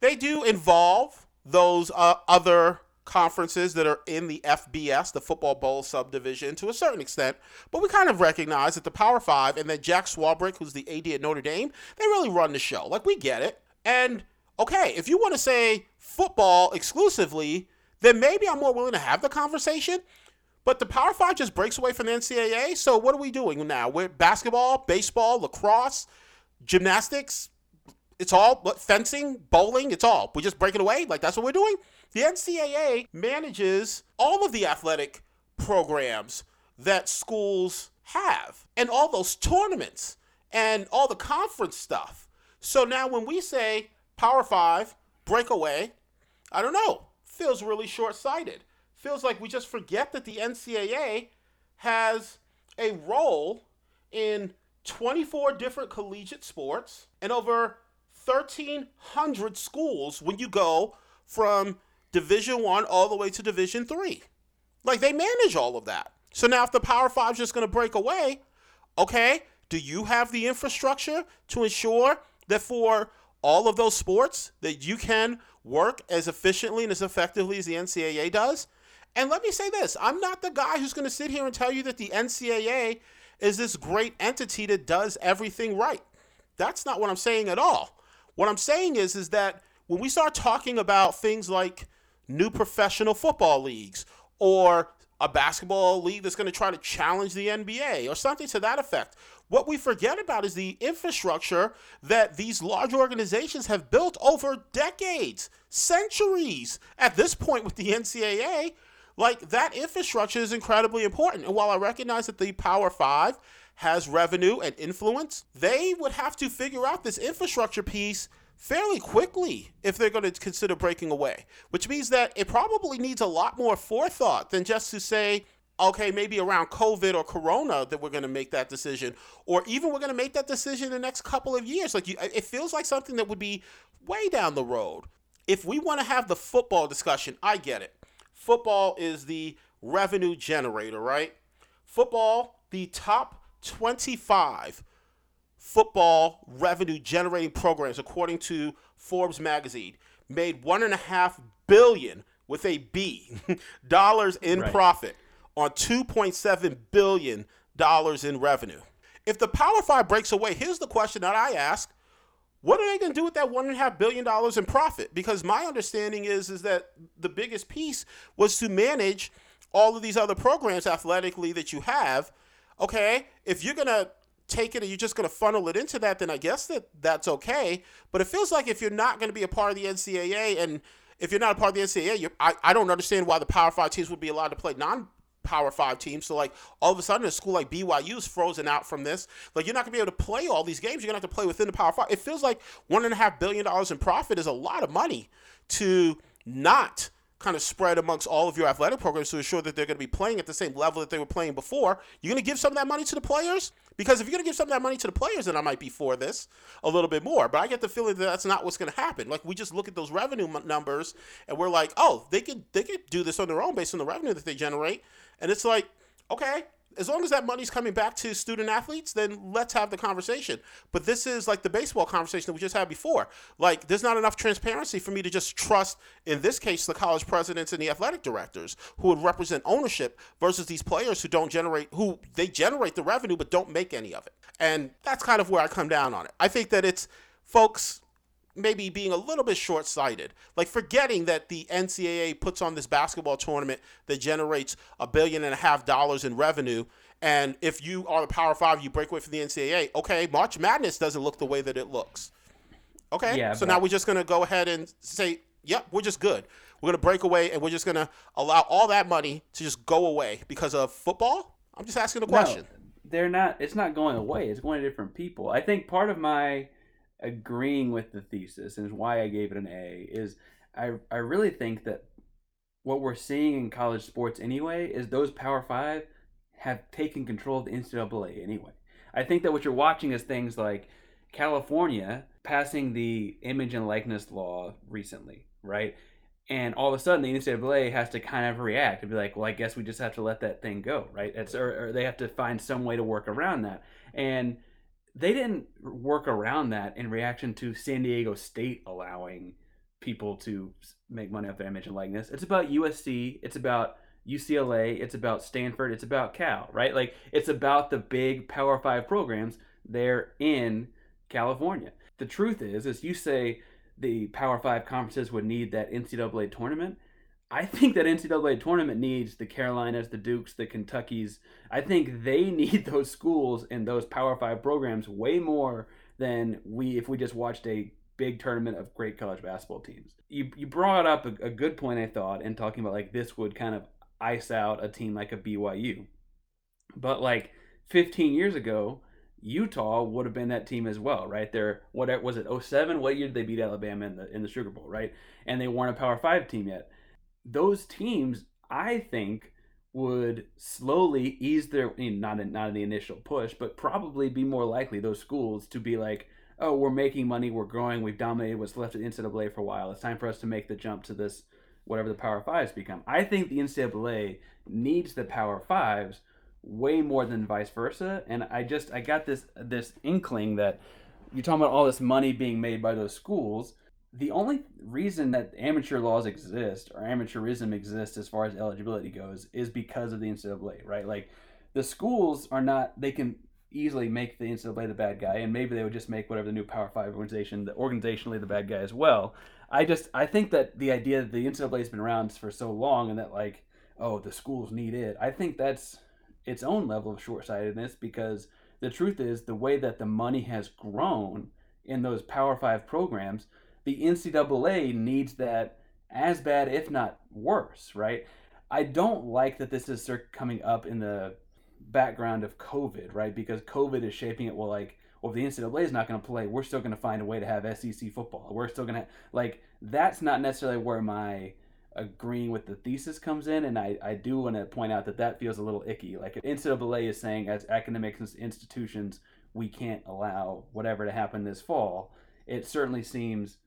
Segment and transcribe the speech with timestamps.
[0.00, 5.82] they do involve those uh, other conferences that are in the FBS, the Football Bowl
[5.82, 7.36] subdivision, to a certain extent.
[7.70, 10.88] But we kind of recognize that the Power Five and then Jack Swarbrick, who's the
[10.88, 12.86] AD at Notre Dame, they really run the show.
[12.86, 13.60] Like, we get it.
[13.84, 14.24] And
[14.58, 17.68] okay, if you want to say football exclusively,
[18.00, 19.98] then maybe I'm more willing to have the conversation.
[20.64, 22.76] But the Power Five just breaks away from the NCAA.
[22.76, 23.88] So what are we doing now?
[23.88, 26.06] We're basketball, baseball, lacrosse,
[26.64, 27.48] gymnastics.
[28.20, 29.90] It's all what fencing, bowling.
[29.90, 30.30] It's all.
[30.34, 31.06] We're just breaking away.
[31.08, 31.74] Like that's what we're doing.
[32.12, 35.22] The NCAA manages all of the athletic
[35.56, 36.44] programs
[36.78, 40.16] that schools have, and all those tournaments,
[40.52, 42.28] and all the conference stuff.
[42.60, 44.94] So now when we say Power Five
[45.24, 45.92] break away,
[46.52, 47.06] I don't know.
[47.24, 48.64] Feels really short sighted
[49.00, 51.28] feels like we just forget that the NCAA
[51.76, 52.38] has
[52.78, 53.64] a role
[54.12, 54.52] in
[54.84, 57.78] 24 different collegiate sports and over
[58.24, 60.96] 1300 schools when you go
[61.26, 61.78] from
[62.12, 64.22] division 1 all the way to division 3
[64.84, 67.66] like they manage all of that so now if the power 5 is just going
[67.66, 68.40] to break away
[68.98, 73.10] okay do you have the infrastructure to ensure that for
[73.42, 77.74] all of those sports that you can work as efficiently and as effectively as the
[77.74, 78.66] NCAA does
[79.16, 81.54] and let me say this I'm not the guy who's going to sit here and
[81.54, 83.00] tell you that the NCAA
[83.40, 86.02] is this great entity that does everything right.
[86.56, 87.96] That's not what I'm saying at all.
[88.40, 91.86] What I'm saying is, is that when we start talking about things like
[92.26, 94.06] new professional football leagues
[94.38, 94.88] or
[95.20, 98.78] a basketball league that's going to try to challenge the NBA or something to that
[98.78, 99.14] effect.
[99.48, 105.50] What we forget about is the infrastructure that these large organizations have built over decades,
[105.68, 106.78] centuries.
[106.96, 108.72] At this point, with the NCAA,
[109.18, 111.44] like that infrastructure is incredibly important.
[111.44, 113.38] And while I recognize that the Power Five
[113.80, 119.70] has revenue and influence, they would have to figure out this infrastructure piece fairly quickly
[119.82, 123.56] if they're going to consider breaking away, which means that it probably needs a lot
[123.56, 125.46] more forethought than just to say,
[125.80, 129.14] okay, maybe around COVID or Corona that we're going to make that decision,
[129.46, 131.94] or even we're going to make that decision in the next couple of years.
[131.94, 133.62] Like, you, it feels like something that would be
[134.06, 135.04] way down the road.
[135.46, 137.94] If we want to have the football discussion, I get it
[138.40, 141.34] football is the revenue generator, right?
[141.84, 144.82] Football, the top 25
[145.56, 149.94] football revenue generating programs, according to Forbes magazine,
[150.28, 153.38] made one and a half billion with a B
[153.88, 154.72] dollars in right.
[154.72, 155.16] profit
[155.56, 157.46] on 2.7 billion
[157.76, 158.80] dollars in revenue.
[159.26, 161.90] If the Power Five breaks away, here's the question that I ask:
[162.62, 164.64] what are they going to do with that one and a half billion dollars in
[164.64, 165.14] profit?
[165.14, 168.04] Because my understanding is is that the biggest piece
[168.36, 169.32] was to manage
[169.72, 172.32] all of these other programs athletically that you have.
[172.80, 174.08] Okay, if you're gonna
[174.48, 177.28] take it and you're just gonna funnel it into that, then I guess that that's
[177.28, 177.82] okay.
[178.12, 180.58] But it feels like if you're not going to be a part of the NCAA
[180.58, 180.80] and
[181.18, 183.70] if you're not a part of the NCAA, I, I don't understand why the Power
[183.70, 185.08] Five teams would be allowed to play non
[185.42, 186.26] Power Five teams.
[186.26, 189.28] So like all of a sudden, a school like BYU is frozen out from this.
[189.54, 191.02] Like you're not gonna be able to play all these games.
[191.02, 192.06] You're gonna have to play within the Power Five.
[192.10, 194.90] It feels like one and a half billion dollars in profit is a lot of
[194.90, 195.28] money
[195.68, 197.10] to not
[197.40, 199.98] kind of spread amongst all of your athletic programs to ensure that they're going to
[199.98, 201.98] be playing at the same level that they were playing before.
[202.20, 203.72] You're going to give some of that money to the players?
[203.96, 205.62] Because if you're going to give some of that money to the players, then I
[205.62, 206.48] might be for this
[206.84, 207.48] a little bit more.
[207.48, 209.28] But I get the feeling that that's not what's going to happen.
[209.28, 211.14] Like we just look at those revenue numbers
[211.48, 213.98] and we're like, oh, they could they could do this on their own based on
[213.98, 215.02] the revenue that they generate.
[215.40, 215.88] And it's like,
[216.30, 216.64] okay,
[216.98, 220.60] as long as that money's coming back to student athletes, then let's have the conversation.
[220.92, 223.28] But this is like the baseball conversation that we just had before.
[223.58, 227.26] Like, there's not enough transparency for me to just trust, in this case, the college
[227.26, 231.88] presidents and the athletic directors who would represent ownership versus these players who don't generate,
[231.94, 234.34] who they generate the revenue but don't make any of it.
[234.58, 236.32] And that's kind of where I come down on it.
[236.40, 237.08] I think that it's,
[237.44, 237.99] folks,
[238.54, 242.86] maybe being a little bit short sighted, like forgetting that the NCAA puts on this
[242.86, 246.84] basketball tournament that generates a billion and a half dollars in revenue.
[247.22, 249.90] And if you are the Power Five, you break away from the NCAA.
[249.94, 252.32] Okay, March Madness doesn't look the way that it looks.
[253.12, 253.36] Okay.
[253.36, 256.44] Yeah, so but- now we're just gonna go ahead and say, yep, we're just good.
[256.80, 260.06] We're gonna break away and we're just gonna allow all that money to just go
[260.06, 261.58] away because of football.
[261.76, 262.66] I'm just asking a question.
[262.70, 262.78] No,
[263.10, 263.56] they're not.
[263.58, 264.48] It's not going away.
[264.48, 265.50] It's going to different people.
[265.50, 266.68] I think part of my
[267.22, 270.36] agreeing with the thesis and why I gave it an A is
[270.76, 272.04] I I really think that
[272.82, 276.04] what we're seeing in college sports anyway is those Power Five
[276.58, 278.72] have taken control of the NCAA anyway.
[279.14, 280.88] I think that what you're watching is things like
[281.32, 285.96] California passing the image and likeness law recently, right?
[286.48, 289.36] And all of a sudden, the NCAA has to kind of react and be like,
[289.36, 291.92] "Well, I guess we just have to let that thing go, right?" It's or, or
[291.92, 293.84] they have to find some way to work around that.
[294.14, 294.56] And
[295.14, 299.54] they didn't work around that in reaction to San Diego State allowing
[300.00, 300.72] people to
[301.08, 302.30] make money off their image and likeness.
[302.30, 303.38] It's about USC.
[303.42, 303.96] It's about
[304.28, 305.00] UCLA.
[305.00, 305.92] It's about Stanford.
[305.92, 306.94] It's about Cal, right?
[306.94, 310.88] Like it's about the big Power Five programs there in
[311.28, 311.92] California.
[312.18, 313.62] The truth is, is you say
[313.98, 316.98] the Power Five conferences would need that NCAA tournament.
[317.50, 321.38] I think that NCAA tournament needs the Carolinas, the Dukes, the Kentuckies.
[321.70, 325.88] I think they need those schools and those Power Five programs way more
[326.18, 330.12] than we if we just watched a big tournament of great college basketball teams.
[330.28, 333.36] You you brought up a, a good point I thought in talking about like this
[333.36, 333.84] would kind of
[334.20, 336.06] ice out a team like a BYU.
[336.94, 337.52] But like
[337.88, 339.00] 15 years ago,
[339.40, 341.50] Utah would have been that team as well, right?
[341.50, 343.00] They're what was it 07?
[343.00, 345.12] What year did they beat Alabama in the in the Sugar Bowl, right?
[345.46, 346.89] And they weren't a Power 5 team yet.
[347.44, 349.52] Those teams, I think
[349.92, 354.64] would slowly ease their not in, not in the initial push, but probably be more
[354.64, 356.28] likely those schools to be like,
[356.60, 359.64] oh, we're making money, we're growing, we've dominated what's left of the NCAA for a
[359.64, 359.90] while.
[359.90, 361.42] It's time for us to make the jump to this
[361.84, 363.02] whatever the Power Fives become.
[363.06, 364.38] I think the NCAA
[364.68, 366.20] needs the Power Fives
[366.62, 370.80] way more than vice versa, and I just I got this this inkling that
[371.32, 373.74] you're talking about all this money being made by those schools.
[374.12, 379.46] The only reason that amateur laws exist or amateurism exists as far as eligibility goes
[379.52, 381.06] is because of the NCAA, right?
[381.06, 381.30] Like
[381.74, 383.36] the schools are not they can
[383.72, 386.52] easily make the NCAA the bad guy, and maybe they would just make whatever the
[386.52, 389.34] new Power Five organization, the organizationally the bad guy as well.
[389.70, 392.72] I just I think that the idea that the NCAA has been around for so
[392.72, 393.64] long and that like
[393.98, 395.98] oh the schools need it, I think that's
[396.46, 398.48] its own level of short sightedness because
[398.80, 401.48] the truth is the way that the money has grown
[401.84, 403.46] in those Power Five programs,
[403.84, 405.78] the NCAA needs that
[406.10, 408.26] as bad, if not worse, right?
[408.70, 411.34] I don't like that this is coming up in the
[411.80, 413.34] background of COVID, right?
[413.34, 414.54] Because COVID is shaping it.
[414.54, 416.96] Well, like, well, if the NCAA is not going to play, we're still going to
[416.96, 418.48] find a way to have SEC football.
[418.50, 421.54] We're still going to like that's not necessarily where my
[421.96, 425.16] agreeing with the thesis comes in, and I, I do want to point out that
[425.16, 426.16] that feels a little icky.
[426.16, 429.20] Like NCAA is saying, as academic institutions,
[429.52, 432.14] we can't allow whatever to happen this fall.
[432.46, 433.58] It certainly seems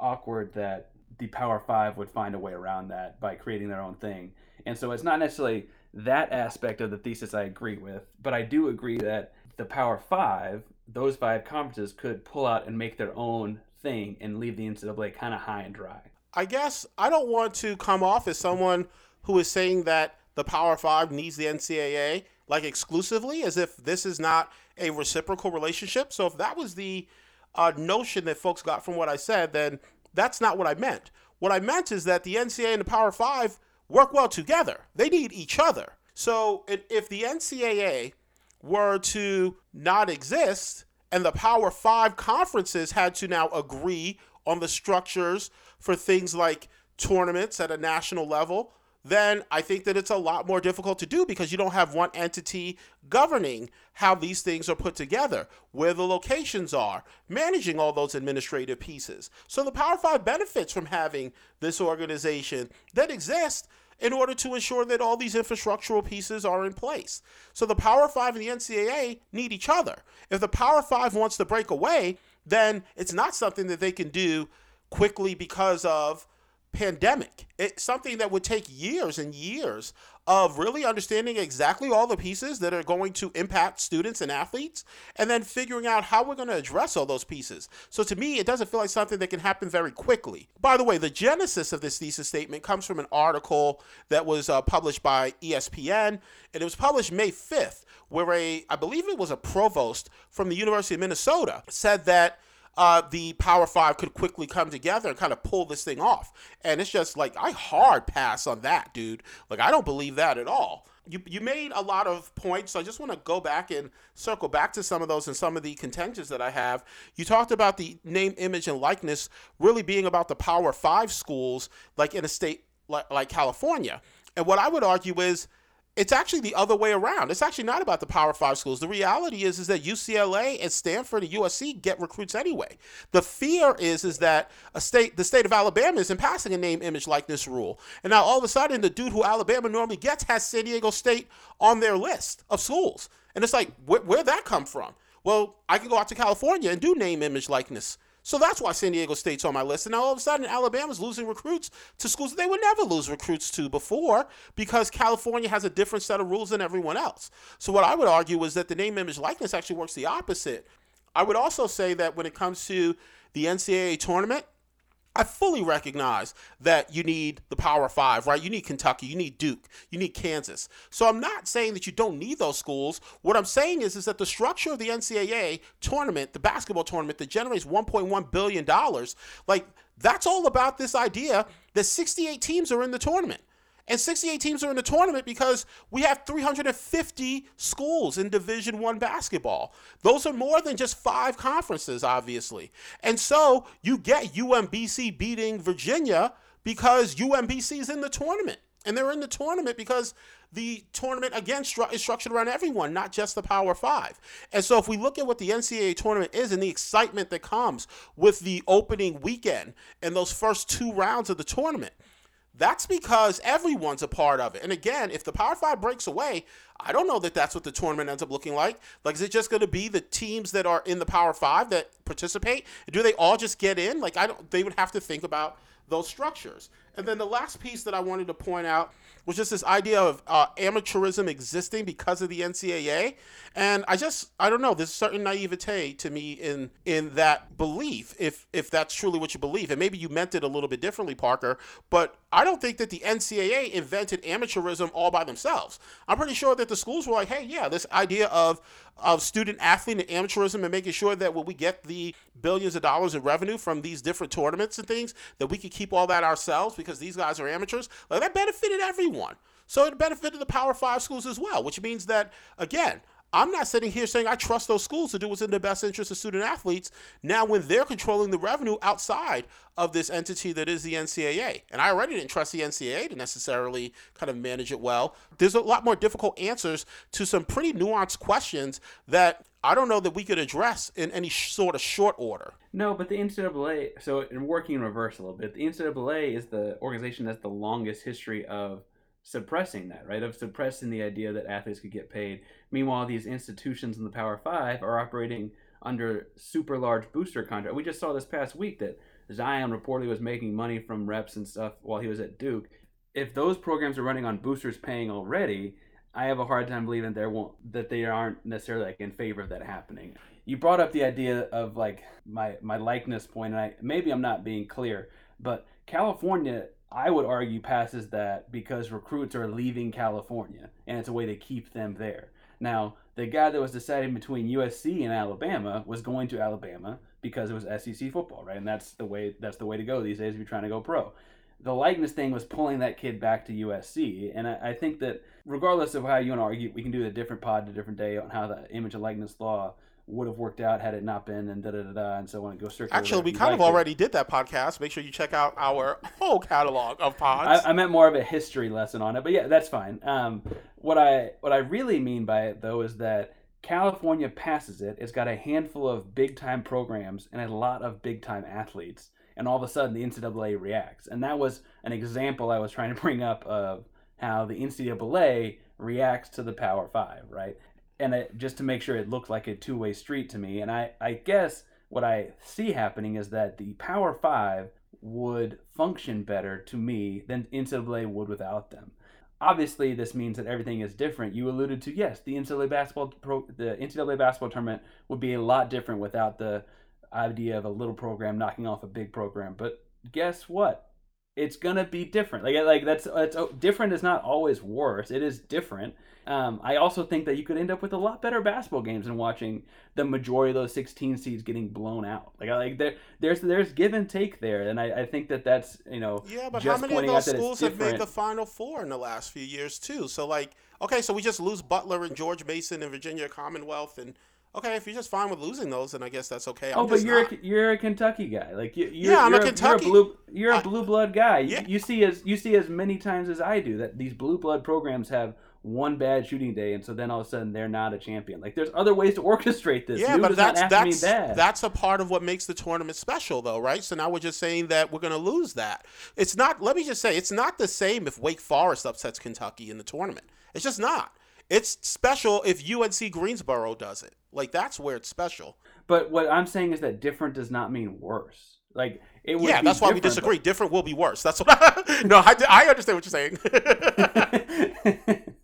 [0.00, 3.94] awkward that the Power Five would find a way around that by creating their own
[3.94, 4.32] thing.
[4.66, 8.42] And so it's not necessarily that aspect of the thesis I agree with, but I
[8.42, 13.14] do agree that the Power Five, those five conferences, could pull out and make their
[13.16, 16.00] own thing and leave the NCAA kind of high and dry.
[16.34, 18.86] I guess I don't want to come off as someone
[19.22, 24.04] who is saying that the Power Five needs the NCAA like exclusively, as if this
[24.04, 26.12] is not a reciprocal relationship.
[26.12, 27.06] So if that was the
[27.54, 29.80] uh, notion that folks got from what I said, then
[30.14, 31.10] that's not what I meant.
[31.38, 34.80] What I meant is that the NCAA and the Power Five work well together.
[34.94, 35.94] They need each other.
[36.14, 38.12] So if the NCAA
[38.62, 44.68] were to not exist and the Power Five conferences had to now agree on the
[44.68, 48.72] structures for things like tournaments at a national level,
[49.04, 51.94] then I think that it's a lot more difficult to do because you don't have
[51.94, 52.78] one entity
[53.08, 58.78] governing how these things are put together, where the locations are, managing all those administrative
[58.78, 59.30] pieces.
[59.48, 63.68] So the Power Five benefits from having this organization that exists
[64.00, 67.22] in order to ensure that all these infrastructural pieces are in place.
[67.52, 69.96] So the Power Five and the NCAA need each other.
[70.30, 74.08] If the Power Five wants to break away, then it's not something that they can
[74.08, 74.48] do
[74.90, 76.26] quickly because of
[76.72, 77.46] pandemic.
[77.58, 79.92] It's something that would take years and years
[80.26, 84.84] of really understanding exactly all the pieces that are going to impact students and athletes
[85.16, 87.68] and then figuring out how we're going to address all those pieces.
[87.88, 90.48] So to me, it doesn't feel like something that can happen very quickly.
[90.60, 94.48] By the way, the genesis of this thesis statement comes from an article that was
[94.48, 96.20] uh, published by ESPN
[96.54, 100.48] and it was published May 5th where a I believe it was a provost from
[100.48, 102.38] the University of Minnesota said that
[102.76, 106.32] uh, the Power Five could quickly come together and kind of pull this thing off.
[106.62, 109.22] And it's just like, I hard pass on that, dude.
[109.48, 110.86] Like, I don't believe that at all.
[111.06, 112.72] you you made a lot of points.
[112.72, 115.36] So I just want to go back and circle back to some of those and
[115.36, 116.84] some of the contentions that I have.
[117.16, 121.68] You talked about the name, image, and likeness really being about the Power Five schools,
[121.96, 124.00] like in a state like, like California.
[124.36, 125.48] And what I would argue is
[125.96, 127.30] it's actually the other way around.
[127.30, 128.80] It's actually not about the Power Five schools.
[128.80, 132.78] The reality is is that UCLA and Stanford and USC get recruits anyway.
[133.10, 136.80] The fear is is that a state, the state of Alabama, isn't passing a name,
[136.82, 140.24] image, likeness rule, and now all of a sudden the dude who Alabama normally gets
[140.24, 141.28] has San Diego State
[141.60, 144.94] on their list of schools, and it's like where where'd that come from?
[145.24, 148.72] Well, I can go out to California and do name, image, likeness so that's why
[148.72, 149.86] San Diego State's on my list.
[149.86, 152.82] And now all of a sudden, Alabama's losing recruits to schools that they would never
[152.82, 157.30] lose recruits to before because California has a different set of rules than everyone else.
[157.58, 160.66] So what I would argue is that the name, image, likeness actually works the opposite.
[161.14, 162.94] I would also say that when it comes to
[163.32, 164.44] the NCAA tournament,
[165.16, 168.40] I fully recognize that you need the Power Five, right?
[168.40, 170.68] You need Kentucky, you need Duke, you need Kansas.
[170.90, 173.00] So I'm not saying that you don't need those schools.
[173.22, 177.18] What I'm saying is, is that the structure of the NCAA tournament, the basketball tournament
[177.18, 179.16] that generates 1.1 billion dollars,
[179.48, 179.66] like
[179.98, 183.40] that's all about this idea that 68 teams are in the tournament.
[183.90, 189.00] And 68 teams are in the tournament because we have 350 schools in Division 1
[189.00, 189.74] basketball.
[190.02, 192.70] Those are more than just five conferences obviously.
[193.02, 198.60] And so you get UMBC beating Virginia because UMBC is in the tournament.
[198.86, 200.14] And they're in the tournament because
[200.52, 204.18] the tournament again stru- is structured around everyone, not just the Power Five.
[204.52, 207.42] And so, if we look at what the NCAA tournament is and the excitement that
[207.42, 207.86] comes
[208.16, 211.92] with the opening weekend and those first two rounds of the tournament,
[212.60, 214.62] that's because everyone's a part of it.
[214.62, 216.44] And again, if the Power Five breaks away,
[216.78, 218.78] I don't know that that's what the tournament ends up looking like.
[219.02, 221.70] Like, is it just going to be the teams that are in the Power Five
[221.70, 222.66] that participate?
[222.92, 223.98] Do they all just get in?
[223.98, 224.50] Like, I don't.
[224.50, 225.58] They would have to think about
[225.88, 226.68] those structures.
[226.96, 228.92] And then the last piece that I wanted to point out
[229.26, 233.16] was just this idea of uh, amateurism existing because of the NCAA.
[233.54, 237.56] And I just, I don't know, there's a certain naivete to me in in that
[237.56, 239.70] belief, if if that's truly what you believe.
[239.70, 241.58] And maybe you meant it a little bit differently, Parker,
[241.90, 245.80] but I don't think that the NCAA invented amateurism all by themselves.
[246.06, 248.60] I'm pretty sure that the schools were like, hey, yeah, this idea of
[249.02, 252.82] of student athlete and amateurism and making sure that when we get the billions of
[252.82, 256.22] dollars in revenue from these different tournaments and things, that we can keep all that
[256.22, 257.88] ourselves because these guys are amateurs.
[258.08, 259.36] Like that benefited everyone.
[259.66, 263.00] So it benefited the Power Five schools as well, which means that again,
[263.32, 265.84] I'm not sitting here saying I trust those schools to do what's in the best
[265.84, 266.90] interest of student athletes
[267.22, 269.44] now when they're controlling the revenue outside
[269.76, 271.62] of this entity that is the NCAA.
[271.70, 275.14] And I already didn't trust the NCAA to necessarily kind of manage it well.
[275.38, 280.00] There's a lot more difficult answers to some pretty nuanced questions that I don't know
[280.00, 282.54] that we could address in any sort of short order.
[282.72, 286.46] No, but the NCAA, so in working in reverse a little bit, the NCAA is
[286.46, 288.82] the organization that's the longest history of
[289.22, 290.22] suppressing that, right?
[290.22, 292.40] Of suppressing the idea that athletes could get paid.
[292.70, 295.52] Meanwhile, these institutions in the Power Five are operating
[295.82, 297.76] under super large booster contract.
[297.76, 298.98] We just saw this past week that
[299.32, 302.68] Zion reportedly was making money from reps and stuff while he was at Duke.
[303.14, 305.74] If those programs are running on boosters paying already,
[306.14, 309.40] I have a hard time believing there won't that they aren't necessarily like in favor
[309.40, 310.16] of that happening.
[310.44, 314.20] You brought up the idea of like my my likeness point, and I maybe I'm
[314.20, 315.08] not being clear,
[315.38, 321.12] but California I would argue passes that because recruits are leaving California and it's a
[321.12, 322.28] way to keep them there.
[322.58, 327.50] Now, the guy that was deciding between USC and Alabama was going to Alabama because
[327.50, 328.56] it was SEC football, right?
[328.56, 330.68] And that's the way that's the way to go these days if you're trying to
[330.68, 331.12] go pro.
[331.62, 335.22] The likeness thing was pulling that kid back to USC, and I, I think that
[335.44, 337.98] regardless of how you want to argue, we can do a different pod a different
[337.98, 339.74] day on how the image and likeness law
[340.06, 342.44] would have worked out had it not been, and da da da da, and so
[342.44, 342.52] on.
[342.52, 342.96] and Go circle.
[342.96, 344.80] Actually, we kind of already did that podcast.
[344.80, 347.64] Make sure you check out our whole catalog of pods.
[347.64, 350.00] I, I, meant more of a history lesson on it, but yeah, that's fine.
[350.02, 350.42] Um,
[350.76, 354.96] what I what I really mean by it though is that California passes it.
[355.00, 359.10] It's got a handful of big time programs and a lot of big time athletes,
[359.36, 362.72] and all of a sudden the NCAA reacts, and that was an example I was
[362.72, 363.84] trying to bring up of
[364.16, 367.56] how the NCAA reacts to the Power Five, right?
[368.00, 370.60] And just to make sure it looked like a two-way street to me.
[370.60, 374.70] And I, I guess what I see happening is that the Power Five
[375.02, 378.92] would function better to me than NCAA would without them.
[379.40, 381.34] Obviously, this means that everything is different.
[381.34, 385.40] You alluded to yes, the NCAA basketball pro, the NCAA basketball tournament would be a
[385.40, 386.64] lot different without the
[387.12, 389.54] idea of a little program knocking off a big program.
[389.56, 389.82] But
[390.12, 390.89] guess what?
[391.36, 392.44] It's gonna be different.
[392.44, 395.10] Like like that's it's different is not always worse.
[395.10, 395.94] It is different.
[396.26, 399.06] Um, I also think that you could end up with a lot better basketball games
[399.06, 399.62] than watching
[399.94, 402.32] the majority of those 16 seeds getting blown out.
[402.38, 405.44] Like, I like there, there's there's give and take there, and I, I think that
[405.44, 406.48] that's you know yeah.
[406.50, 409.44] But how many of those schools have made the Final Four in the last few
[409.44, 410.08] years too?
[410.08, 410.52] So like,
[410.82, 414.14] okay, so we just lose Butler and George Mason and Virginia Commonwealth and
[414.52, 416.72] Okay, if you're just fine with losing those, then I guess that's okay.
[416.74, 417.32] Oh, I'm oh, but you're not.
[417.32, 419.86] a, you're a Kentucky guy, like you, you're, yeah, I'm you're a Kentucky.
[419.86, 421.40] You're a blue, you're a blue blood guy.
[421.40, 421.60] Yeah.
[421.60, 424.38] You, you see as you see as many times as I do that these blue
[424.38, 427.68] blood programs have one bad shooting day, and so then all of a sudden they're
[427.68, 428.40] not a champion.
[428.40, 430.00] Like there's other ways to orchestrate this.
[430.00, 433.58] Yeah, New but that's that's that's a part of what makes the tournament special, though,
[433.58, 433.84] right?
[433.84, 435.86] So now we're just saying that we're going to lose that.
[436.16, 436.62] It's not.
[436.62, 439.84] Let me just say, it's not the same if Wake Forest upsets Kentucky in the
[439.84, 440.26] tournament.
[440.54, 441.16] It's just not.
[441.50, 444.14] It's special if UNC Greensboro does it.
[444.32, 445.56] Like that's where it's special.
[445.88, 448.58] But what I'm saying is that different does not mean worse.
[448.72, 449.48] Like it would.
[449.48, 450.36] Yeah, that's why we disagree.
[450.36, 450.44] But...
[450.44, 451.24] Different will be worse.
[451.24, 451.48] That's what.
[451.50, 453.36] I, no, I, I understand what you're saying.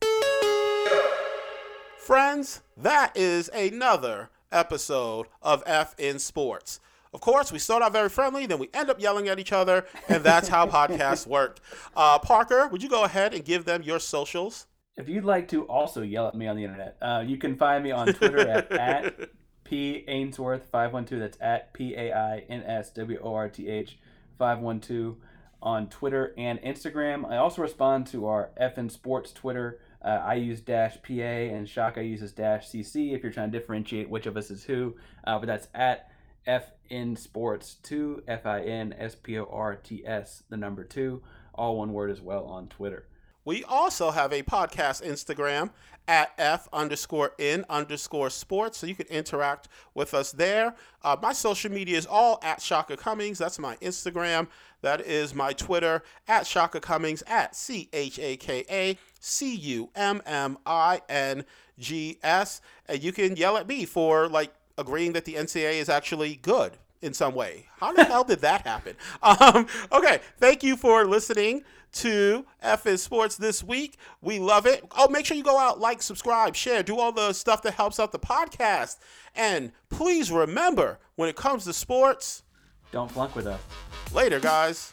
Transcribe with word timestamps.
Friends, 1.98 2.62
that 2.76 3.16
is 3.16 3.50
another 3.52 4.30
episode 4.52 5.26
of 5.42 5.64
F 5.66 5.96
in 5.98 6.20
Sports. 6.20 6.78
Of 7.12 7.20
course, 7.20 7.50
we 7.50 7.58
start 7.58 7.82
out 7.82 7.92
very 7.92 8.08
friendly, 8.08 8.46
then 8.46 8.58
we 8.58 8.68
end 8.72 8.90
up 8.90 9.00
yelling 9.00 9.26
at 9.26 9.40
each 9.40 9.52
other, 9.52 9.86
and 10.08 10.22
that's 10.22 10.46
how 10.48 10.66
podcasts 10.68 11.26
work. 11.26 11.58
Uh, 11.96 12.20
Parker, 12.20 12.68
would 12.68 12.82
you 12.82 12.88
go 12.88 13.02
ahead 13.04 13.34
and 13.34 13.44
give 13.44 13.64
them 13.64 13.82
your 13.82 13.98
socials? 13.98 14.66
If 14.96 15.10
you'd 15.10 15.24
like 15.24 15.48
to 15.48 15.64
also 15.64 16.00
yell 16.00 16.26
at 16.26 16.34
me 16.34 16.46
on 16.46 16.56
the 16.56 16.64
internet, 16.64 16.96
uh, 17.02 17.22
you 17.26 17.36
can 17.36 17.56
find 17.56 17.84
me 17.84 17.90
on 17.90 18.06
Twitter 18.14 18.38
at, 18.48 18.72
at 18.72 19.30
P 19.62 20.04
Ainsworth 20.08 20.66
five 20.72 20.94
one 20.94 21.04
two. 21.04 21.18
That's 21.18 21.36
at 21.40 21.74
P 21.74 21.94
A 21.94 22.12
I 22.12 22.44
N 22.48 22.62
S 22.62 22.90
W 22.90 23.18
O 23.22 23.34
R 23.34 23.48
T 23.50 23.68
H 23.68 23.98
five 24.38 24.60
one 24.60 24.80
two 24.80 25.18
on 25.62 25.88
Twitter 25.88 26.32
and 26.38 26.58
Instagram. 26.62 27.30
I 27.30 27.36
also 27.36 27.60
respond 27.60 28.06
to 28.08 28.26
our 28.26 28.50
FN 28.58 28.90
Sports 28.90 29.32
Twitter. 29.32 29.80
Uh, 30.02 30.22
I 30.24 30.34
use 30.34 30.60
dash 30.60 30.96
PA 31.02 31.12
and 31.12 31.66
Chaka 31.66 32.02
uses 32.02 32.32
dash 32.32 32.68
CC 32.70 33.12
if 33.14 33.22
you're 33.22 33.32
trying 33.32 33.50
to 33.50 33.58
differentiate 33.58 34.08
which 34.08 34.24
of 34.24 34.36
us 34.36 34.50
is 34.50 34.64
who. 34.64 34.94
Uh, 35.24 35.38
but 35.38 35.46
that's 35.46 35.68
at 35.74 36.10
FN 36.46 37.18
Sports 37.18 37.74
2, 37.82 38.22
F 38.28 38.46
I 38.46 38.60
N 38.60 38.94
S 38.98 39.14
P 39.14 39.38
O 39.38 39.44
R 39.50 39.74
T 39.76 40.06
S, 40.06 40.44
the 40.48 40.56
number 40.56 40.84
2, 40.84 41.20
all 41.54 41.76
one 41.76 41.92
word 41.92 42.10
as 42.10 42.22
well 42.22 42.44
on 42.44 42.68
Twitter. 42.68 43.08
We 43.46 43.62
also 43.62 44.10
have 44.10 44.32
a 44.32 44.42
podcast 44.42 45.06
Instagram 45.06 45.70
at 46.08 46.32
F 46.36 46.68
underscore 46.72 47.32
in 47.38 47.64
underscore 47.70 48.28
sports. 48.28 48.78
So 48.78 48.88
you 48.88 48.96
can 48.96 49.06
interact 49.06 49.68
with 49.94 50.14
us 50.14 50.32
there. 50.32 50.74
Uh, 51.04 51.16
my 51.22 51.32
social 51.32 51.70
media 51.70 51.96
is 51.96 52.06
all 52.06 52.40
at 52.42 52.58
Chaka 52.58 52.96
Cummings. 52.96 53.38
That's 53.38 53.60
my 53.60 53.76
Instagram. 53.76 54.48
That 54.82 55.00
is 55.00 55.32
my 55.32 55.52
Twitter 55.52 56.02
at 56.26 56.44
Chaka 56.44 56.80
Cummings 56.80 57.22
at 57.28 57.54
C 57.54 57.88
H 57.92 58.18
A 58.18 58.36
K 58.36 58.64
A 58.68 58.98
C 59.20 59.54
U 59.54 59.90
M 59.94 60.22
M 60.26 60.58
I 60.66 61.00
N 61.08 61.44
G 61.78 62.18
S. 62.24 62.60
And 62.88 63.00
you 63.00 63.12
can 63.12 63.36
yell 63.36 63.56
at 63.56 63.68
me 63.68 63.84
for 63.84 64.28
like 64.28 64.52
agreeing 64.76 65.12
that 65.12 65.24
the 65.24 65.34
NCAA 65.34 65.74
is 65.74 65.88
actually 65.88 66.34
good 66.42 66.72
in 67.00 67.14
some 67.14 67.34
way. 67.36 67.66
How 67.78 67.92
the 67.92 68.02
hell 68.06 68.24
did 68.24 68.40
that 68.40 68.66
happen? 68.66 68.96
Um, 69.22 69.68
okay, 69.92 70.18
thank 70.38 70.64
you 70.64 70.76
for 70.76 71.04
listening 71.06 71.62
to 71.92 72.44
FN 72.64 72.98
Sports 72.98 73.36
this 73.36 73.62
week. 73.62 73.96
We 74.20 74.38
love 74.38 74.66
it. 74.66 74.84
Oh, 74.96 75.08
make 75.08 75.26
sure 75.26 75.36
you 75.36 75.42
go 75.42 75.58
out, 75.58 75.80
like, 75.80 76.02
subscribe, 76.02 76.54
share, 76.54 76.82
do 76.82 76.98
all 76.98 77.12
the 77.12 77.32
stuff 77.32 77.62
that 77.62 77.74
helps 77.74 77.98
out 77.98 78.12
the 78.12 78.18
podcast. 78.18 78.96
And 79.34 79.72
please 79.88 80.30
remember, 80.30 80.98
when 81.16 81.28
it 81.28 81.36
comes 81.36 81.64
to 81.64 81.72
sports, 81.72 82.42
don't 82.92 83.10
flunk 83.10 83.34
with 83.34 83.46
us. 83.46 83.60
Later, 84.12 84.40
guys. 84.40 84.92